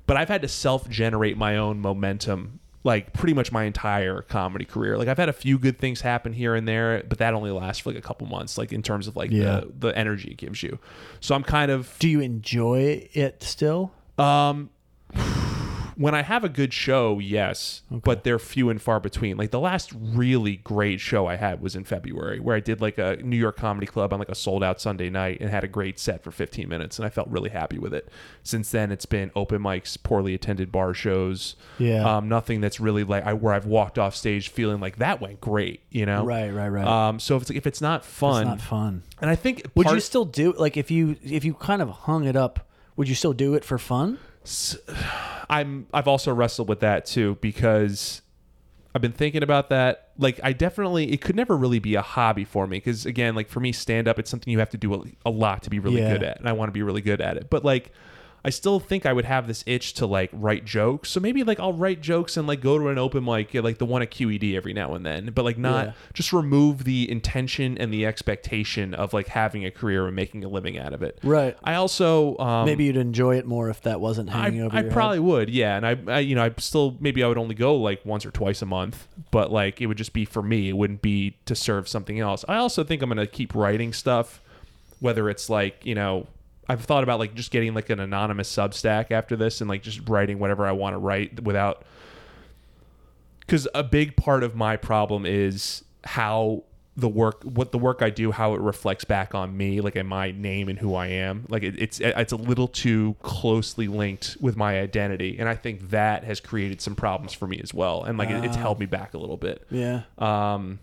but 0.06 0.16
I've 0.16 0.30
had 0.30 0.44
to 0.44 0.48
self 0.48 0.88
generate 0.90 1.38
my 1.38 1.58
own 1.58 1.80
momentum 1.82 2.60
like 2.84 3.12
pretty 3.14 3.34
much 3.34 3.52
my 3.52 3.64
entire 3.66 4.22
comedy 4.22 4.64
career. 4.66 4.98
Like 4.98 5.08
I've 5.08 5.18
had 5.18 5.30
a 5.30 5.34
few 5.34 5.58
good 5.60 5.78
things 5.80 6.02
happen 6.02 6.32
here 6.34 6.56
and 6.56 6.68
there, 6.68 7.04
but 7.08 7.18
that 7.18 7.34
only 7.34 7.52
lasts 7.52 7.82
for 7.82 7.90
like 7.90 7.98
a 8.00 8.02
couple 8.08 8.28
months, 8.28 8.58
like 8.58 8.72
in 8.72 8.82
terms 8.82 9.08
of 9.08 9.16
like 9.16 9.32
Yeah. 9.32 9.62
the 9.62 9.90
the 9.90 9.98
energy 9.98 10.32
it 10.32 10.38
gives 10.38 10.64
you. 10.64 10.80
So 11.20 11.36
I'm 11.36 11.44
kind 11.44 11.72
of 11.72 11.94
Do 12.00 12.08
you 12.08 12.22
enjoy 12.22 13.08
it 13.14 13.44
still? 13.44 13.92
um, 14.18 14.70
when 15.98 16.14
I 16.14 16.22
have 16.22 16.44
a 16.44 16.50
good 16.50 16.74
show, 16.74 17.18
yes, 17.18 17.82
but 17.90 18.24
they're 18.24 18.38
few 18.38 18.70
and 18.70 18.80
far 18.80 19.00
between. 19.00 19.36
Like 19.36 19.50
the 19.52 19.60
last 19.60 19.92
really 19.98 20.58
great 20.58 21.00
show 21.00 21.26
I 21.26 21.36
had 21.38 21.60
was 21.60 21.76
in 21.76 21.84
February, 21.86 22.40
where 22.40 22.56
I 22.56 22.60
did 22.60 22.82
like 22.82 23.00
a 23.00 23.16
New 23.24 23.36
York 23.36 23.58
Comedy 23.58 23.88
Club 23.88 24.14
on 24.14 24.20
like 24.20 24.30
a 24.30 24.36
sold 24.36 24.64
out 24.64 24.80
Sunday 24.80 25.10
night 25.10 25.40
and 25.42 25.50
had 25.50 25.64
a 25.64 25.68
great 25.68 25.98
set 26.00 26.24
for 26.24 26.30
15 26.32 26.70
minutes, 26.70 27.00
and 27.00 27.06
I 27.06 27.10
felt 27.10 27.28
really 27.30 27.50
happy 27.50 27.80
with 27.80 27.94
it. 27.96 28.10
Since 28.44 28.70
then, 28.72 28.92
it's 28.92 29.08
been 29.08 29.32
open 29.36 29.60
mics, 29.62 29.98
poorly 30.02 30.34
attended 30.36 30.72
bar 30.72 30.94
shows, 30.94 31.56
Yeah. 31.80 32.18
um, 32.18 32.30
nothing 32.30 32.62
that's 32.62 32.80
really 32.80 33.04
like 33.04 33.26
I, 33.26 33.34
where 33.34 33.54
I've 33.54 33.66
walked 33.66 33.98
off 33.98 34.16
stage 34.16 34.50
feeling 34.50 34.80
like 34.80 34.98
that 34.98 35.20
went 35.20 35.42
great, 35.42 35.82
you 35.90 36.06
know? 36.06 36.24
Right, 36.24 36.52
right, 36.52 36.70
right. 36.70 36.86
Um, 36.88 37.20
so 37.20 37.36
if 37.38 37.42
it's 37.42 37.52
if 37.52 37.66
it's 37.66 37.82
not 37.82 38.06
fun, 38.06 38.42
it's 38.44 38.48
not 38.50 38.62
fun. 38.62 39.02
and 39.20 39.30
I 39.32 39.36
think 39.36 39.64
Would 39.76 39.90
you 39.90 40.00
still 40.00 40.26
do 40.26 40.54
like 40.54 40.78
if 40.78 40.92
you 40.92 41.16
if 41.24 41.44
you 41.44 41.56
kind 41.56 41.82
of 41.82 41.90
hung 41.90 42.24
it 42.26 42.36
up? 42.36 42.68
Would 42.98 43.10
you 43.10 43.16
still 43.16 43.34
do 43.34 43.56
it 43.56 43.64
for 43.66 43.78
fun? 43.78 44.18
I'm 45.50 45.88
I've 45.94 46.08
also 46.08 46.34
wrestled 46.34 46.70
with 46.70 46.80
that 46.82 47.06
too 47.06 47.38
because 47.42 48.22
I've 48.96 49.02
been 49.02 49.12
thinking 49.12 49.44
about 49.44 49.70
that. 49.70 50.10
Like 50.18 50.40
I 50.44 50.54
definitely 50.54 51.12
it 51.12 51.22
could 51.22 51.36
never 51.36 51.56
really 51.56 51.80
be 51.80 51.96
a 51.96 52.02
hobby 52.02 52.44
for 52.46 52.68
me 52.68 52.78
because 52.78 53.06
again, 53.06 53.36
like 53.36 53.50
for 53.50 53.60
me 53.60 53.72
stand 53.72 54.08
up 54.08 54.20
it's 54.20 54.30
something 54.30 54.52
you 54.52 54.60
have 54.60 54.70
to 54.72 54.78
do 54.78 54.94
a, 54.94 55.04
a 55.26 55.30
lot 55.30 55.64
to 55.64 55.70
be 55.70 55.80
really 55.80 56.02
Yeah. 56.02 56.14
good 56.14 56.24
at 56.24 56.40
and 56.40 56.48
I 56.50 56.54
want 56.54 56.70
to 56.70 56.74
be 56.74 56.84
really 56.84 57.02
good 57.02 57.22
at 57.22 57.38
it. 57.38 57.50
But 57.50 57.64
like 57.64 57.92
I 58.48 58.50
still 58.50 58.80
think 58.80 59.06
I 59.06 59.12
would 59.12 59.26
have 59.26 59.46
this 59.46 59.62
itch 59.68 59.94
to 59.96 60.06
like 60.06 60.30
write 60.32 60.64
jokes. 60.64 61.10
So 61.10 61.20
maybe 61.20 61.44
like 61.44 61.60
I'll 61.60 61.74
write 61.74 62.00
jokes 62.00 62.38
and 62.38 62.48
like 62.48 62.62
go 62.62 62.80
to 62.80 62.88
an 62.88 62.98
open 62.98 63.26
mic, 63.26 63.54
like 63.54 63.78
the 63.78 63.86
one 63.86 64.02
at 64.02 64.10
QED 64.10 64.56
every 64.56 64.72
now 64.72 64.94
and 64.96 65.06
then, 65.06 65.32
but 65.36 65.44
like 65.44 65.58
not 65.58 65.88
Yeah. 65.88 65.94
just 66.14 66.32
remove 66.32 66.86
the 66.86 67.12
intention 67.12 67.78
and 67.78 67.94
the 67.94 68.06
expectation 68.06 68.94
of 68.94 69.12
like 69.12 69.28
having 69.28 69.66
a 69.66 69.70
career 69.72 70.08
and 70.08 70.16
making 70.16 70.46
a 70.46 70.48
living 70.48 70.78
out 70.78 70.94
of 70.94 71.04
it. 71.04 71.20
Right. 71.24 71.58
I 71.62 71.74
also 71.74 72.38
um, 72.38 72.66
Maybe 72.66 72.86
you'd 72.86 72.96
enjoy 72.96 73.36
it 73.38 73.46
more 73.46 73.70
if 73.70 73.82
that 73.82 74.00
wasn't 74.00 74.30
hanging 74.30 74.62
I, 74.62 74.66
over 74.66 74.78
I 74.78 74.84
probably 74.84 75.20
would, 75.20 75.50
yeah. 75.50 75.76
And 75.76 75.86
I, 75.86 75.98
I, 76.08 76.20
you 76.20 76.34
know, 76.34 76.46
I 76.46 76.54
still 76.58 76.96
maybe 77.02 77.24
I 77.24 77.28
would 77.28 77.38
only 77.38 77.56
go 77.56 77.76
like 77.76 78.06
once 78.06 78.26
or 78.26 78.32
twice 78.32 78.62
a 78.62 78.66
month, 78.66 79.10
but 79.30 79.52
like 79.52 79.82
it 79.82 79.88
would 79.88 79.98
just 79.98 80.14
be 80.14 80.24
for 80.24 80.42
me. 80.42 80.70
It 80.70 80.78
wouldn't 80.78 81.02
be 81.02 81.36
to 81.48 81.54
serve 81.54 81.90
something 81.90 82.18
else. 82.22 82.46
I 82.48 82.56
also 82.56 82.86
think 82.86 83.02
I'm 83.02 83.10
gonna 83.10 83.28
keep 83.28 83.54
writing 83.54 83.92
stuff, 83.92 84.42
whether 85.02 85.30
it's 85.30 85.50
like 85.50 85.86
you 85.86 85.96
know. 85.96 86.28
I've 86.70 86.84
thought 86.84 87.04
about 87.04 87.20
like 87.20 87.34
just 87.34 87.52
getting 87.52 87.74
like 87.74 87.90
an 87.90 88.00
anonymous 88.00 88.54
Substack 88.54 89.12
after 89.12 89.36
this 89.36 89.62
and 89.62 89.70
like 89.70 89.82
just 89.82 90.08
writing 90.10 90.40
whatever 90.40 90.66
I 90.66 90.72
want 90.74 90.94
to 90.94 90.98
write 90.98 91.42
without 91.44 91.84
because 93.40 93.68
a 93.74 93.84
big 93.84 94.18
part 94.18 94.44
of 94.44 94.56
my 94.56 94.76
problem 94.76 95.26
is 95.26 95.84
how 96.04 96.64
the 96.98 97.08
work 97.08 97.44
what 97.44 97.72
the 97.72 97.78
work 97.78 98.02
I 98.02 98.10
do 98.10 98.32
how 98.32 98.56
it 98.56 98.60
reflects 98.60 99.06
back 99.06 99.36
on 99.36 99.56
me 99.56 99.82
like 99.82 99.96
in 99.96 100.08
my 100.08 100.32
name 100.32 100.68
and 100.68 100.78
who 100.80 100.96
I 100.96 101.08
am. 101.08 101.46
Like 101.48 101.64
it, 101.64 101.76
it's 101.78 102.00
it's 102.00 102.32
a 102.32 102.38
little 102.38 102.68
too 102.68 103.16
closely 103.22 103.88
linked 103.88 104.36
with 104.42 104.58
my 104.58 104.80
identity 104.80 105.38
and 105.40 105.48
I 105.48 105.56
think 105.56 105.92
that 105.92 106.24
has 106.24 106.40
created 106.40 106.82
some 106.82 106.96
problems 106.96 107.34
for 107.34 107.48
me 107.48 107.60
as 107.64 107.74
well 107.74 108.04
and 108.04 108.18
like 108.18 108.30
it, 108.30 108.44
it's 108.44 108.56
held 108.56 108.80
me 108.80 108.88
back 108.88 109.14
a 109.14 109.18
little 109.18 109.38
bit. 109.38 109.66
Yeah. 109.70 110.02
um 110.18 110.80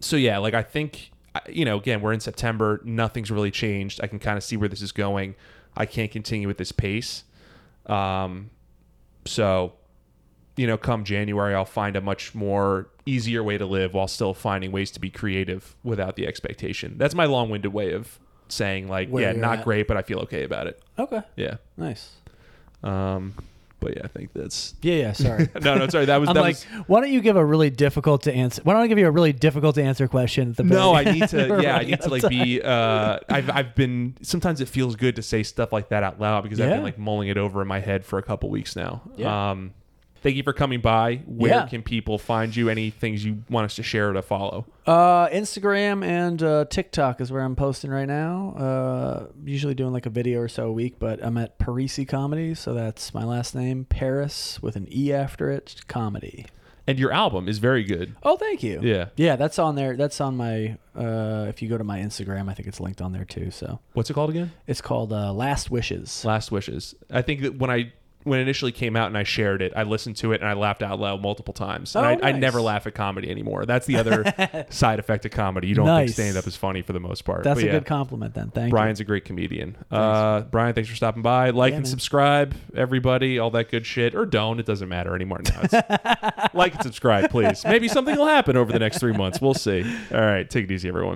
so 0.00 0.16
yeah 0.16 0.38
like 0.38 0.54
I 0.54 0.62
think 0.62 1.10
you 1.48 1.64
know 1.64 1.78
again 1.78 2.00
we're 2.00 2.12
in 2.12 2.20
September 2.20 2.80
nothing's 2.84 3.30
really 3.30 3.50
changed 3.50 4.00
I 4.02 4.06
can 4.06 4.18
kind 4.18 4.36
of 4.36 4.44
see 4.44 4.56
where 4.56 4.68
this 4.68 4.82
is 4.82 4.92
going 4.92 5.34
I 5.76 5.86
can't 5.86 6.10
continue 6.10 6.46
with 6.46 6.58
this 6.58 6.72
pace 6.72 7.24
um 7.86 8.50
so 9.26 9.74
you 10.56 10.66
know, 10.66 10.76
come 10.76 11.04
January, 11.04 11.54
I'll 11.54 11.64
find 11.64 11.96
a 11.96 12.00
much 12.00 12.34
more 12.34 12.88
easier 13.06 13.42
way 13.42 13.58
to 13.58 13.66
live 13.66 13.94
while 13.94 14.08
still 14.08 14.34
finding 14.34 14.70
ways 14.70 14.90
to 14.92 15.00
be 15.00 15.10
creative 15.10 15.74
without 15.82 16.16
the 16.16 16.26
expectation. 16.26 16.94
That's 16.96 17.14
my 17.14 17.24
long-winded 17.24 17.72
way 17.72 17.92
of 17.92 18.18
saying, 18.48 18.88
like, 18.88 19.08
Where 19.08 19.32
yeah, 19.32 19.40
not 19.40 19.58
at. 19.58 19.64
great, 19.64 19.88
but 19.88 19.96
I 19.96 20.02
feel 20.02 20.20
okay 20.20 20.44
about 20.44 20.66
it. 20.66 20.80
Okay. 20.98 21.22
Yeah. 21.36 21.56
Nice. 21.76 22.12
Um, 22.82 23.34
but 23.80 23.96
yeah, 23.96 24.02
I 24.04 24.08
think 24.08 24.30
that's 24.34 24.74
Yeah, 24.82 24.94
yeah. 24.94 25.12
Sorry. 25.12 25.48
no, 25.62 25.74
no, 25.76 25.88
sorry. 25.88 26.06
That 26.06 26.18
was 26.18 26.28
I'm 26.28 26.34
that 26.34 26.40
like, 26.40 26.54
was. 26.56 26.84
why 26.86 27.00
don't 27.00 27.10
you 27.10 27.20
give 27.20 27.36
a 27.36 27.44
really 27.44 27.70
difficult 27.70 28.22
to 28.22 28.32
answer? 28.32 28.62
Why 28.64 28.72
don't 28.74 28.82
I 28.82 28.86
give 28.86 28.98
you 28.98 29.06
a 29.06 29.10
really 29.10 29.32
difficult 29.32 29.74
to 29.76 29.82
answer 29.82 30.08
question 30.08 30.50
at 30.50 30.56
the 30.56 30.64
No, 30.64 30.94
I 30.94 31.04
need 31.04 31.28
to. 31.28 31.58
Yeah, 31.62 31.76
I 31.76 31.84
need 31.84 32.00
to 32.00 32.08
like 32.08 32.28
be. 32.28 32.60
Uh, 32.62 33.18
I've 33.28 33.50
I've 33.50 33.74
been. 33.74 34.16
Sometimes 34.22 34.60
it 34.60 34.68
feels 34.68 34.96
good 34.96 35.16
to 35.16 35.22
say 35.22 35.42
stuff 35.42 35.72
like 35.72 35.88
that 35.90 36.02
out 36.02 36.20
loud 36.20 36.42
because 36.42 36.60
I've 36.60 36.68
Yeah. 36.70 36.76
been 36.76 36.84
like 36.84 36.98
mulling 36.98 37.28
it 37.28 37.36
over 37.36 37.60
in 37.62 37.68
my 37.68 37.80
head 37.80 38.04
for 38.04 38.18
a 38.18 38.22
couple 38.22 38.50
weeks 38.50 38.74
now. 38.76 39.02
Yeah. 39.16 39.50
Um, 39.50 39.74
thank 40.24 40.34
you 40.34 40.42
for 40.42 40.52
coming 40.52 40.80
by. 40.80 41.18
Where 41.26 41.52
Yeah. 41.52 41.66
can 41.66 41.82
people 41.84 42.18
find 42.18 42.54
you? 42.56 42.68
Any 42.68 42.90
things 42.90 43.24
you 43.24 43.44
want 43.48 43.66
us 43.66 43.76
to 43.76 43.84
share 43.84 44.10
or 44.10 44.14
to 44.14 44.22
follow? 44.22 44.66
Uh, 44.84 45.28
Instagram 45.28 46.04
and 46.04 46.42
uh, 46.42 46.64
TikTok 46.68 47.20
is 47.20 47.30
where 47.30 47.42
I'm 47.42 47.54
posting 47.54 47.92
right 47.92 48.08
now. 48.08 48.54
Uh, 48.56 49.26
usually 49.44 49.74
doing 49.74 49.92
like 49.92 50.06
a 50.06 50.10
video 50.10 50.40
or 50.40 50.48
so 50.48 50.66
a 50.66 50.72
week, 50.72 50.98
but 50.98 51.22
I'm 51.24 51.36
at 51.38 51.58
Parise 51.60 52.08
Comedy, 52.08 52.54
so 52.56 52.74
that's 52.74 53.14
my 53.14 53.22
last 53.24 53.54
name, 53.54 53.84
Paris 53.84 54.60
with 54.60 54.74
an 54.74 54.88
E 54.90 55.12
after 55.12 55.48
it, 55.52 55.82
comedy. 55.86 56.46
And 56.86 56.98
your 56.98 57.12
album 57.12 57.48
is 57.48 57.58
very 57.60 57.82
good. 57.82 58.14
Oh, 58.22 58.36
thank 58.36 58.62
you. 58.62 58.78
Yeah. 58.82 59.06
Yeah, 59.16 59.36
that's 59.36 59.58
on 59.58 59.74
there. 59.74 59.96
That's 59.96 60.20
on 60.20 60.36
my. 60.36 60.76
Uh, 60.94 61.46
if 61.48 61.62
you 61.62 61.68
go 61.70 61.78
to 61.78 61.84
my 61.84 61.98
Instagram, 62.00 62.50
I 62.50 62.52
think 62.54 62.68
it's 62.68 62.78
linked 62.78 63.00
on 63.00 63.12
there 63.12 63.24
too. 63.24 63.50
So 63.50 63.80
What's 63.94 64.10
it 64.10 64.12
called 64.12 64.28
again? 64.28 64.52
it's 64.66 64.82
called 64.82 65.10
uh, 65.10 65.32
Last 65.32 65.70
Wishes. 65.70 66.26
Last 66.26 66.52
Wishes. 66.52 66.94
I 67.10 67.22
think 67.22 67.40
that 67.40 67.58
when 67.58 67.70
I 67.70 67.92
when 68.24 68.40
it 68.40 68.42
initially 68.42 68.72
came 68.72 68.96
out 68.96 69.06
and 69.08 69.16
I 69.16 69.22
shared 69.22 69.62
it, 69.62 69.72
I 69.76 69.84
listened 69.84 70.16
to 70.16 70.32
it 70.32 70.40
and 70.40 70.48
I 70.48 70.54
laughed 70.54 70.82
out 70.82 70.98
loud 70.98 71.22
multiple 71.22 71.54
times. 71.54 71.94
And 71.94 72.04
Oh, 72.04 72.26
I, 72.26 72.30
I 72.30 72.32
never 72.32 72.60
laugh 72.60 72.86
at 72.86 72.94
comedy 72.94 73.30
anymore. 73.30 73.64
That's 73.66 73.86
the 73.86 73.96
other 73.96 74.66
side 74.70 74.98
effect 74.98 75.24
of 75.24 75.30
comedy. 75.30 75.68
You 75.68 75.74
don't 75.74 75.86
Nice. 75.86 76.08
think 76.08 76.14
stand 76.14 76.36
up 76.36 76.46
is 76.46 76.56
funny 76.56 76.82
for 76.82 76.92
the 76.92 77.00
most 77.00 77.22
part. 77.24 77.44
That's 77.44 77.56
But 77.60 77.64
a 77.64 77.66
yeah, 77.66 77.72
good 77.72 77.86
compliment 77.86 78.34
then. 78.34 78.50
Thank 78.50 78.70
Brian's 78.70 79.00
a 79.00 79.04
great 79.04 79.24
comedian. 79.24 79.76
Uh, 79.90 80.40
Brian, 80.42 80.74
thanks 80.74 80.90
for 80.90 80.96
stopping 80.96 81.22
by. 81.22 81.50
Like 81.50 81.70
Yeah, 81.72 81.76
and 81.76 81.84
man. 81.84 81.90
subscribe, 81.90 82.54
everybody. 82.74 83.38
All 83.38 83.50
that 83.52 83.70
good 83.70 83.86
shit, 83.86 84.14
or 84.14 84.26
don't. 84.26 84.58
It 84.58 84.66
doesn't 84.66 84.88
matter 84.88 85.14
anymore 85.14 85.40
now. 85.44 85.84
Like 86.54 86.74
and 86.74 86.82
subscribe, 86.82 87.30
please. 87.30 87.64
Maybe 87.64 87.88
something 87.88 88.16
will 88.16 88.26
happen 88.26 88.56
over 88.56 88.72
the 88.72 88.78
next 88.78 88.98
three 88.98 89.12
months. 89.12 89.40
We'll 89.40 89.54
see. 89.54 89.82
All 90.12 90.20
right, 90.20 90.48
take 90.48 90.64
it 90.64 90.70
easy, 90.70 90.88
everyone. 90.88 91.12